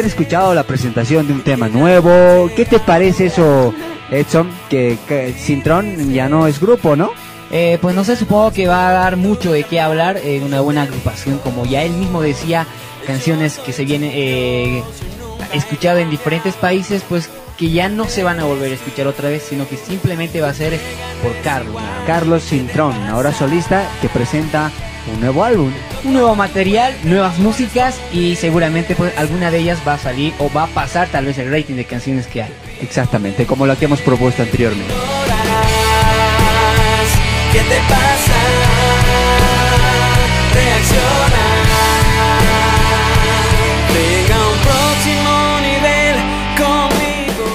haber 0.02 0.10
escuchado 0.10 0.52
la 0.52 0.64
presentación 0.64 1.28
de 1.28 1.32
un 1.32 1.42
tema 1.42 1.68
nuevo, 1.68 2.50
¿qué 2.56 2.64
te 2.64 2.80
parece 2.80 3.26
eso, 3.26 3.72
Edson? 4.10 4.50
Que, 4.68 4.98
que 5.06 5.32
Sintron 5.32 6.12
ya 6.12 6.28
no 6.28 6.48
es 6.48 6.60
grupo, 6.60 6.96
¿no? 6.96 7.12
Eh, 7.52 7.78
pues 7.80 7.94
no 7.94 8.02
sé, 8.02 8.16
supongo 8.16 8.50
que 8.52 8.66
va 8.66 8.88
a 8.88 8.92
dar 8.92 9.16
mucho 9.16 9.52
de 9.52 9.62
qué 9.62 9.80
hablar 9.80 10.16
en 10.16 10.42
una 10.42 10.60
buena 10.60 10.82
agrupación, 10.82 11.38
como 11.38 11.66
ya 11.66 11.82
él 11.82 11.92
mismo 11.92 12.20
decía, 12.20 12.66
canciones 13.06 13.58
que 13.58 13.72
se 13.72 13.84
vienen 13.84 14.10
eh, 14.12 14.82
escuchado 15.52 15.98
en 15.98 16.10
diferentes 16.10 16.54
países, 16.54 17.04
pues 17.08 17.30
que 17.56 17.70
ya 17.70 17.88
no 17.88 18.06
se 18.08 18.24
van 18.24 18.40
a 18.40 18.44
volver 18.44 18.72
a 18.72 18.74
escuchar 18.74 19.06
otra 19.06 19.28
vez, 19.28 19.44
sino 19.48 19.68
que 19.68 19.76
simplemente 19.76 20.40
va 20.40 20.48
a 20.48 20.54
ser 20.54 20.80
por 21.22 21.32
Carlos. 21.42 21.80
Carlos 22.06 22.42
Sintrón, 22.42 22.94
ahora 23.08 23.32
solista, 23.32 23.88
que 24.00 24.08
presenta 24.08 24.72
un 25.14 25.20
nuevo 25.20 25.44
álbum. 25.44 25.70
Un 26.04 26.14
nuevo 26.14 26.34
material, 26.34 26.96
nuevas 27.04 27.38
músicas 27.38 28.00
y 28.12 28.34
seguramente 28.34 28.96
pues 28.96 29.16
alguna 29.16 29.52
de 29.52 29.58
ellas 29.58 29.78
va 29.86 29.94
a 29.94 29.98
salir 29.98 30.34
o 30.38 30.50
va 30.52 30.64
a 30.64 30.66
pasar 30.66 31.08
tal 31.08 31.26
vez 31.26 31.38
el 31.38 31.48
rating 31.50 31.74
de 31.74 31.84
canciones 31.84 32.26
que 32.26 32.42
hay. 32.42 32.52
Exactamente, 32.80 33.46
como 33.46 33.66
la 33.66 33.76
que 33.76 33.84
hemos 33.84 34.00
propuesto 34.00 34.42
anteriormente. 34.42 34.92
¿Qué 37.52 37.58
te 37.60 37.80
pasa? 37.88 38.34
Reacciona. 40.54 41.44
Venga 43.94 44.34
a 44.34 44.48
un 44.48 44.58
próximo 44.58 45.60
nivel 45.60 46.16
conmigo. 46.58 47.46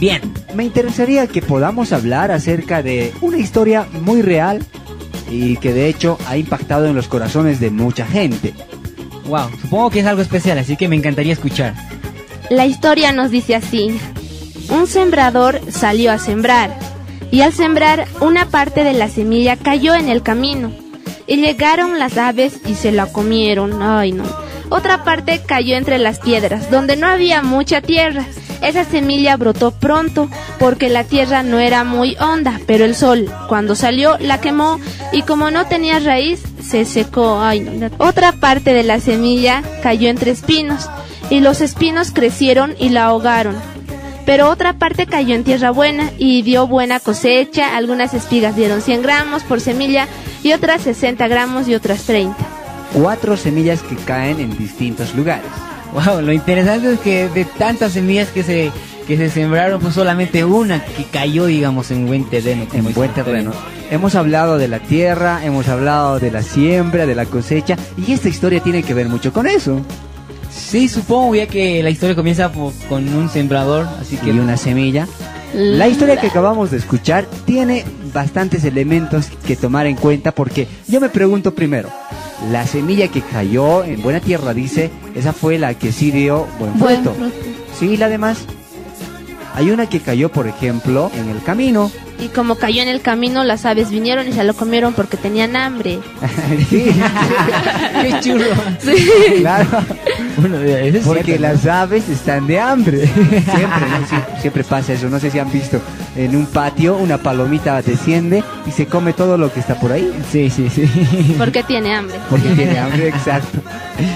Bien, 0.00 0.31
me 0.54 0.64
interesaría 0.64 1.26
que 1.26 1.42
podamos 1.42 1.92
hablar 1.92 2.30
acerca 2.30 2.82
de 2.82 3.12
una 3.20 3.38
historia 3.38 3.86
muy 4.02 4.22
real 4.22 4.64
y 5.30 5.56
que 5.56 5.72
de 5.72 5.88
hecho 5.88 6.18
ha 6.26 6.36
impactado 6.36 6.86
en 6.86 6.94
los 6.94 7.08
corazones 7.08 7.60
de 7.60 7.70
mucha 7.70 8.06
gente. 8.06 8.54
Wow, 9.26 9.50
supongo 9.60 9.90
que 9.90 10.00
es 10.00 10.06
algo 10.06 10.22
especial, 10.22 10.58
así 10.58 10.76
que 10.76 10.88
me 10.88 10.96
encantaría 10.96 11.32
escuchar. 11.32 11.74
La 12.50 12.66
historia 12.66 13.12
nos 13.12 13.30
dice 13.30 13.54
así. 13.54 13.98
Un 14.68 14.86
sembrador 14.86 15.60
salió 15.70 16.12
a 16.12 16.18
sembrar 16.18 16.76
y 17.30 17.40
al 17.40 17.52
sembrar 17.52 18.06
una 18.20 18.46
parte 18.46 18.84
de 18.84 18.92
la 18.92 19.08
semilla 19.08 19.56
cayó 19.56 19.94
en 19.94 20.08
el 20.08 20.22
camino 20.22 20.72
y 21.26 21.36
llegaron 21.36 21.98
las 21.98 22.18
aves 22.18 22.60
y 22.66 22.74
se 22.74 22.92
la 22.92 23.06
comieron. 23.06 23.82
Ay 23.82 24.12
no. 24.12 24.24
Otra 24.68 25.04
parte 25.04 25.40
cayó 25.44 25.76
entre 25.76 25.98
las 25.98 26.18
piedras 26.18 26.70
donde 26.70 26.96
no 26.96 27.06
había 27.06 27.42
mucha 27.42 27.80
tierra. 27.80 28.26
Esa 28.62 28.84
semilla 28.84 29.36
brotó 29.36 29.72
pronto 29.72 30.28
porque 30.58 30.88
la 30.88 31.04
tierra 31.04 31.42
no 31.42 31.58
era 31.58 31.84
muy 31.84 32.16
honda, 32.20 32.60
pero 32.66 32.84
el 32.84 32.94
sol 32.94 33.30
cuando 33.48 33.74
salió 33.74 34.16
la 34.18 34.40
quemó 34.40 34.78
y 35.12 35.22
como 35.22 35.50
no 35.50 35.66
tenía 35.66 35.98
raíz 35.98 36.42
se 36.64 36.84
secó. 36.84 37.42
Otra 37.98 38.32
parte 38.32 38.72
de 38.72 38.84
la 38.84 39.00
semilla 39.00 39.62
cayó 39.82 40.08
entre 40.08 40.30
espinos 40.30 40.88
y 41.28 41.40
los 41.40 41.60
espinos 41.60 42.12
crecieron 42.12 42.74
y 42.78 42.90
la 42.90 43.04
ahogaron. 43.04 43.56
Pero 44.24 44.48
otra 44.48 44.74
parte 44.74 45.06
cayó 45.06 45.34
en 45.34 45.42
tierra 45.42 45.72
buena 45.72 46.12
y 46.16 46.42
dio 46.42 46.68
buena 46.68 47.00
cosecha. 47.00 47.76
Algunas 47.76 48.14
espigas 48.14 48.54
dieron 48.54 48.80
100 48.80 49.02
gramos 49.02 49.42
por 49.42 49.60
semilla 49.60 50.06
y 50.44 50.52
otras 50.52 50.82
60 50.82 51.26
gramos 51.26 51.66
y 51.66 51.74
otras 51.74 52.04
30. 52.04 52.36
Cuatro 52.92 53.36
semillas 53.36 53.82
que 53.82 53.96
caen 53.96 54.38
en 54.38 54.56
distintos 54.56 55.14
lugares. 55.14 55.50
Wow, 55.92 56.22
lo 56.22 56.32
interesante 56.32 56.92
es 56.92 57.00
que 57.00 57.28
de 57.28 57.44
tantas 57.44 57.92
semillas 57.92 58.28
que 58.30 58.42
se 58.42 58.72
que 59.06 59.16
se 59.16 59.30
sembraron, 59.30 59.80
pues 59.80 59.94
solamente 59.94 60.44
una 60.44 60.84
que 60.84 61.04
cayó, 61.04 61.46
digamos, 61.46 61.90
en 61.90 62.06
buen 62.06 62.24
terreno. 62.24 62.66
En 62.72 62.94
buen 62.94 63.10
terreno. 63.10 63.52
Hemos 63.90 64.14
hablado 64.14 64.58
de 64.58 64.68
la 64.68 64.78
tierra, 64.78 65.44
hemos 65.44 65.68
hablado 65.68 66.18
de 66.18 66.30
la 66.30 66.42
siembra, 66.42 67.04
de 67.04 67.14
la 67.14 67.26
cosecha, 67.26 67.76
y 67.96 68.12
esta 68.12 68.28
historia 68.28 68.60
tiene 68.60 68.82
que 68.82 68.94
ver 68.94 69.08
mucho 69.08 69.32
con 69.32 69.46
eso. 69.46 69.80
Sí, 70.50 70.88
supongo 70.88 71.34
ya 71.34 71.46
que 71.46 71.82
la 71.82 71.90
historia 71.90 72.14
comienza 72.14 72.50
con 72.88 73.08
un 73.14 73.28
sembrador, 73.28 73.86
así 74.00 74.16
que 74.16 74.30
Y 74.30 74.38
una 74.38 74.56
semilla. 74.56 75.06
La 75.54 75.88
historia 75.88 76.18
que 76.18 76.28
acabamos 76.28 76.70
de 76.70 76.78
escuchar 76.78 77.26
tiene 77.44 77.84
bastantes 78.14 78.64
elementos 78.64 79.28
que 79.46 79.56
tomar 79.56 79.86
en 79.86 79.96
cuenta 79.96 80.32
porque 80.32 80.66
yo 80.88 80.98
me 80.98 81.10
pregunto 81.10 81.54
primero, 81.54 81.90
la 82.50 82.66
semilla 82.66 83.08
que 83.08 83.20
cayó 83.22 83.84
en 83.84 84.02
buena 84.02 84.20
tierra, 84.20 84.52
dice, 84.54 84.90
esa 85.14 85.32
fue 85.32 85.58
la 85.58 85.74
que 85.74 85.92
sí 85.92 86.10
dio 86.10 86.46
buen 86.58 86.78
Buen 86.78 87.02
fruto. 87.02 87.14
fruto. 87.14 87.34
Sí, 87.78 87.96
la 87.96 88.08
demás. 88.08 88.38
Hay 89.54 89.70
una 89.70 89.88
que 89.88 90.00
cayó, 90.00 90.30
por 90.30 90.46
ejemplo, 90.46 91.10
en 91.14 91.28
el 91.28 91.42
camino. 91.42 91.90
Y 92.22 92.28
como 92.28 92.54
cayó 92.56 92.82
en 92.82 92.88
el 92.88 93.00
camino, 93.00 93.42
las 93.42 93.64
aves 93.66 93.90
vinieron 93.90 94.28
y 94.28 94.32
se 94.32 94.44
lo 94.44 94.54
comieron 94.54 94.92
porque 94.94 95.16
tenían 95.16 95.56
hambre. 95.56 95.98
Sí. 96.70 96.92
qué 98.02 98.20
chulo. 98.20 98.44
Claro. 99.38 99.66
Bueno, 100.36 100.60
eso 100.60 100.98
es 100.98 101.04
Porque 101.04 101.24
cierto, 101.24 101.42
¿no? 101.42 101.52
las 101.52 101.66
aves 101.66 102.08
están 102.08 102.46
de 102.46 102.60
hambre. 102.60 103.06
Siempre, 103.06 103.56
¿no? 103.60 104.06
Sie- 104.06 104.40
siempre 104.40 104.64
pasa 104.64 104.92
eso. 104.92 105.08
No 105.08 105.18
sé 105.18 105.30
si 105.30 105.38
han 105.38 105.50
visto 105.50 105.80
en 106.16 106.34
un 106.36 106.46
patio 106.46 106.96
una 106.96 107.18
palomita 107.18 107.80
desciende 107.82 108.42
y 108.66 108.70
se 108.70 108.86
come 108.86 109.12
todo 109.12 109.36
lo 109.36 109.52
que 109.52 109.60
está 109.60 109.74
por 109.78 109.92
ahí. 109.92 110.10
Sí, 110.30 110.48
sí, 110.50 110.68
sí. 110.70 110.88
Porque 111.38 111.62
tiene 111.62 111.94
hambre. 111.94 112.16
Porque 112.30 112.48
tiene 112.50 112.78
hambre, 112.78 113.08
exacto. 113.08 113.58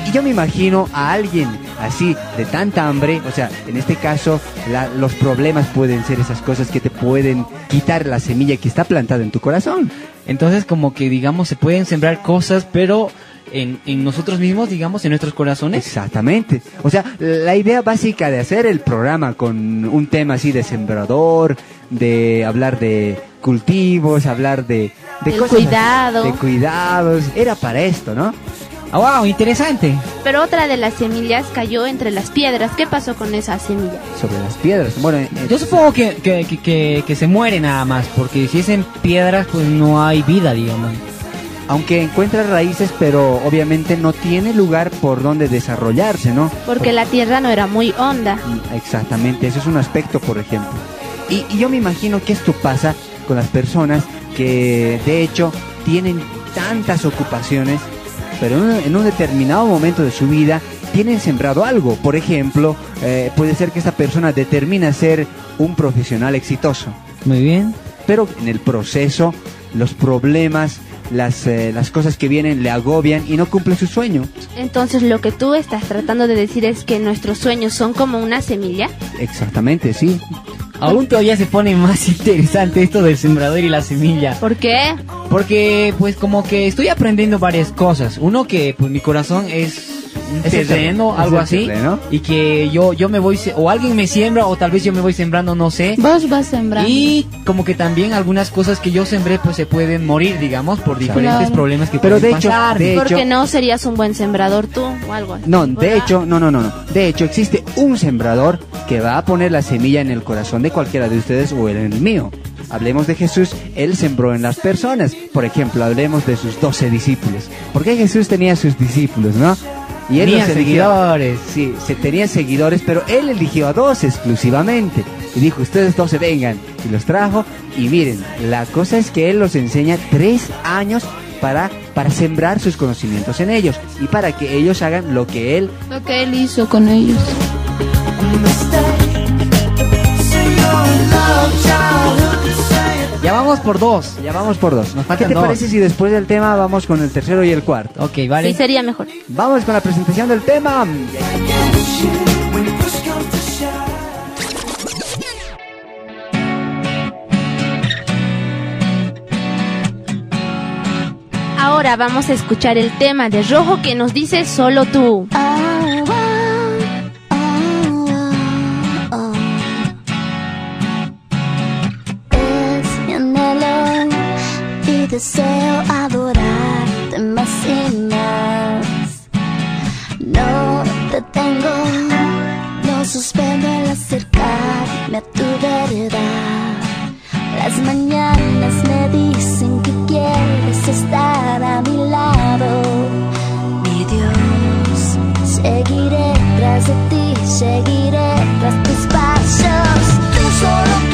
Y 0.08 0.12
yo 0.12 0.22
me 0.22 0.30
imagino 0.30 0.88
a 0.92 1.12
alguien 1.12 1.48
así, 1.80 2.16
de 2.36 2.44
tanta 2.46 2.88
hambre, 2.88 3.20
o 3.28 3.32
sea, 3.32 3.50
en 3.66 3.76
este 3.76 3.96
caso, 3.96 4.40
la- 4.70 4.88
los 4.88 5.12
problemas 5.14 5.66
pueden 5.68 6.04
ser 6.04 6.18
esas 6.20 6.40
cosas 6.40 6.68
que 6.68 6.80
te 6.80 6.90
pueden 6.90 7.44
quitar 7.68 7.95
la 8.04 8.20
semilla 8.20 8.58
que 8.58 8.68
está 8.68 8.84
plantada 8.84 9.22
en 9.22 9.30
tu 9.30 9.40
corazón. 9.40 9.90
Entonces 10.26 10.66
como 10.66 10.92
que 10.92 11.08
digamos 11.08 11.48
se 11.48 11.56
pueden 11.56 11.86
sembrar 11.86 12.22
cosas, 12.22 12.66
pero 12.70 13.10
en, 13.52 13.80
en 13.86 14.04
nosotros 14.04 14.38
mismos, 14.38 14.68
digamos, 14.68 15.04
en 15.04 15.10
nuestros 15.10 15.32
corazones. 15.32 15.86
Exactamente. 15.86 16.62
O 16.82 16.90
sea, 16.90 17.04
la 17.18 17.56
idea 17.56 17.82
básica 17.82 18.30
de 18.30 18.40
hacer 18.40 18.66
el 18.66 18.80
programa 18.80 19.34
con 19.34 19.84
un 19.84 20.06
tema 20.08 20.34
así 20.34 20.52
de 20.52 20.62
sembrador, 20.62 21.56
de 21.90 22.44
hablar 22.44 22.78
de 22.78 23.18
cultivos, 23.40 24.26
hablar 24.26 24.66
de, 24.66 24.92
cosas 25.24 25.52
así, 25.52 25.64
cuidado. 25.66 26.24
de 26.24 26.32
cuidados, 26.32 27.24
era 27.36 27.54
para 27.54 27.80
esto, 27.82 28.14
¿no? 28.14 28.34
Ah, 28.92 28.98
wow, 29.18 29.26
interesante. 29.26 29.94
Pero 30.24 30.42
otra 30.42 30.68
de 30.68 30.76
las 30.76 30.94
semillas 30.94 31.44
cayó 31.52 31.86
entre 31.86 32.10
las 32.10 32.30
piedras. 32.30 32.70
¿Qué 32.76 32.86
pasó 32.86 33.14
con 33.14 33.34
esa 33.34 33.58
semilla? 33.58 34.00
Sobre 34.20 34.38
las 34.38 34.54
piedras. 34.54 34.94
Bueno, 35.02 35.18
eh, 35.18 35.28
Yo 35.50 35.58
supongo 35.58 35.92
que, 35.92 36.16
que, 36.16 36.44
que, 36.44 36.58
que- 36.58 37.04
que 37.06 37.16
se 37.16 37.26
muere 37.26 37.60
nada 37.60 37.84
más, 37.84 38.06
porque 38.16 38.46
si 38.48 38.60
es 38.60 38.68
en 38.68 38.84
piedras, 39.02 39.46
pues 39.50 39.66
no 39.66 40.04
hay 40.04 40.22
vida, 40.22 40.52
digamos. 40.52 40.92
aunque 41.68 42.00
encuentra 42.00 42.44
raíces, 42.44 42.90
pero 42.96 43.40
obviamente 43.44 43.96
no 43.96 44.12
tiene 44.12 44.54
lugar 44.54 44.90
por 44.92 45.20
donde 45.20 45.48
desarrollarse, 45.48 46.30
¿no? 46.32 46.48
Porque 46.64 46.92
la 46.92 47.06
tierra 47.06 47.40
no 47.40 47.48
era 47.48 47.66
muy 47.66 47.92
honda. 47.98 48.38
Exactamente, 48.72 49.48
eso 49.48 49.58
es 49.58 49.66
un 49.66 49.76
aspecto, 49.76 50.20
por 50.20 50.38
ejemplo. 50.38 50.70
Y, 51.28 51.44
y 51.50 51.58
yo 51.58 51.68
me 51.68 51.76
imagino 51.76 52.22
que 52.22 52.34
esto 52.34 52.52
pasa 52.52 52.94
con 53.26 53.36
las 53.36 53.48
personas 53.48 54.04
que 54.36 55.00
de 55.04 55.22
hecho 55.22 55.52
tienen 55.84 56.22
tantas 56.54 57.04
ocupaciones, 57.04 57.80
pero 58.40 58.56
en 58.56 58.62
un, 58.62 58.70
en 58.70 58.96
un 58.96 59.04
determinado 59.04 59.66
momento 59.66 60.02
de 60.02 60.10
su 60.10 60.26
vida 60.28 60.60
tienen 60.92 61.20
sembrado 61.20 61.64
algo. 61.64 61.94
Por 61.96 62.16
ejemplo, 62.16 62.76
eh, 63.02 63.30
puede 63.36 63.54
ser 63.54 63.70
que 63.70 63.78
esta 63.78 63.92
persona 63.92 64.32
determina 64.32 64.92
ser 64.92 65.26
un 65.58 65.74
profesional 65.74 66.34
exitoso. 66.34 66.92
Muy 67.24 67.42
bien. 67.42 67.74
Pero 68.06 68.28
en 68.40 68.48
el 68.48 68.60
proceso, 68.60 69.34
los 69.74 69.94
problemas, 69.94 70.80
las, 71.10 71.46
eh, 71.46 71.72
las 71.74 71.90
cosas 71.90 72.16
que 72.16 72.28
vienen 72.28 72.62
le 72.62 72.70
agobian 72.70 73.24
y 73.26 73.36
no 73.36 73.46
cumple 73.46 73.76
su 73.76 73.86
sueño. 73.86 74.28
Entonces 74.56 75.02
lo 75.02 75.20
que 75.20 75.32
tú 75.32 75.54
estás 75.54 75.84
tratando 75.84 76.26
de 76.26 76.34
decir 76.34 76.64
es 76.64 76.84
que 76.84 76.98
nuestros 76.98 77.38
sueños 77.38 77.74
son 77.74 77.92
como 77.92 78.18
una 78.18 78.42
semilla. 78.42 78.88
Exactamente, 79.18 79.92
sí. 79.92 80.20
Aún 80.80 81.06
todavía 81.06 81.36
se 81.36 81.46
pone 81.46 81.74
más 81.74 82.08
interesante 82.08 82.82
esto 82.82 83.02
del 83.02 83.16
sembrador 83.16 83.60
y 83.60 83.68
la 83.68 83.82
semilla. 83.82 84.38
¿Por 84.38 84.56
qué? 84.56 84.94
Porque 85.30 85.94
pues 85.98 86.16
como 86.16 86.42
que 86.42 86.66
estoy 86.66 86.88
aprendiendo 86.88 87.38
varias 87.38 87.72
cosas. 87.72 88.18
Uno 88.18 88.46
que 88.46 88.74
pues 88.76 88.90
mi 88.90 89.00
corazón 89.00 89.46
es 89.50 89.95
un 90.32 90.42
terreno, 90.42 90.68
terreno, 90.68 91.18
algo 91.18 91.38
así, 91.38 91.66
terreno. 91.66 91.98
y 92.10 92.20
que 92.20 92.70
yo 92.70 92.92
yo 92.92 93.08
me 93.08 93.18
voy 93.18 93.38
o 93.56 93.70
alguien 93.70 93.94
me 93.96 94.06
siembra 94.06 94.46
o 94.46 94.56
tal 94.56 94.70
vez 94.70 94.84
yo 94.84 94.92
me 94.92 95.00
voy 95.00 95.12
sembrando, 95.12 95.54
no 95.54 95.70
sé. 95.70 95.94
Vos 95.98 96.28
vas 96.28 96.46
sembrando. 96.46 96.88
Y 96.90 97.26
como 97.44 97.64
que 97.64 97.74
también 97.74 98.12
algunas 98.12 98.50
cosas 98.50 98.80
que 98.80 98.90
yo 98.90 99.04
sembré 99.06 99.38
pues 99.38 99.56
se 99.56 99.66
pueden 99.66 100.06
morir, 100.06 100.38
digamos, 100.38 100.80
por 100.80 100.98
diferentes 100.98 101.36
Claro. 101.38 101.52
problemas 101.54 101.90
que 101.90 101.98
Pero 101.98 102.16
pueden 102.16 102.32
de 102.32 102.38
hecho- 102.38 102.48
pasar. 102.48 102.78
de 102.78 102.94
Porque 102.96 103.14
hecho- 103.14 103.24
no 103.26 103.46
serías 103.46 103.84
un 103.86 103.94
buen 103.94 104.14
sembrador 104.14 104.66
tú 104.66 104.82
o 105.08 105.12
algo 105.12 105.34
así. 105.34 105.44
No, 105.46 105.66
de 105.66 105.96
hecho, 105.96 106.24
no, 106.26 106.40
no, 106.40 106.50
no, 106.50 106.62
no. 106.62 106.72
De 106.92 107.08
hecho, 107.08 107.24
existe 107.24 107.64
un 107.76 107.98
sembrador 107.98 108.58
que 108.88 109.00
va 109.00 109.18
a 109.18 109.24
poner 109.24 109.52
la 109.52 109.62
semilla 109.62 110.00
en 110.00 110.10
el 110.10 110.22
corazón 110.22 110.62
de 110.62 110.70
cualquiera 110.70 111.08
de 111.08 111.18
ustedes 111.18 111.52
o 111.52 111.68
en 111.68 111.76
el 111.92 112.00
mío. 112.00 112.30
Hablemos 112.68 113.06
de 113.06 113.14
Jesús, 113.14 113.50
Él 113.76 113.96
sembró 113.96 114.34
en 114.34 114.42
las 114.42 114.56
personas. 114.56 115.14
Por 115.32 115.44
ejemplo, 115.44 115.84
hablemos 115.84 116.26
de 116.26 116.36
sus 116.36 116.60
doce 116.60 116.90
discípulos. 116.90 117.44
Porque 117.72 117.96
Jesús 117.96 118.26
tenía 118.26 118.56
sus 118.56 118.76
discípulos, 118.76 119.36
¿no? 119.36 119.56
Y 120.08 120.20
él 120.20 120.30
Tenía 120.30 120.46
seguidores. 120.46 121.38
Sí, 121.52 121.74
se 121.84 121.94
tenía 121.94 122.28
seguidores, 122.28 122.82
pero 122.84 123.02
Él 123.08 123.28
eligió 123.28 123.66
a 123.66 123.72
dos 123.72 124.04
exclusivamente. 124.04 125.04
Y 125.34 125.40
dijo, 125.40 125.62
ustedes 125.62 125.96
doce 125.96 126.18
vengan. 126.18 126.58
Y 126.84 126.92
los 126.92 127.04
trajo. 127.04 127.44
Y 127.76 127.88
miren, 127.88 128.22
la 128.48 128.66
cosa 128.66 128.98
es 128.98 129.10
que 129.10 129.30
Él 129.30 129.40
los 129.40 129.56
enseña 129.56 129.98
tres 130.10 130.48
años 130.64 131.04
para, 131.40 131.70
para 131.94 132.10
sembrar 132.10 132.60
sus 132.60 132.76
conocimientos 132.76 133.40
en 133.40 133.50
ellos. 133.50 133.76
Y 134.00 134.06
para 134.06 134.32
que 134.36 134.56
ellos 134.56 134.82
hagan 134.82 135.14
lo 135.14 135.26
que 135.26 135.58
Él 135.58 135.70
Lo 135.90 136.02
que 136.02 136.22
él 136.22 136.34
hizo 136.34 136.68
con 136.68 136.88
ellos. 136.88 137.18
Ya 143.26 143.32
vamos 143.32 143.58
por 143.58 143.80
dos. 143.80 144.22
Ya 144.22 144.32
vamos 144.32 144.56
por 144.56 144.72
dos. 144.76 144.94
Nos 144.94 145.04
¿Qué 145.04 145.24
te 145.24 145.34
dos. 145.34 145.42
parece 145.42 145.66
si 145.66 145.78
después 145.78 146.12
del 146.12 146.26
tema 146.28 146.54
vamos 146.54 146.86
con 146.86 147.02
el 147.02 147.10
tercero 147.10 147.42
y 147.42 147.50
el 147.50 147.64
cuarto? 147.64 148.04
Ok, 148.04 148.18
vale. 148.28 148.52
Sí, 148.52 148.54
sería 148.56 148.84
mejor. 148.84 149.08
Vamos 149.26 149.64
con 149.64 149.74
la 149.74 149.80
presentación 149.80 150.28
del 150.28 150.42
tema. 150.42 150.86
Ahora 161.58 161.96
vamos 161.96 162.30
a 162.30 162.34
escuchar 162.34 162.78
el 162.78 162.96
tema 162.98 163.28
de 163.28 163.42
Rojo 163.42 163.82
que 163.82 163.96
nos 163.96 164.14
dice 164.14 164.44
solo 164.44 164.84
tú. 164.84 165.26
Es 165.32 165.45
deseo 175.16 175.82
adorarte 175.88 177.18
más 177.18 177.48
y 177.64 177.96
más. 178.12 178.86
No 180.20 180.82
te 181.10 181.22
tengo, 181.38 181.74
no 182.86 183.02
suspendo 183.02 183.66
el 183.66 183.90
acercarme 183.92 185.16
a 185.16 185.22
tu 185.36 185.46
verdad. 185.62 186.76
Las 187.60 187.78
mañanas 187.88 188.74
me 188.90 189.08
dicen 189.18 189.80
que 189.80 189.92
quieres 190.06 190.86
estar 190.86 191.62
a 191.62 191.80
mi 191.80 191.96
lado. 192.16 192.68
Mi 193.84 194.04
Dios, 194.12 195.00
seguiré 195.60 196.28
tras 196.58 196.86
de 196.88 196.94
ti, 197.10 197.26
seguiré 197.62 198.32
tras 198.60 198.82
tus 198.82 199.00
pasos. 199.14 200.02
Tú 200.34 200.42
solo 200.60 201.05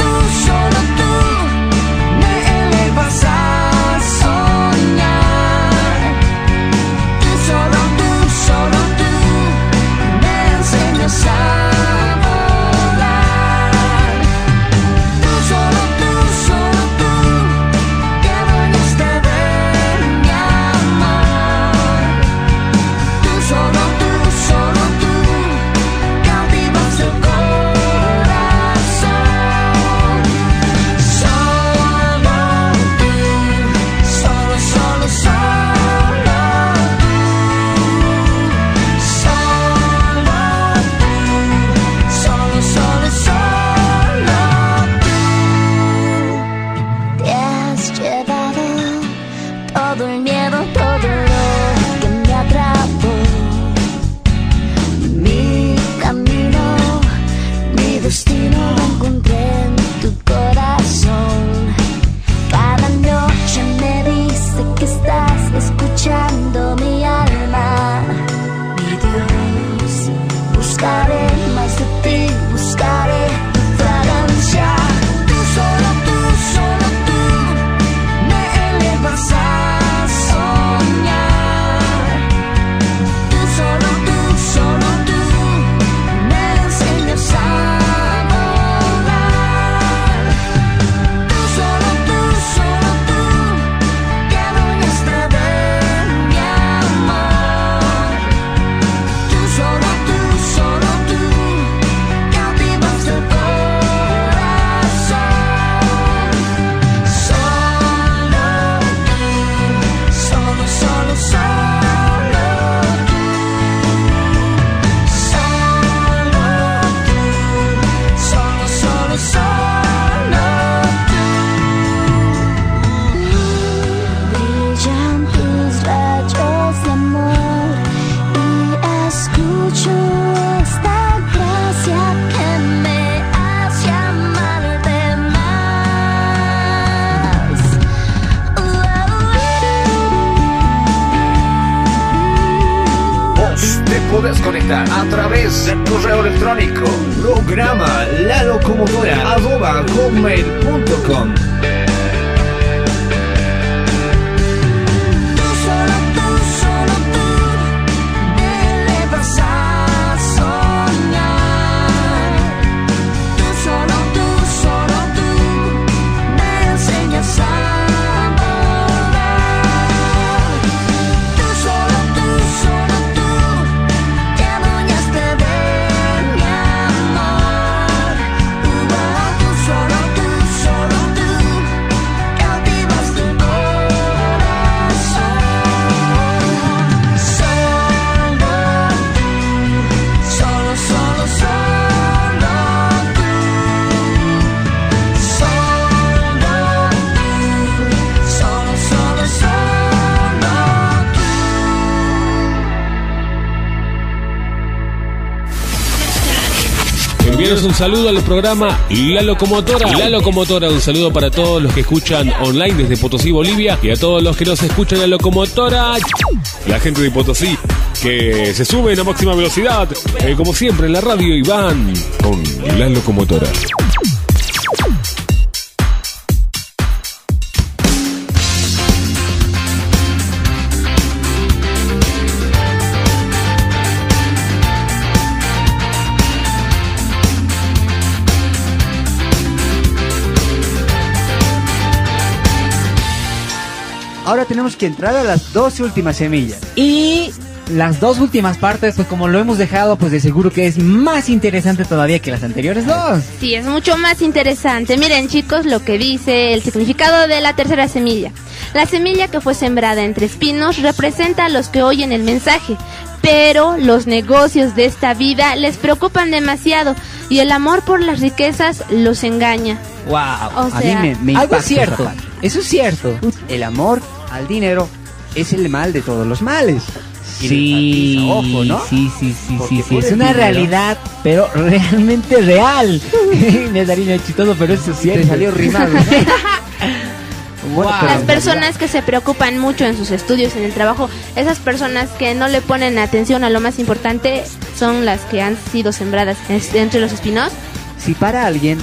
correo 145.89 146.27
electrónico. 146.27 146.85
Programa 147.21 148.05
la 148.27 148.43
locomotora 148.43 149.33
arroba 149.35 149.85
saludo 207.83 208.11
al 208.11 208.23
programa 208.23 208.79
La 208.91 209.23
Locomotora. 209.23 209.91
La 209.99 210.09
Locomotora, 210.09 210.71
un 210.71 210.81
saludo 210.81 211.13
para 211.13 211.33
todos 211.33 211.61
los 211.61 211.75
que 211.75 211.81
escuchan 211.81 212.33
online 212.41 212.75
desde 212.75 212.97
Potosí, 212.97 213.33
Bolivia, 213.33 213.77
y 213.83 213.91
a 213.91 213.97
todos 213.97 214.23
los 214.23 214.37
que 214.37 214.45
nos 214.45 214.63
escuchan 214.63 214.99
en 214.99 215.11
La 215.11 215.17
Locomotora. 215.17 215.95
La 216.69 216.79
gente 216.79 217.01
de 217.01 217.11
Potosí 217.11 217.59
que 218.01 218.55
se 218.55 218.65
suben 218.65 219.01
a 219.01 219.03
máxima 219.03 219.35
velocidad, 219.35 219.89
eh, 220.21 220.35
como 220.37 220.55
siempre 220.55 220.87
en 220.87 220.93
la 220.93 221.01
radio, 221.01 221.35
y 221.35 221.43
van 221.43 221.93
con 222.23 222.41
La 222.79 222.89
Locomotora. 222.89 223.49
Ahora 244.33 244.47
tenemos 244.47 244.77
que 244.77 244.87
entrar 244.87 245.15
a 245.15 245.25
las 245.25 245.53
dos 245.53 245.79
últimas 245.81 246.17
semillas. 246.17 246.59
Y 246.75 247.35
las 247.71 248.01
dos 248.01 248.19
últimas 248.19 248.57
partes, 248.57 248.95
pues 248.95 249.07
como 249.07 249.29
lo 249.29 249.39
hemos 249.39 249.59
dejado, 249.59 249.97
pues 249.97 250.11
de 250.11 250.21
seguro 250.21 250.51
que 250.51 250.67
es 250.67 250.79
más 250.79 251.29
interesante 251.29 251.85
todavía 251.85 252.19
que 252.19 252.31
las 252.31 252.43
anteriores 252.43 252.87
dos. 252.87 253.23
Sí, 253.41 253.55
es 253.55 253.67
mucho 253.67 253.99
más 253.99 254.23
interesante. 254.23 254.97
Miren 254.97 255.29
chicos 255.29 255.67
lo 255.67 255.85
que 255.85 255.99
dice 255.99 256.55
el 256.55 256.63
significado 256.63 257.29
de 257.29 257.43
la 257.43 257.55
tercera 257.55 257.89
semilla. 257.89 258.33
La 258.73 258.87
semilla 258.87 259.29
que 259.29 259.43
fue 259.43 259.53
sembrada 259.53 260.03
entre 260.03 260.25
espinos 260.25 260.79
representa 260.81 261.45
a 261.45 261.51
los 261.51 261.69
que 261.69 261.83
oyen 261.83 262.11
el 262.11 262.23
mensaje, 262.23 262.79
pero 263.21 263.77
los 263.77 264.07
negocios 264.07 264.75
de 264.75 264.87
esta 264.87 265.13
vida 265.13 265.55
les 265.57 265.77
preocupan 265.77 266.31
demasiado 266.31 266.97
y 267.29 267.41
el 267.41 267.53
amor 267.53 267.83
por 267.83 268.01
las 268.01 268.21
riquezas 268.21 268.83
los 268.89 269.25
engaña. 269.25 269.79
Wow. 270.07 270.15
O 270.15 270.61
a 270.73 270.81
mí 270.81 270.83
sea, 270.85 271.01
me, 271.01 271.17
me 271.17 271.37
algo 271.37 271.57
es 271.57 271.67
cierto. 271.67 272.11
Eso 272.41 272.61
es 272.61 272.67
cierto. 272.67 273.15
El 273.51 273.63
amor 273.63 274.01
al 274.33 274.49
dinero 274.49 274.89
es 275.35 275.53
el 275.53 275.69
mal 275.69 275.93
de 275.93 276.03
todos 276.03 276.27
los 276.27 276.43
males. 276.43 276.83
Y 277.41 277.49
Sí, 277.49 278.17
enfatiza, 278.19 278.33
ojo, 278.57 278.65
¿no? 278.65 278.81
sí, 278.89 279.11
sí, 279.19 279.35
sí, 279.49 279.55
Porque 279.59 279.77
sí, 279.77 279.83
sí, 279.89 279.97
es 279.99 280.13
una 280.13 280.27
dinero- 280.33 280.39
realidad, 280.39 280.99
pero 281.23 281.49
realmente 281.55 282.37
real. 282.41 283.01
Me 283.73 283.85
daría 283.85 284.19
chistoso, 284.19 284.55
pero 284.59 284.75
eso 284.75 284.91
es 284.93 284.99
cierto. 284.99 285.23
Te 285.23 285.29
salió 285.29 285.51
rimado. 285.51 285.93
Bueno, 287.77 287.93
Las 288.05 288.23
personas 288.23 288.77
que 288.77 288.89
se 288.89 289.03
preocupan 289.03 289.57
mucho 289.59 289.87
en 289.87 289.97
sus 289.97 290.11
estudios, 290.11 290.55
en 290.57 290.65
el 290.65 290.73
trabajo, 290.73 291.09
esas 291.37 291.59
personas 291.59 292.11
que 292.11 292.35
no 292.35 292.49
le 292.49 292.61
ponen 292.61 292.99
atención 292.99 293.45
a 293.45 293.51
lo 293.51 293.61
más 293.61 293.79
importante 293.79 294.43
son 294.77 295.05
las 295.07 295.21
que 295.23 295.41
han 295.43 295.57
sido 295.71 295.93
sembradas 295.93 296.37
entre 296.75 297.01
los 297.01 297.13
espinos. 297.13 297.51
Si 297.99 298.13
para 298.15 298.47
alguien 298.47 298.79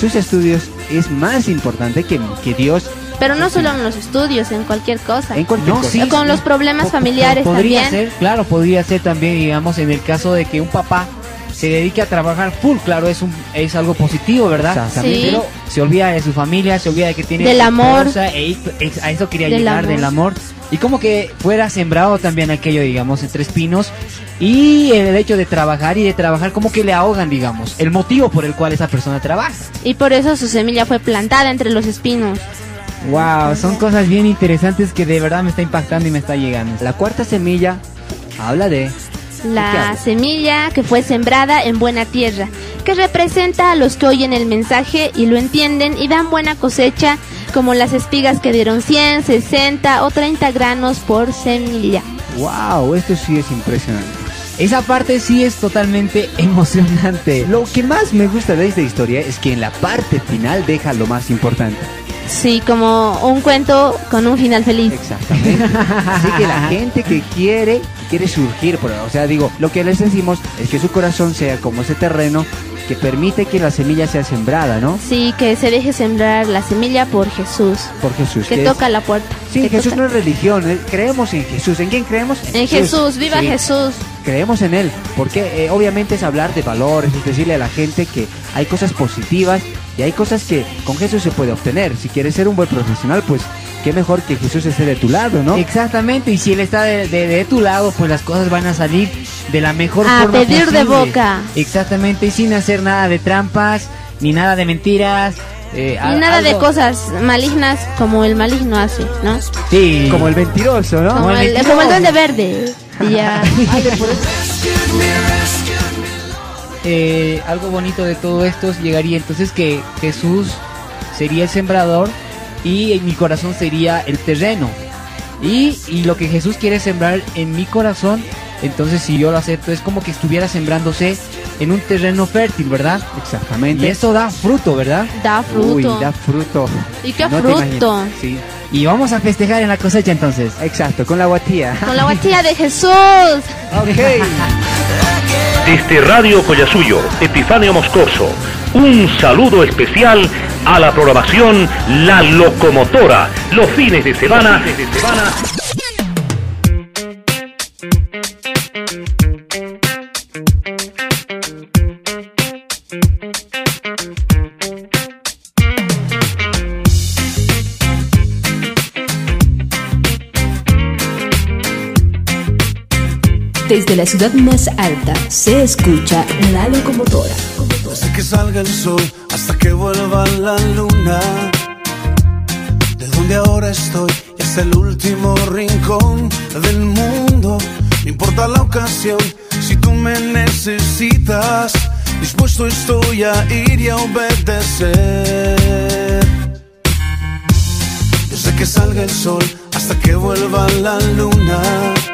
sus 0.00 0.14
estudios 0.14 0.62
es 0.90 1.10
más 1.10 1.46
importante 1.48 2.02
que, 2.04 2.18
que 2.42 2.54
Dios, 2.54 2.84
Pero 3.18 3.34
no 3.36 3.50
solo 3.50 3.70
en 3.70 3.82
los 3.84 3.96
estudios, 3.96 4.50
en 4.52 4.64
cualquier 4.64 4.98
cosa. 4.98 5.36
en 5.36 5.44
cualquier 5.44 5.74
No, 5.74 5.80
cosa. 5.80 5.90
sí, 5.90 6.08
Con 6.08 6.26
los 6.28 6.40
problemas 6.40 6.90
familiares 6.90 7.44
podría 7.44 7.82
también. 7.82 8.08
ser, 8.10 8.18
claro, 8.18 8.44
podría 8.44 8.82
ser 8.82 9.00
también, 9.00 9.36
digamos, 9.36 9.78
en 9.78 9.90
el 9.90 10.02
caso 10.02 10.32
de 10.34 10.44
que 10.44 10.60
un 10.60 10.68
papá 10.68 11.06
se 11.54 11.68
dedique 11.68 12.02
a 12.02 12.06
trabajar 12.06 12.50
full, 12.50 12.78
claro, 12.84 13.08
es 13.08 13.22
un 13.22 13.32
es 13.54 13.76
algo 13.76 13.94
positivo, 13.94 14.48
¿verdad? 14.48 14.72
Exactamente. 14.72 15.16
Sí. 15.20 15.26
Pero 15.26 15.46
se 15.70 15.82
olvida 15.82 16.08
de 16.08 16.20
su 16.22 16.32
familia, 16.32 16.78
se 16.78 16.88
olvida 16.88 17.06
de 17.08 17.14
que 17.14 17.22
tiene 17.22 17.44
Del 17.44 17.60
amor. 17.60 18.00
esposa, 18.08 18.28
e- 18.30 18.56
e- 18.80 18.92
a 19.02 19.10
eso 19.12 19.28
quería 19.28 19.48
Del 19.48 19.58
llegar, 19.58 19.78
amor. 19.84 19.90
del 19.94 20.04
amor. 20.04 20.34
Y 20.72 20.78
como 20.78 20.98
que 20.98 21.30
fuera 21.38 21.68
sembrado 21.70 22.18
también 22.18 22.50
aquello, 22.50 22.80
digamos, 22.80 23.22
entre 23.22 23.42
espinos. 23.42 23.92
Y 24.40 24.90
el 24.92 25.14
hecho 25.14 25.36
de 25.36 25.44
trabajar 25.46 25.98
y 25.98 26.02
de 26.02 26.14
trabajar 26.14 26.50
como 26.52 26.72
que 26.72 26.82
le 26.82 26.94
ahogan, 26.94 27.28
digamos, 27.30 27.74
el 27.78 27.90
motivo 27.90 28.30
por 28.30 28.44
el 28.46 28.54
cual 28.54 28.72
esa 28.72 28.88
persona 28.88 29.20
trabaja. 29.20 29.52
Y 29.84 29.94
por 29.94 30.12
eso 30.14 30.36
su 30.36 30.48
semilla 30.48 30.86
fue 30.86 30.98
plantada 30.98 31.50
entre 31.50 31.70
los 31.70 31.86
espinos. 31.86 32.38
Wow, 33.10 33.56
son 33.56 33.76
cosas 33.76 34.08
bien 34.08 34.26
interesantes 34.26 34.92
que 34.92 35.04
de 35.06 35.18
verdad 35.20 35.42
me 35.42 35.50
está 35.50 35.62
impactando 35.62 36.06
y 36.08 36.10
me 36.12 36.18
está 36.18 36.36
llegando. 36.36 36.72
La 36.84 36.92
cuarta 36.92 37.24
semilla 37.24 37.78
habla 38.38 38.68
de 38.68 38.90
La 39.44 39.88
habla? 39.88 39.96
semilla 39.96 40.70
que 40.72 40.82
fue 40.84 41.02
sembrada 41.02 41.62
en 41.62 41.78
buena 41.80 42.04
tierra, 42.04 42.48
que 42.84 42.94
representa 42.94 43.72
a 43.72 43.76
los 43.76 43.96
que 43.96 44.06
oyen 44.06 44.32
el 44.32 44.46
mensaje 44.46 45.10
y 45.16 45.26
lo 45.26 45.36
entienden 45.36 45.98
y 45.98 46.06
dan 46.06 46.30
buena 46.30 46.54
cosecha, 46.54 47.18
como 47.52 47.74
las 47.74 47.92
espigas 47.92 48.40
que 48.40 48.52
dieron 48.52 48.82
100, 48.82 49.24
60 49.24 50.04
o 50.04 50.10
30 50.10 50.52
granos 50.52 50.98
por 51.00 51.32
semilla. 51.32 52.02
wow, 52.38 52.94
esto 52.94 53.16
sí 53.16 53.36
es 53.38 53.50
impresionante. 53.50 54.08
Esa 54.58 54.80
parte 54.82 55.18
sí 55.18 55.42
es 55.44 55.56
totalmente 55.56 56.30
emocionante. 56.38 57.46
Lo 57.48 57.64
que 57.64 57.82
más 57.82 58.12
me 58.12 58.28
gusta 58.28 58.54
de 58.54 58.68
esta 58.68 58.80
historia 58.80 59.20
es 59.20 59.38
que 59.38 59.52
en 59.52 59.60
la 59.60 59.70
parte 59.70 60.20
final 60.20 60.64
deja 60.66 60.92
lo 60.92 61.06
más 61.06 61.30
importante. 61.30 61.78
Sí, 62.28 62.62
como 62.66 63.18
un 63.28 63.40
cuento 63.40 63.98
con 64.10 64.26
un 64.26 64.38
final 64.38 64.64
feliz. 64.64 64.92
Exactamente. 64.92 65.64
Así 65.64 66.28
que 66.38 66.46
la 66.46 66.68
gente 66.68 67.02
que 67.02 67.20
quiere, 67.34 67.80
que 67.80 68.06
quiere 68.10 68.28
surgir, 68.28 68.78
por, 68.78 68.90
o 68.90 69.10
sea, 69.10 69.26
digo, 69.26 69.50
lo 69.58 69.70
que 69.70 69.84
les 69.84 69.98
decimos 69.98 70.38
es 70.60 70.68
que 70.70 70.78
su 70.78 70.90
corazón 70.90 71.34
sea 71.34 71.58
como 71.58 71.82
ese 71.82 71.94
terreno 71.94 72.44
que 72.88 72.96
permite 72.96 73.46
que 73.46 73.60
la 73.60 73.70
semilla 73.70 74.06
sea 74.08 74.24
sembrada, 74.24 74.80
¿no? 74.80 74.98
Sí, 75.08 75.32
que 75.38 75.54
se 75.54 75.70
deje 75.70 75.92
sembrar 75.92 76.48
la 76.48 76.62
semilla 76.62 77.06
por 77.06 77.30
Jesús, 77.30 77.78
Por 78.00 78.12
Jesús. 78.16 78.46
que 78.48 78.56
es- 78.56 78.64
toca 78.64 78.88
la 78.88 79.00
puerta. 79.02 79.28
Sí, 79.52 79.62
que 79.62 79.68
Jesús 79.68 79.92
toca- 79.92 79.96
no 79.96 80.06
es 80.06 80.12
religión, 80.12 80.68
eh, 80.68 80.78
creemos 80.90 81.32
en 81.32 81.44
Jesús. 81.44 81.78
¿En 81.78 81.90
quién 81.90 82.02
creemos? 82.04 82.38
En 82.52 82.66
Jesús, 82.66 83.18
viva 83.18 83.38
Sí, 83.40 83.46
Jesús. 83.46 83.94
Creemos 84.24 84.62
en 84.62 84.74
Él, 84.74 84.90
porque 85.16 85.64
eh, 85.64 85.70
obviamente 85.70 86.16
es 86.16 86.22
hablar 86.24 86.52
de 86.54 86.62
valores, 86.62 87.12
es 87.14 87.24
decirle 87.24 87.54
a 87.54 87.58
la 87.58 87.68
gente 87.68 88.04
que 88.06 88.26
hay 88.54 88.66
cosas 88.66 88.92
positivas 88.92 89.62
y 89.98 90.02
hay 90.02 90.12
cosas 90.12 90.44
que 90.44 90.64
con 90.84 90.96
Jesús 90.96 91.22
se 91.22 91.30
puede 91.30 91.52
obtener. 91.52 91.96
Si 91.96 92.08
quieres 92.08 92.34
ser 92.34 92.48
un 92.48 92.56
buen 92.56 92.68
profesional, 92.68 93.22
pues 93.26 93.42
qué 93.84 93.92
mejor 93.92 94.22
que 94.22 94.36
Jesús 94.36 94.64
esté 94.66 94.84
de 94.86 94.96
tu 94.96 95.08
lado, 95.08 95.42
¿no? 95.42 95.56
Exactamente, 95.56 96.30
y 96.30 96.38
si 96.38 96.52
él 96.52 96.60
está 96.60 96.82
de, 96.84 97.08
de- 97.08 97.26
de 97.26 97.44
tu 97.44 97.60
lado, 97.60 97.92
pues 97.98 98.08
las 98.08 98.22
cosas 98.22 98.48
van 98.48 98.66
a 98.66 98.74
salir 98.74 99.10
de 99.50 99.60
la 99.60 99.72
mejor 99.72 100.06
A 100.06 100.22
forma 100.22 100.38
pedir 100.40 100.70
de 100.70 100.84
boca. 100.84 101.40
Exactamente, 101.56 102.26
y 102.26 102.30
sin 102.30 102.52
hacer 102.54 102.82
nada 102.82 103.08
de 103.08 103.18
trampas, 103.18 103.88
ni 104.20 104.32
nada 104.32 104.54
de 104.56 104.64
mentiras. 104.64 105.34
eh, 105.74 105.98
a- 105.98 106.14
nada 106.16 106.42
de 106.42 106.56
cosas 106.58 107.08
malignas 107.22 107.78
como 107.98 108.24
el 108.24 108.36
maligno 108.36 108.76
hace, 108.78 109.04
¿no? 109.24 109.38
Sí. 109.70 110.06
Como 110.10 110.28
el 110.28 110.36
mentiroso, 110.36 111.00
¿no? 111.02 111.14
Como 111.14 111.30
el, 111.30 111.54
como 111.66 111.82
el 111.82 111.88
duende 111.88 112.12
verde. 112.12 112.72
Y 113.00 113.10
ya. 113.14 113.42
Eh, 116.84 117.40
algo 117.46 117.70
bonito 117.70 118.04
de 118.04 118.14
todo 118.14 118.44
esto 118.44 118.72
llegaría 118.82 119.16
entonces 119.16 119.52
que 119.52 119.80
Jesús 120.00 120.48
sería 121.16 121.44
el 121.44 121.48
sembrador 121.48 122.08
y 122.64 122.92
en 122.92 123.04
mi 123.04 123.12
corazón 123.12 123.54
sería 123.54 124.00
el 124.00 124.18
terreno. 124.18 124.68
Y, 125.42 125.78
y 125.88 126.04
lo 126.04 126.16
que 126.16 126.28
Jesús 126.28 126.56
quiere 126.56 126.78
sembrar 126.80 127.20
en 127.34 127.54
mi 127.54 127.64
corazón, 127.66 128.22
entonces 128.62 129.02
si 129.02 129.18
yo 129.18 129.30
lo 129.32 129.38
acepto, 129.38 129.72
es 129.72 129.80
como 129.80 130.00
que 130.02 130.12
estuviera 130.12 130.46
sembrándose 130.48 131.16
en 131.58 131.72
un 131.72 131.80
terreno 131.80 132.26
fértil, 132.26 132.68
¿verdad? 132.68 133.00
Exactamente. 133.20 133.86
Y 133.86 133.88
eso 133.90 134.12
da 134.12 134.30
fruto, 134.30 134.74
¿verdad? 134.76 135.06
Da 135.22 135.42
fruto. 135.42 135.74
Uy, 135.74 135.82
da 135.82 136.12
fruto. 136.12 136.68
¿Y 137.04 137.12
qué 137.12 137.28
No 137.28 137.40
fruto? 137.40 138.04
Sí, 138.20 138.38
Y 138.72 138.86
vamos 138.86 139.12
a 139.12 139.20
festejar 139.20 139.62
en 139.62 139.68
la 139.68 139.76
cosecha 139.76 140.12
entonces. 140.12 140.52
exacto, 140.60 141.04
con 141.04 141.18
la 141.18 141.26
guatía. 141.26 141.76
Con 141.84 141.96
la 141.96 142.04
guachilla 142.04 142.42
de 142.42 142.54
Jesús. 142.54 142.90
Ok. 143.72 143.88
Desde 145.66 146.00
Radio 146.00 146.42
Collasuyo, 146.42 147.00
Epifanio 147.20 147.72
Moscoso, 147.72 148.28
un 148.74 149.08
saludo 149.20 149.62
especial 149.62 150.28
a 150.64 150.80
la 150.80 150.92
programación 150.92 151.68
La 152.04 152.20
Locomotora, 152.20 153.30
los 153.52 153.70
fines 153.70 154.04
de 154.04 154.12
semana. 154.14 154.62
Desde 173.72 173.96
la 173.96 174.04
ciudad 174.04 174.30
más 174.34 174.68
alta 174.76 175.14
se 175.30 175.62
escucha 175.62 176.26
la 176.52 176.68
locomotora. 176.68 177.34
Desde 177.88 178.12
que 178.12 178.22
salga 178.22 178.60
el 178.60 178.66
sol 178.66 179.00
hasta 179.32 179.56
que 179.56 179.72
vuelva 179.72 180.26
la 180.26 180.58
luna. 180.76 181.18
De 182.98 183.08
donde 183.08 183.34
ahora 183.36 183.70
estoy 183.70 184.12
y 184.38 184.42
hasta 184.42 184.60
el 184.60 184.76
último 184.76 185.34
rincón 185.50 186.28
del 186.60 186.80
mundo. 186.80 187.56
No 188.04 188.08
importa 188.10 188.46
la 188.46 188.60
ocasión, 188.60 189.16
si 189.66 189.74
tú 189.76 189.90
me 189.92 190.20
necesitas, 190.20 191.72
dispuesto 192.20 192.66
estoy 192.66 193.22
a 193.22 193.42
ir 193.50 193.80
y 193.80 193.88
a 193.88 193.96
obedecer. 193.96 195.56
Desde 198.28 198.54
que 198.54 198.66
salga 198.66 199.02
el 199.02 199.10
sol 199.10 199.42
hasta 199.74 199.98
que 199.98 200.14
vuelva 200.14 200.68
la 200.82 201.00
luna. 201.16 202.11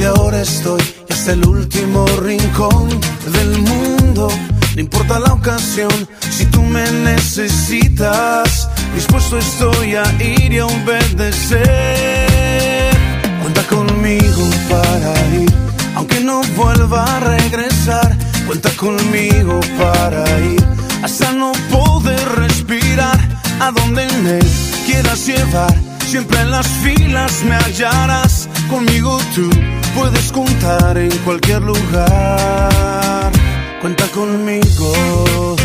De 0.00 0.06
ahora 0.06 0.40
estoy 0.40 0.80
hasta 1.10 1.32
el 1.32 1.46
último 1.46 2.06
rincón 2.22 2.88
del 3.34 3.58
mundo. 3.58 4.30
no 4.74 4.80
importa 4.80 5.18
la 5.18 5.34
ocasión, 5.34 5.92
si 6.30 6.46
tú 6.46 6.62
me 6.62 6.90
necesitas, 6.90 8.70
dispuesto 8.94 9.36
estoy 9.36 9.96
a 9.96 10.04
ir 10.22 10.54
y 10.54 10.58
a 10.58 10.64
obedecer. 10.64 11.60
Cuenta 13.42 13.62
conmigo 13.64 14.48
para 14.70 15.12
ir, 15.36 15.52
aunque 15.94 16.20
no 16.20 16.40
vuelva 16.56 17.04
a 17.04 17.20
regresar. 17.20 18.16
Cuenta 18.46 18.70
conmigo 18.78 19.60
para 19.76 20.24
ir, 20.40 20.64
hasta 21.02 21.30
no 21.32 21.52
poder 21.70 22.26
respirar. 22.36 23.20
A 23.60 23.70
donde 23.70 24.06
me 24.22 24.38
quieras 24.86 25.26
llevar, 25.26 25.74
siempre 26.06 26.40
en 26.40 26.52
las 26.52 26.66
filas 26.66 27.42
me 27.44 27.54
hallarás. 27.54 28.48
Conmigo 28.70 29.20
tú 29.34 29.50
puedes 29.96 30.32
contar 30.32 30.96
en 30.98 31.10
cualquier 31.18 31.62
lugar. 31.62 33.30
Cuenta 33.80 34.06
conmigo. 34.08 35.56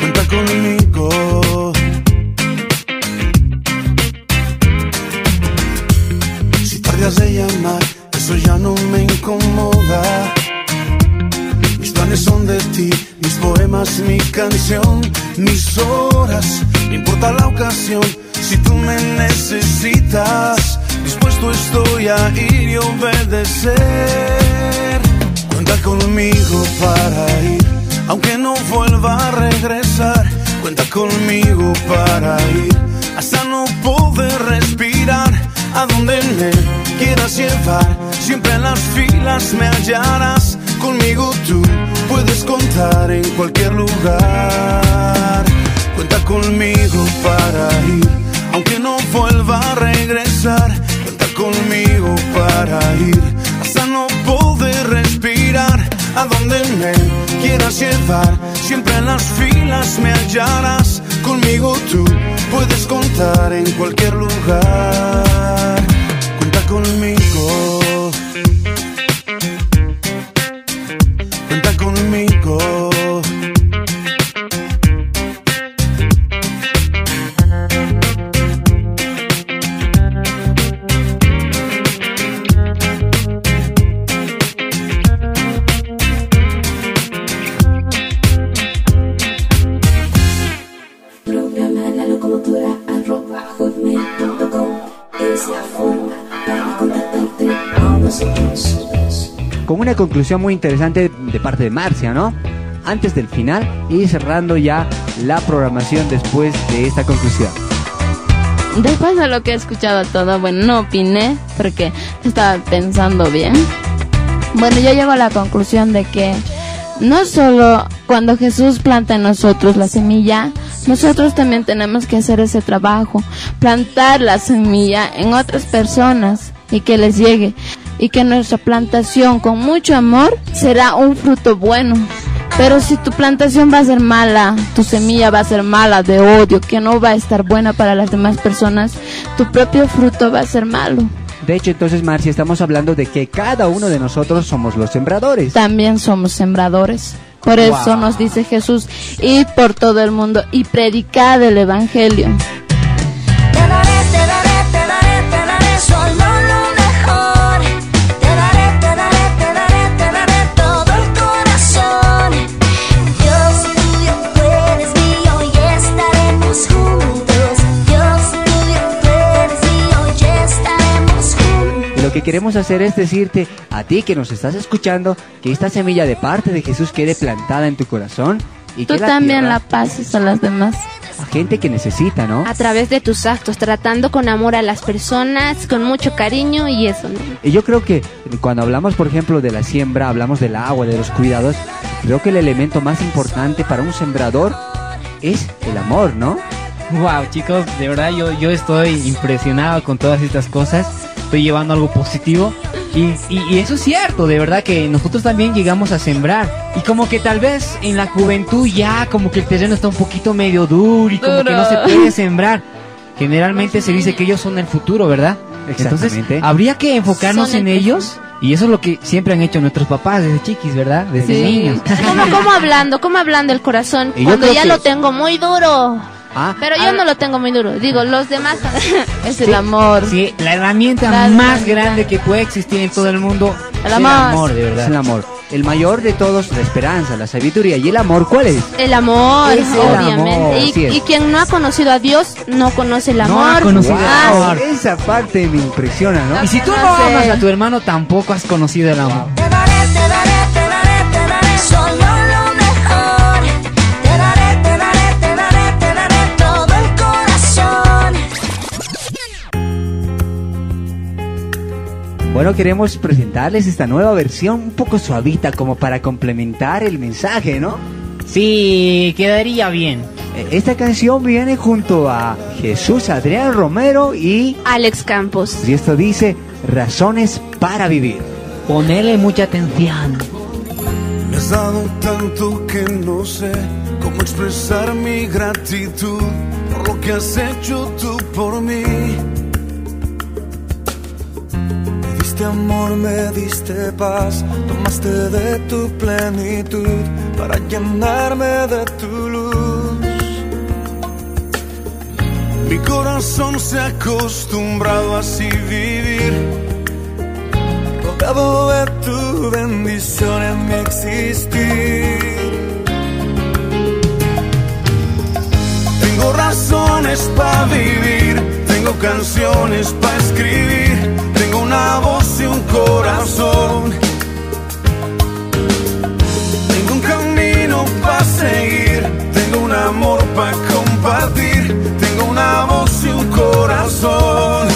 Cuenta 0.00 0.24
conmigo. 0.28 1.72
Si 6.64 6.80
tardas 6.80 7.16
de 7.16 7.32
llamar, 7.32 7.82
eso 8.12 8.36
ya 8.36 8.56
no 8.58 8.74
me 8.92 9.02
incomoda. 9.02 10.34
Mis 11.80 11.90
planes 11.90 12.20
son 12.20 12.46
de 12.46 12.58
ti, 12.74 12.90
mis 13.22 13.34
poemas, 13.34 13.98
mi 14.00 14.18
canción, 14.18 15.00
mis 15.36 15.78
horas. 15.78 16.62
No 16.88 16.94
importa 16.94 17.32
la 17.32 17.48
ocasión, 17.48 18.02
si 18.40 18.56
tú 18.58 18.74
me 18.74 18.96
necesitas, 19.18 20.78
estoy 21.44 22.08
a 22.08 22.30
y 22.34 22.76
obedecer. 22.76 23.74
Cuenta 25.52 25.76
conmigo 25.82 26.62
para 26.80 27.42
ir, 27.42 27.64
aunque 28.08 28.38
no 28.38 28.54
vuelva 28.70 29.16
a 29.28 29.30
regresar. 29.30 30.24
Cuenta 30.62 30.84
conmigo 30.90 31.72
para 31.88 32.36
ir, 32.64 32.76
hasta 33.16 33.44
no 33.44 33.64
poder 33.82 34.42
respirar. 34.44 35.32
A 35.74 35.86
donde 35.86 36.16
me 36.38 36.50
quieras 36.98 37.36
llevar, 37.36 37.86
siempre 38.18 38.52
en 38.54 38.62
las 38.62 38.80
filas 38.80 39.52
me 39.52 39.66
hallarás. 39.68 40.58
Conmigo 40.80 41.32
tú 41.46 41.62
puedes 42.08 42.44
contar 42.44 43.10
en 43.10 43.28
cualquier 43.30 43.72
lugar. 43.74 45.44
Cuenta 45.94 46.18
conmigo 46.24 47.04
para 47.22 47.68
ir, 47.94 48.08
aunque 48.52 48.78
no 48.78 48.96
vuelva 49.12 49.60
a 49.60 49.74
regresar. 49.74 50.86
Conmigo 51.36 52.14
para 52.34 52.80
ir, 52.94 53.22
hasta 53.60 53.86
no 53.86 54.06
poder 54.24 54.88
respirar. 54.88 55.78
A 56.16 56.24
donde 56.24 56.58
me 56.80 56.92
quieras 57.42 57.78
llevar, 57.78 58.38
siempre 58.54 58.96
en 58.96 59.04
las 59.04 59.22
filas 59.22 59.98
me 59.98 60.10
hallarás. 60.12 61.02
Conmigo 61.22 61.76
tú 61.90 62.04
puedes 62.50 62.86
contar 62.86 63.52
en 63.52 63.70
cualquier 63.72 64.14
lugar. 64.14 65.76
Cuenta 66.38 66.60
conmigo. 66.66 67.75
Una 99.86 99.94
conclusión 99.94 100.40
muy 100.40 100.52
interesante 100.52 101.12
de 101.16 101.38
parte 101.38 101.62
de 101.62 101.70
Marcia, 101.70 102.12
¿no? 102.12 102.34
Antes 102.84 103.14
del 103.14 103.28
final 103.28 103.64
y 103.88 104.08
cerrando 104.08 104.56
ya 104.56 104.88
la 105.24 105.38
programación 105.42 106.08
después 106.08 106.52
de 106.72 106.88
esta 106.88 107.04
conclusión. 107.04 107.50
Después 108.82 109.16
de 109.16 109.28
lo 109.28 109.44
que 109.44 109.52
he 109.52 109.54
escuchado 109.54 110.04
todo, 110.06 110.40
bueno, 110.40 110.66
no 110.66 110.80
opiné 110.80 111.38
porque 111.56 111.92
estaba 112.24 112.60
pensando 112.64 113.30
bien. 113.30 113.52
Bueno, 114.54 114.76
yo 114.80 114.92
llego 114.92 115.12
a 115.12 115.16
la 115.16 115.30
conclusión 115.30 115.92
de 115.92 116.02
que 116.02 116.34
no 116.98 117.24
solo 117.24 117.86
cuando 118.08 118.36
Jesús 118.36 118.80
planta 118.80 119.14
en 119.14 119.22
nosotros 119.22 119.76
la 119.76 119.86
semilla, 119.86 120.50
nosotros 120.88 121.36
también 121.36 121.64
tenemos 121.64 122.06
que 122.06 122.16
hacer 122.16 122.40
ese 122.40 122.60
trabajo, 122.60 123.22
plantar 123.60 124.20
la 124.20 124.40
semilla 124.40 125.08
en 125.16 125.32
otras 125.32 125.62
personas 125.62 126.52
y 126.72 126.80
que 126.80 126.98
les 126.98 127.16
llegue 127.16 127.54
y 127.98 128.08
que 128.08 128.24
nuestra 128.24 128.58
plantación 128.58 129.40
con 129.40 129.58
mucho 129.58 129.94
amor 129.94 130.38
será 130.52 130.94
un 130.94 131.16
fruto 131.16 131.56
bueno. 131.56 131.96
Pero 132.56 132.80
si 132.80 132.96
tu 132.96 133.10
plantación 133.10 133.72
va 133.72 133.80
a 133.80 133.84
ser 133.84 134.00
mala, 134.00 134.56
tu 134.74 134.82
semilla 134.82 135.30
va 135.30 135.40
a 135.40 135.44
ser 135.44 135.62
mala 135.62 136.02
de 136.02 136.20
odio, 136.20 136.60
que 136.60 136.80
no 136.80 137.00
va 137.00 137.10
a 137.10 137.14
estar 137.14 137.42
buena 137.42 137.74
para 137.74 137.94
las 137.94 138.10
demás 138.10 138.38
personas, 138.38 138.92
tu 139.36 139.50
propio 139.52 139.86
fruto 139.88 140.30
va 140.30 140.40
a 140.40 140.46
ser 140.46 140.64
malo. 140.64 141.02
De 141.46 141.54
hecho, 141.54 141.70
entonces, 141.70 142.02
Marcia, 142.02 142.30
estamos 142.30 142.60
hablando 142.60 142.94
de 142.94 143.06
que 143.06 143.28
cada 143.28 143.68
uno 143.68 143.88
de 143.88 143.98
nosotros 144.00 144.46
somos 144.46 144.76
los 144.76 144.90
sembradores. 144.90 145.52
También 145.52 145.98
somos 145.98 146.32
sembradores. 146.32 147.14
Por 147.40 147.60
eso 147.60 147.96
nos 147.96 148.18
dice 148.18 148.42
Jesús, 148.42 148.88
id 149.20 149.46
por 149.54 149.72
todo 149.72 150.00
el 150.02 150.10
mundo 150.10 150.42
y 150.50 150.64
predicad 150.64 151.40
el 151.42 151.58
Evangelio. 151.58 152.28
Que 172.16 172.22
queremos 172.22 172.56
hacer 172.56 172.80
es 172.80 172.96
decirte 172.96 173.46
a 173.68 173.84
ti 173.84 174.02
que 174.02 174.16
nos 174.16 174.32
estás 174.32 174.54
escuchando 174.54 175.18
que 175.42 175.52
esta 175.52 175.68
semilla 175.68 176.06
de 176.06 176.16
parte 176.16 176.50
de 176.50 176.62
Jesús 176.62 176.90
quede 176.90 177.14
plantada 177.14 177.66
en 177.66 177.76
tu 177.76 177.84
corazón 177.84 178.38
y 178.74 178.86
Tú 178.86 178.94
que 178.94 179.00
la 179.00 179.06
también 179.06 179.40
tierra 179.40 179.48
la 179.56 179.60
pases 179.60 180.14
a 180.14 180.20
las 180.20 180.40
demás. 180.40 180.74
a 181.20 181.26
gente 181.26 181.58
que 181.58 181.68
necesita, 181.68 182.26
¿no? 182.26 182.46
A 182.46 182.54
través 182.54 182.88
de 182.88 183.02
tus 183.02 183.26
actos, 183.26 183.58
tratando 183.58 184.10
con 184.10 184.30
amor 184.30 184.54
a 184.54 184.62
las 184.62 184.80
personas, 184.80 185.66
con 185.66 185.84
mucho 185.84 186.16
cariño 186.16 186.68
y 186.68 186.86
eso, 186.86 187.10
¿no? 187.10 187.18
Y 187.42 187.50
yo 187.50 187.62
creo 187.62 187.84
que 187.84 188.00
cuando 188.40 188.62
hablamos, 188.62 188.94
por 188.94 189.08
ejemplo, 189.08 189.42
de 189.42 189.50
la 189.50 189.62
siembra, 189.62 190.08
hablamos 190.08 190.40
del 190.40 190.56
agua, 190.56 190.86
de 190.86 190.96
los 190.96 191.10
cuidados, 191.10 191.54
creo 192.00 192.22
que 192.22 192.30
el 192.30 192.36
elemento 192.38 192.80
más 192.80 193.02
importante 193.02 193.62
para 193.62 193.82
un 193.82 193.92
sembrador 193.92 194.56
es 195.20 195.46
el 195.70 195.76
amor, 195.76 196.14
¿no? 196.16 196.38
Wow, 196.92 197.26
chicos, 197.28 197.66
de 197.78 197.88
verdad 197.90 198.08
yo, 198.08 198.32
yo 198.40 198.50
estoy 198.50 199.06
impresionado 199.06 199.84
con 199.84 199.98
todas 199.98 200.22
estas 200.22 200.46
cosas. 200.46 201.05
Estoy 201.26 201.42
llevando 201.42 201.74
algo 201.74 201.90
positivo. 201.90 202.54
Y, 202.94 203.00
y- 203.28 203.42
y 203.50 203.58
eso 203.58 203.74
es 203.74 203.82
cierto, 203.82 204.26
de 204.26 204.38
verdad 204.38 204.62
que 204.62 204.88
nosotros 204.88 205.22
también 205.22 205.52
llegamos 205.54 205.92
a 205.92 205.98
sembrar. 205.98 206.48
Y 206.76 206.80
como 206.80 207.08
que 207.08 207.18
tal 207.20 207.40
vez 207.40 207.76
en 207.82 207.96
la 207.96 208.06
juventud 208.06 208.66
ya 208.66 209.06
como 209.10 209.30
que 209.30 209.40
el 209.40 209.46
terreno 209.46 209.74
está 209.74 209.88
un 209.88 209.94
poquito 209.94 210.32
medio 210.34 210.66
duro 210.66 211.12
y 211.14 211.18
como 211.18 211.44
que 211.44 211.50
no 211.52 211.64
se 211.68 211.74
Duro. 211.74 211.84
puede 211.84 212.10
sembrar. 212.10 212.62
Generalmente 213.18 213.80
se 213.82 213.92
dice 213.92 214.14
que 214.14 214.24
ellos 214.24 214.40
son 214.40 214.58
el 214.58 214.66
futuro, 214.66 215.06
¿verdad? 215.08 215.36
Entonces 215.68 216.04
Exactamente. 216.12 216.40
habría 216.42 216.74
que 216.78 216.96
enfocarnos 216.96 217.50
Son 217.50 217.60
en 217.60 217.68
el 217.68 217.78
ellos. 217.78 218.18
Y 218.40 218.52
eso 218.52 218.66
es 218.66 218.70
lo 218.70 218.80
que 218.80 218.98
siempre 219.02 219.32
han 219.32 219.40
hecho 219.42 219.60
nuestros 219.60 219.88
papás 219.88 220.22
desde 220.22 220.42
chiquis, 220.42 220.74
¿verdad? 220.74 221.06
Desde 221.06 221.34
Sí. 221.36 221.42
niños. 221.42 221.78
¿Cómo, 222.06 222.22
cómo 222.30 222.50
hablando? 222.52 223.00
¿Cómo 223.00 223.16
hablando 223.18 223.52
el 223.54 223.62
corazón? 223.62 224.12
Y 224.14 224.24
Cuando 224.24 224.52
ya 224.52 224.62
que- 224.62 224.68
lo 224.68 224.78
tengo 224.78 225.10
muy 225.10 225.38
duro. 225.38 225.98
Ah, 226.38 226.54
Pero 226.60 226.76
yo 226.76 226.92
no 226.92 227.04
lo 227.06 227.16
tengo 227.16 227.38
muy 227.38 227.50
duro. 227.50 227.72
Digo, 227.78 228.04
los 228.04 228.28
demás. 228.28 228.56
Es 229.26 229.40
el 229.40 229.54
amor. 229.54 230.04
Sí, 230.08 230.34
la 230.38 230.54
herramienta 230.54 231.10
La 231.10 231.28
más 231.28 231.62
herramienta. 231.62 231.64
grande 231.82 232.06
que 232.06 232.18
puede 232.18 232.42
existir 232.42 232.78
en 232.80 232.90
todo 232.90 233.08
el 233.08 233.18
mundo 233.18 233.54
El 233.84 233.86
es 233.86 233.92
amor. 233.94 234.10
el 234.10 234.16
amor, 234.34 234.52
de 234.54 234.60
es 234.60 234.68
verdad. 234.70 234.86
el 234.86 234.96
amor. 234.96 235.24
El 235.50 235.62
mayor 235.64 236.02
de 236.02 236.12
todos, 236.12 236.50
la 236.52 236.60
esperanza, 236.60 237.16
la 237.16 237.26
sabiduría. 237.26 237.76
¿Y 237.76 237.88
el 237.88 237.96
amor 237.96 238.28
cuál 238.28 238.48
es? 238.48 238.62
El 238.78 238.92
amor, 238.92 239.52
Es 239.52 239.66
el 239.72 239.78
obviamente. 239.78 240.34
amor, 240.34 240.54
y, 240.56 240.84
es. 240.86 240.94
y 240.96 241.00
quien 241.02 241.30
no 241.32 241.38
ha 241.40 241.46
conocido 241.46 241.90
a 241.92 241.98
Dios 242.00 242.34
no 242.48 242.70
conoce 242.70 243.12
el 243.12 243.18
No 243.18 243.24
amor. 243.24 243.56
ha 243.56 243.60
conocido 243.60 243.96
Ah, 243.98 244.30
el 244.36 244.42
amor. 244.42 244.58
Esa 244.58 244.96
parte 244.96 245.46
me 245.46 245.58
impresiona, 245.58 246.20
¿no? 246.26 246.42
Y 246.44 246.48
si 246.48 246.60
tú 246.60 246.70
no 246.72 246.88
amas 246.88 247.28
a 247.28 247.36
tu 247.36 247.48
hermano, 247.48 247.80
tampoco 247.80 248.32
has 248.32 248.44
conocido 248.44 248.90
el 248.90 248.98
amor. 249.00 249.26
Bueno, 262.36 262.54
queremos 262.54 262.98
presentarles 262.98 263.66
esta 263.66 263.86
nueva 263.86 264.12
versión 264.12 264.56
un 264.64 264.70
poco 264.72 264.98
suavita 264.98 265.52
como 265.52 265.74
para 265.74 266.02
complementar 266.02 266.82
el 266.82 266.98
mensaje, 266.98 267.60
¿no? 267.60 267.78
Sí, 268.26 269.14
quedaría 269.16 269.70
bien. 269.70 270.00
Eh, 270.36 270.48
Esta 270.50 270.74
canción 270.74 271.24
viene 271.24 271.56
junto 271.56 272.10
a 272.10 272.36
Jesús 272.60 273.08
Adrián 273.08 273.54
Romero 273.54 274.14
y 274.14 274.54
Alex 274.66 275.02
Campos. 275.02 275.66
y 275.66 275.72
esto 275.72 275.96
dice 275.96 276.36
Razones 276.68 277.40
para 277.58 277.88
vivir. 277.88 278.18
Ponele 278.68 279.16
mucha 279.16 279.44
atención. 279.44 280.18
Me 281.30 281.38
has 281.38 281.48
dado 281.48 281.84
tanto 282.02 282.66
que 282.66 282.82
no 282.82 283.24
sé 283.24 283.50
cómo 284.02 284.16
expresar 284.16 284.94
mi 284.94 285.24
gratitud 285.26 286.20
por 286.70 286.86
lo 286.86 287.00
que 287.00 287.12
has 287.12 287.34
hecho 287.38 287.90
tú 287.98 288.18
por 288.34 288.60
mí. 288.60 288.82
Me 292.36 292.42
diste 292.42 292.52
amor, 292.52 292.96
me 292.96 293.32
diste 293.32 293.92
paz, 293.92 294.44
tomaste 294.68 295.08
de 295.08 295.58
tu 295.70 295.88
plenitud 295.96 297.00
para 297.38 297.56
llenarme 297.66 298.66
de 298.68 298.84
tu 299.00 299.28
luz. 299.30 299.98
Mi 302.68 302.78
corazón 302.80 303.58
se 303.58 303.78
ha 303.78 303.86
acostumbrado 303.86 305.16
a 305.16 305.20
así 305.20 305.48
vivir 305.48 306.34
rodeado 308.04 308.70
de 308.70 308.90
tu 309.04 309.50
bendición 309.50 310.42
en 310.42 310.66
mi 310.66 310.74
existir. 310.74 312.18
Tengo 316.02 316.32
razones 316.34 317.30
para 317.34 317.64
vivir, 317.64 318.34
tengo 318.66 318.92
canciones 319.00 319.94
para 320.02 320.16
escribir, 320.18 320.85
una 321.76 321.98
voz 321.98 322.40
y 322.40 322.46
un 322.46 322.60
corazón. 322.78 323.92
Tengo 326.72 326.92
un 326.92 327.00
camino 327.00 327.84
para 328.02 328.24
seguir, 328.24 329.02
tengo 329.34 329.58
un 329.64 329.72
amor 329.72 330.20
para 330.36 330.56
compartir, 330.74 331.62
tengo 332.02 332.24
una 332.30 332.64
voz 332.64 333.04
y 333.04 333.08
un 333.08 333.26
corazón. 333.30 334.66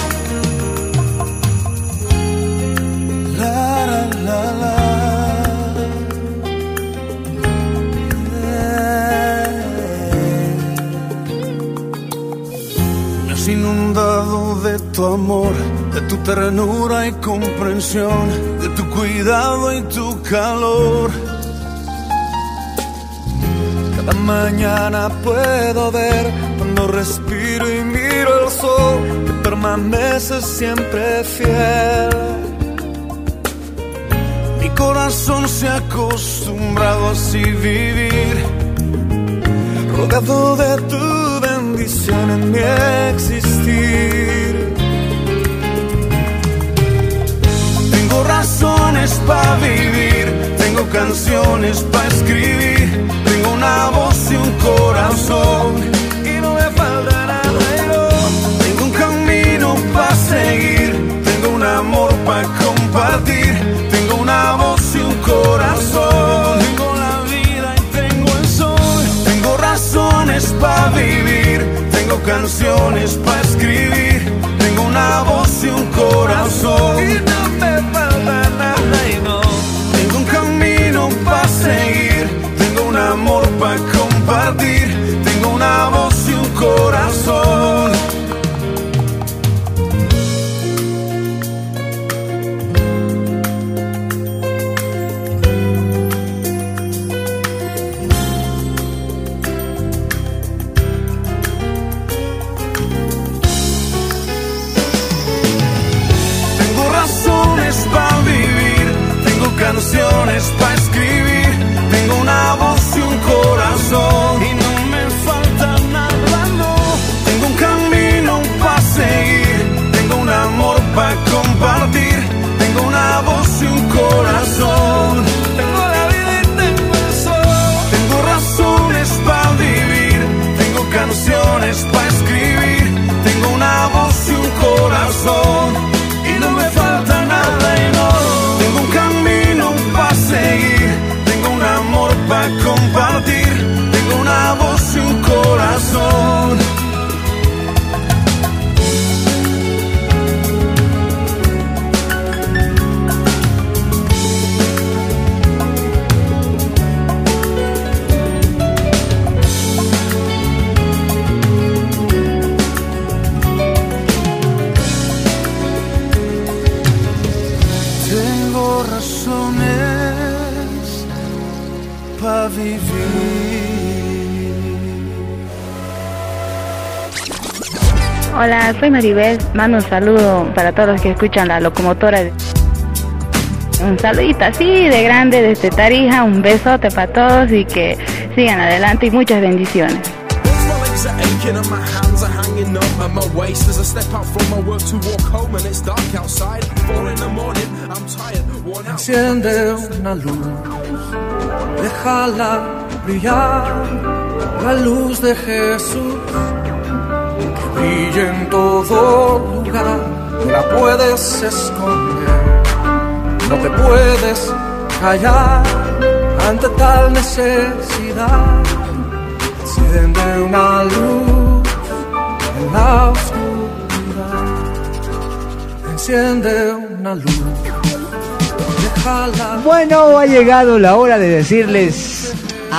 Me 13.26 13.32
has 13.32 13.48
inundado 13.48 14.60
de 14.60 14.78
tu 14.92 15.06
amor, 15.06 15.52
de 16.00 16.06
tu 16.08 16.16
ternura 16.18 17.08
y 17.08 17.12
comprensión, 17.12 18.28
de 18.60 18.68
tu 18.70 18.88
cuidado 18.90 19.76
y 19.76 19.82
tu 19.82 20.22
calor. 20.22 21.10
Cada 23.96 24.12
mañana 24.12 25.08
puedo 25.22 25.90
ver 25.90 26.32
cuando 26.58 26.88
respiro 26.88 27.64
y 27.70 27.84
miro 27.84 28.44
el 28.44 28.50
sol 28.50 29.24
que 29.26 29.32
permanece 29.44 30.40
siempre 30.42 31.24
fiel. 31.24 32.10
Mi 34.60 34.68
corazón 34.70 35.48
se 35.48 35.68
ha 35.68 35.76
acostumbrado 35.76 37.08
a 37.08 37.12
así 37.12 37.42
vivir, 37.42 38.36
rodeado 39.96 40.56
de 40.56 40.76
tu 40.90 41.40
bendición 41.40 42.30
en 42.30 42.50
mi 42.52 42.58
existir. 43.12 44.49
Razones 48.60 49.12
para 49.26 49.56
vivir, 49.56 50.54
tengo 50.58 50.84
canciones 50.90 51.80
para 51.92 52.08
escribir, 52.08 53.06
tengo 53.24 53.54
una 53.54 53.88
voz 53.88 54.30
y 54.30 54.36
un 54.36 54.52
corazón 54.58 55.76
y 56.24 56.40
no 56.40 56.54
me 56.54 56.68
falta 56.76 57.26
nada. 57.26 57.60
y 57.76 57.88
no. 57.88 58.08
Tengo 58.58 58.84
un 58.84 58.92
camino 58.92 59.74
para 59.94 60.14
seguir, 60.14 60.92
tengo 61.24 61.54
un 61.54 61.62
amor 61.62 62.12
para 62.26 62.42
compartir, 62.64 63.54
tengo 63.90 64.16
una 64.16 64.52
voz 64.56 64.82
y 64.94 64.98
un 64.98 65.14
corazón. 65.22 66.58
Tengo 66.58 66.94
la 66.96 67.22
vida 67.22 67.74
y 67.78 67.96
tengo 67.96 68.30
el 68.38 68.46
sol, 68.46 69.04
tengo 69.24 69.56
razones 69.56 70.54
para 70.60 70.90
vivir, 70.90 71.64
tengo 71.92 72.20
canciones 72.24 73.14
para 73.24 73.40
escribir, 73.40 74.20
tengo 74.58 74.82
una 74.82 75.22
voz 75.22 75.64
y 75.64 75.68
un 75.68 75.86
corazón. 75.92 77.49
Hola, 178.42 178.74
soy 178.80 178.90
Maribel. 178.90 179.36
Mando 179.52 179.76
un 179.76 179.82
saludo 179.82 180.50
para 180.54 180.72
todos 180.72 180.88
los 180.92 181.02
que 181.02 181.10
escuchan 181.10 181.48
la 181.48 181.60
locomotora. 181.60 182.22
Un 183.82 183.98
saludito 183.98 184.42
así 184.46 184.88
de 184.88 185.02
grande 185.02 185.42
desde 185.42 185.68
Tarija. 185.68 186.24
Un 186.24 186.40
besote 186.40 186.90
para 186.90 187.12
todos 187.12 187.52
y 187.52 187.66
que 187.66 187.98
sigan 188.34 188.58
adelante 188.58 189.08
y 189.08 189.10
muchas 189.10 189.42
bendiciones. 189.42 190.00
Enciende 198.86 199.74
una 200.00 200.14
luz, 200.14 200.38
déjala 201.82 202.86
brillar, 203.04 203.64
la 204.62 204.74
luz 204.74 205.20
de 205.20 205.34
Jesús, 205.34 206.14
que 207.80 207.86
brille 207.86 208.28
en 208.28 208.50
todo 208.50 209.38
lugar, 209.64 209.98
la 210.46 210.68
puedes 210.68 211.42
esconder, 211.42 212.62
no 213.48 213.56
te 213.56 213.70
puedes 213.70 214.52
callar 215.00 215.62
ante 216.48 216.68
tal 216.70 217.12
necesidad. 217.12 218.62
Enciende 219.62 220.42
una 220.42 220.84
luz 220.84 221.68
en 222.58 222.72
la 222.72 223.10
oscuridad, 223.10 224.48
enciende 225.92 226.72
una 226.98 227.14
luz. 227.14 227.40
Déjala. 228.82 229.60
Bueno, 229.64 230.18
ha 230.18 230.26
llegado 230.26 230.78
la 230.78 230.96
hora 230.96 231.18
de 231.18 231.28
decirles 231.28 232.09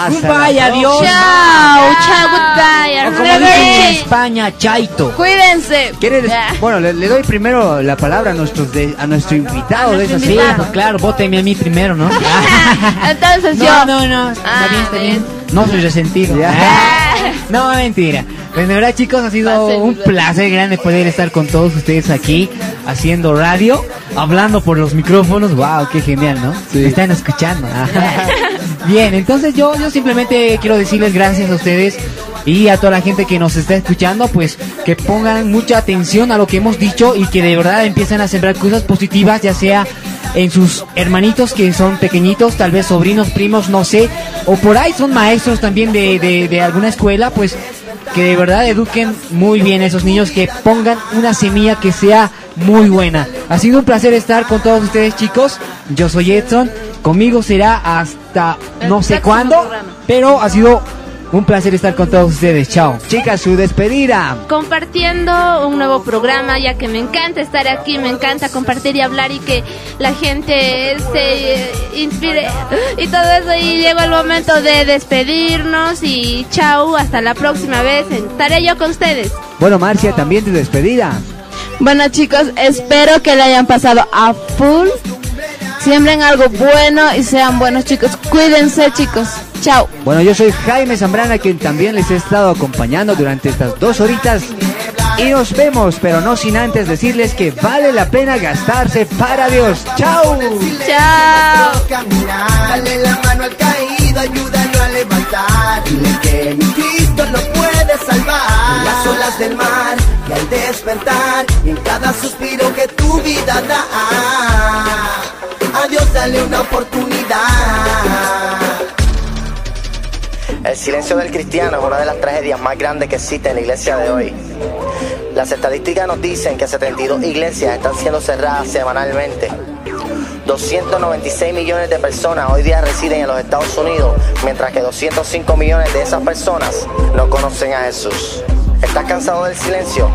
hasta 0.05 0.27
Goodbye, 0.27 0.61
adiós. 0.61 1.03
Chao, 1.03 1.93
chao, 2.05 2.29
goodbye. 2.31 3.07
O 3.07 3.11
como 3.17 3.23
dicen 3.39 3.43
en. 3.43 3.95
España, 3.95 4.57
chaito. 4.57 5.11
Cuídense. 5.11 5.91
¿Quiere 5.99 6.21
des- 6.21 6.31
Ya. 6.31 6.47
Bueno, 6.59 6.79
le, 6.79 6.93
le 6.93 7.07
doy 7.07 7.23
primero 7.23 7.81
la 7.81 7.95
palabra 7.97 8.31
a, 8.31 8.33
nuestros 8.33 8.71
de- 8.71 8.95
a 8.99 9.07
nuestro 9.07 9.37
invitado 9.37 9.97
de 9.97 10.05
esa 10.05 10.19
Sí, 10.19 10.37
pues 10.55 10.67
claro, 10.69 10.97
vóteme 10.99 11.39
a 11.39 11.43
mí 11.43 11.55
primero, 11.55 11.95
¿no? 11.95 12.09
Entonces 13.09 13.57
No, 13.57 13.65
yo. 13.65 13.85
no, 13.85 14.07
no, 14.07 14.31
está 14.31 14.43
Ah, 14.45 14.67
bien, 14.69 14.81
está 14.83 14.97
bien. 14.97 15.25
No 15.53 15.67
soy 15.67 15.81
resentido. 15.81 16.35
No, 17.49 17.69
mentira. 17.75 18.23
Pues 18.53 18.67
de 18.67 18.73
verdad, 18.73 18.95
chicos, 18.95 19.21
ha 19.23 19.29
sido 19.29 19.77
un 19.77 19.95
placer 19.95 20.49
grande 20.49 20.77
poder 20.77 21.05
estar 21.05 21.31
con 21.31 21.47
todos 21.47 21.75
ustedes 21.75 22.09
aquí 22.09 22.49
haciendo 22.87 23.35
radio, 23.35 23.83
hablando 24.15 24.61
por 24.61 24.77
los 24.77 24.93
micrófonos. 24.93 25.53
Wow, 25.53 25.87
qué 25.91 26.01
genial, 26.01 26.39
¿no? 26.41 26.53
Me 26.73 26.87
están 26.87 27.11
escuchando. 27.11 27.67
Bien, 28.87 29.13
entonces 29.13 29.53
yo, 29.53 29.75
yo 29.75 29.91
simplemente 29.91 30.57
quiero 30.59 30.77
decirles 30.77 31.13
gracias 31.13 31.49
a 31.51 31.55
ustedes 31.55 31.97
y 32.45 32.67
a 32.67 32.77
toda 32.77 32.91
la 32.91 33.01
gente 33.01 33.25
que 33.25 33.37
nos 33.37 33.55
está 33.55 33.75
escuchando, 33.75 34.27
pues 34.27 34.57
que 34.85 34.95
pongan 34.95 35.51
mucha 35.51 35.77
atención 35.77 36.31
a 36.31 36.37
lo 36.37 36.47
que 36.47 36.57
hemos 36.57 36.79
dicho 36.79 37.15
y 37.15 37.25
que 37.27 37.41
de 37.41 37.55
verdad 37.55 37.85
empiecen 37.85 38.21
a 38.21 38.27
sembrar 38.27 38.55
cosas 38.55 38.81
positivas, 38.81 39.41
ya 39.41 39.53
sea 39.53 39.85
en 40.33 40.49
sus 40.49 40.85
hermanitos 40.95 41.53
que 41.53 41.71
son 41.73 41.97
pequeñitos, 41.97 42.55
tal 42.55 42.71
vez 42.71 42.87
sobrinos, 42.87 43.29
primos, 43.29 43.69
no 43.69 43.83
sé, 43.83 44.09
o 44.45 44.55
por 44.55 44.77
ahí 44.77 44.93
son 44.93 45.13
maestros 45.13 45.59
también 45.59 45.91
de, 45.91 46.19
de, 46.19 46.47
de 46.47 46.61
alguna 46.61 46.89
escuela, 46.89 47.29
pues 47.29 47.55
que 48.15 48.23
de 48.23 48.35
verdad 48.35 48.67
eduquen 48.67 49.15
muy 49.29 49.61
bien 49.61 49.81
a 49.81 49.85
esos 49.85 50.03
niños, 50.03 50.31
que 50.31 50.49
pongan 50.63 50.97
una 51.13 51.33
semilla 51.33 51.79
que 51.79 51.91
sea 51.91 52.31
muy 52.55 52.89
buena. 52.89 53.27
Ha 53.47 53.59
sido 53.59 53.79
un 53.79 53.85
placer 53.85 54.13
estar 54.13 54.47
con 54.47 54.61
todos 54.61 54.83
ustedes 54.83 55.15
chicos, 55.15 55.59
yo 55.95 56.09
soy 56.09 56.31
Edson, 56.31 56.71
conmigo 57.01 57.41
será 57.43 57.99
hasta 57.99 58.57
no 58.87 59.01
sé 59.03 59.21
cuándo, 59.21 59.59
programa. 59.59 59.89
pero 60.07 60.41
ha 60.41 60.49
sido 60.49 60.81
un 61.31 61.45
placer 61.45 61.73
estar 61.73 61.95
con 61.95 62.09
todos 62.09 62.33
ustedes, 62.33 62.67
chao. 62.67 62.97
Chicas, 63.07 63.39
su 63.39 63.55
despedida. 63.55 64.37
compartiendo 64.49 65.65
un 65.65 65.77
nuevo 65.77 66.03
programa, 66.03 66.59
ya 66.59 66.73
que 66.73 66.89
me 66.89 66.99
encanta 66.99 67.39
estar 67.39 67.67
aquí, 67.69 67.97
me 67.97 68.09
encanta 68.09 68.49
compartir 68.49 68.97
y 68.97 69.01
hablar 69.01 69.31
y 69.31 69.39
que 69.39 69.63
la 69.97 70.13
gente 70.13 70.97
se 71.13 71.71
inspire 71.95 72.49
y 72.97 73.07
todo 73.07 73.23
eso. 73.31 73.55
Y 73.55 73.77
llegó 73.79 74.01
el 74.01 74.09
momento 74.09 74.61
de 74.61 74.83
despedirnos 74.83 76.03
y 76.03 76.45
chao, 76.51 76.97
hasta 76.97 77.21
la 77.21 77.33
próxima 77.33 77.81
vez. 77.81 78.11
Estaré 78.11 78.61
yo 78.63 78.77
con 78.77 78.91
ustedes. 78.91 79.31
Bueno, 79.59 79.79
Marcia, 79.79 80.13
también 80.13 80.43
tu 80.43 80.51
despedida. 80.51 81.13
Bueno 81.79 82.09
chicos, 82.09 82.47
espero 82.57 83.23
que 83.23 83.35
le 83.35 83.41
hayan 83.41 83.65
pasado 83.65 84.05
a 84.11 84.33
full. 84.33 84.89
Siembren 85.83 86.21
algo 86.21 86.47
bueno 86.49 87.15
y 87.15 87.23
sean 87.23 87.57
buenos 87.57 87.85
chicos. 87.85 88.11
Cuídense 88.29 88.91
chicos. 88.93 89.27
Chao. 89.61 89.89
Bueno, 90.05 90.21
yo 90.21 90.35
soy 90.35 90.51
Jaime 90.51 90.95
Zambrana, 90.95 91.39
quien 91.39 91.57
también 91.57 91.95
les 91.95 92.11
he 92.11 92.17
estado 92.17 92.51
acompañando 92.51 93.15
durante 93.15 93.49
estas 93.49 93.79
dos 93.79 93.99
horitas. 93.99 94.43
Y 95.17 95.25
nos 95.25 95.53
vemos, 95.53 95.97
pero 96.01 96.21
no 96.21 96.35
sin 96.35 96.55
antes 96.55 96.87
decirles 96.87 97.33
que 97.33 97.51
vale 97.51 97.91
la 97.91 98.09
pena 98.09 98.37
gastarse 98.37 99.05
para 99.05 99.49
Dios. 99.49 99.83
¡Chao! 99.97 100.37
Chao. 100.87 101.71
Dale 102.69 102.97
la 102.97 103.19
mano 103.23 103.43
al 103.43 103.55
caído, 103.57 104.19
ayúdalo 104.19 104.83
a 104.83 104.89
levantar. 104.89 105.83
Dile 105.85 106.19
que 106.21 106.55
mi 106.59 106.73
Cristo 106.73 107.25
lo 107.25 107.39
puede 107.53 107.97
salvar. 108.07 108.85
Las 108.85 109.07
olas 109.07 109.39
del 109.39 109.55
mar 109.55 109.97
y 110.29 110.33
al 110.33 110.49
despertar, 110.49 111.45
y 111.65 111.69
en 111.71 111.77
cada 111.77 112.13
suspiro 112.13 112.73
que 112.73 112.87
tu 112.87 113.19
vida 113.21 113.61
da. 113.67 114.50
Dios 115.91 116.13
dale 116.13 116.41
una 116.41 116.61
oportunidad. 116.61 117.37
El 120.63 120.77
silencio 120.77 121.17
del 121.17 121.29
cristiano 121.31 121.79
es 121.79 121.83
una 121.83 121.97
de 121.97 122.05
las 122.05 122.21
tragedias 122.21 122.61
más 122.61 122.77
grandes 122.77 123.09
que 123.09 123.15
existe 123.15 123.49
en 123.49 123.55
la 123.55 123.61
iglesia 123.61 123.97
de 123.97 124.09
hoy. 124.09 124.33
Las 125.35 125.51
estadísticas 125.51 126.07
nos 126.07 126.21
dicen 126.21 126.57
que 126.57 126.65
72 126.65 127.21
iglesias 127.23 127.75
están 127.75 127.93
siendo 127.95 128.21
cerradas 128.21 128.69
semanalmente. 128.69 129.49
296 130.45 131.53
millones 131.53 131.89
de 131.89 131.99
personas 131.99 132.49
hoy 132.49 132.63
día 132.63 132.79
residen 132.79 133.23
en 133.23 133.27
los 133.27 133.37
Estados 133.37 133.77
Unidos, 133.77 134.15
mientras 134.45 134.71
que 134.71 134.79
205 134.79 135.57
millones 135.57 135.93
de 135.93 136.03
esas 136.03 136.21
personas 136.23 136.87
no 137.17 137.29
conocen 137.29 137.73
a 137.73 137.81
Jesús. 137.81 138.41
¿Estás 138.81 139.03
cansado 139.03 139.43
del 139.43 139.57
silencio? 139.57 140.09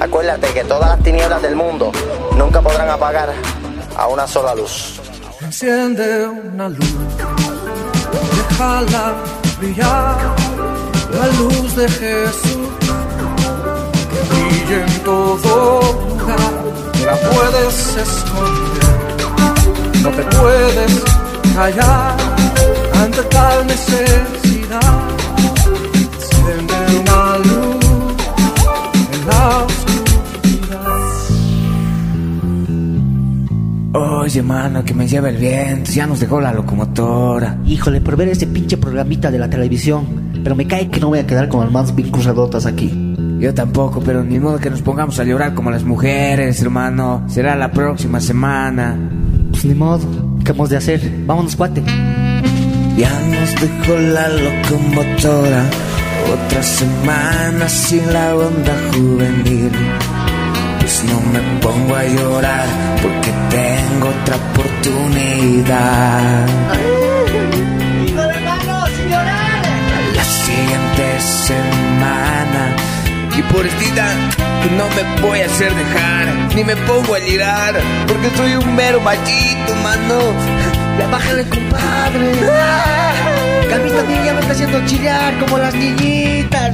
Acuérdate 0.00 0.52
que 0.52 0.64
todas 0.64 0.90
las 0.90 1.02
tinieblas 1.02 1.40
del 1.40 1.56
mundo 1.56 1.92
nunca 2.36 2.60
podrán 2.60 2.90
apagar 2.90 3.32
a 3.96 4.06
una 4.08 4.26
sola 4.26 4.54
luz. 4.54 5.00
Enciende 5.54 6.26
una 6.26 6.68
luz, 6.68 6.94
déjala 8.36 9.14
brillar, 9.60 10.16
la 11.12 11.26
luz 11.38 11.76
de 11.76 11.88
Jesús, 11.88 12.68
que 14.10 14.20
brille 14.34 14.82
en 14.82 15.04
todo 15.04 15.80
lugar, 16.08 16.54
la 17.06 17.16
puedes 17.30 17.96
esconder, 17.96 18.96
no 20.02 20.10
te 20.10 20.24
puedes 20.24 21.04
callar 21.54 22.16
ante 22.94 23.22
tal 23.22 23.64
necesidad. 23.68 25.13
Oye, 33.96 34.42
mano, 34.42 34.84
que 34.84 34.92
me 34.92 35.06
lleva 35.06 35.28
el 35.28 35.36
viento, 35.36 35.92
ya 35.92 36.04
nos 36.04 36.18
dejó 36.18 36.40
la 36.40 36.52
locomotora. 36.52 37.58
Híjole, 37.64 38.00
por 38.00 38.16
ver 38.16 38.26
ese 38.26 38.48
pinche 38.48 38.76
programita 38.76 39.30
de 39.30 39.38
la 39.38 39.48
televisión. 39.48 40.32
Pero 40.42 40.56
me 40.56 40.66
cae 40.66 40.90
que 40.90 40.98
no 40.98 41.10
voy 41.10 41.20
a 41.20 41.26
quedar 41.28 41.48
con 41.48 41.60
las 41.60 41.70
manos 41.70 41.94
bien 41.94 42.10
cruzadotas 42.10 42.66
aquí. 42.66 43.14
Yo 43.38 43.54
tampoco, 43.54 44.00
pero 44.00 44.24
ni 44.24 44.40
modo 44.40 44.58
que 44.58 44.68
nos 44.68 44.82
pongamos 44.82 45.20
a 45.20 45.24
llorar 45.24 45.54
como 45.54 45.70
las 45.70 45.84
mujeres, 45.84 46.60
hermano. 46.60 47.22
Será 47.28 47.54
la 47.54 47.70
próxima 47.70 48.20
semana. 48.20 48.98
Pues 49.52 49.64
ni 49.64 49.74
modo, 49.74 50.04
¿qué 50.44 50.50
hemos 50.50 50.70
de 50.70 50.76
hacer? 50.76 51.00
Vámonos, 51.24 51.54
cuate. 51.54 51.80
Ya 52.96 53.12
nos 53.28 53.54
dejó 53.60 53.96
la 53.96 54.28
locomotora. 54.28 55.70
Otra 56.32 56.62
semana 56.64 57.68
sin 57.68 58.12
la 58.12 58.34
onda 58.34 58.74
juvenil. 58.92 59.70
Pues 60.94 61.10
no 61.12 61.20
me 61.22 61.40
pongo 61.58 61.96
a 61.96 62.04
llorar 62.04 62.68
porque 63.02 63.32
tengo 63.50 64.10
otra 64.10 64.36
oportunidad. 64.36 66.46
La 70.14 70.24
siguiente 70.24 71.20
semana. 71.20 72.76
Y 73.36 73.42
por 73.42 73.66
esta 73.66 74.14
no 74.76 74.88
me 74.90 75.02
voy 75.20 75.40
a 75.40 75.46
hacer 75.46 75.74
dejar, 75.74 76.28
ni 76.54 76.62
me 76.62 76.76
pongo 76.76 77.16
a 77.16 77.18
llorar, 77.18 77.74
porque 78.06 78.30
soy 78.36 78.54
un 78.54 78.76
mero 78.76 79.00
machito, 79.00 79.74
mano. 79.82 80.32
Ya 80.96 81.08
bájale, 81.08 81.44
compadre. 81.48 82.34
Que 83.66 83.74
a 83.74 83.78
mí 83.78 83.90
también 83.90 84.24
ya 84.24 84.32
me 84.32 84.38
está 84.42 84.52
haciendo 84.52 84.86
chillar 84.86 85.36
como 85.40 85.58
las 85.58 85.74
niñitas. 85.74 86.72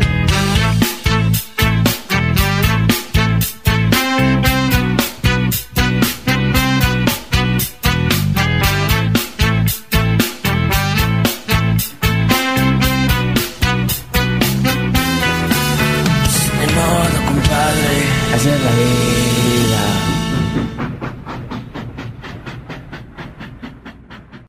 Ni 18.43 18.47
modo, 18.47 18.57
compadre. 18.57 18.57
Hacer 18.57 18.59
la 18.59 18.71
vida. 18.71 19.10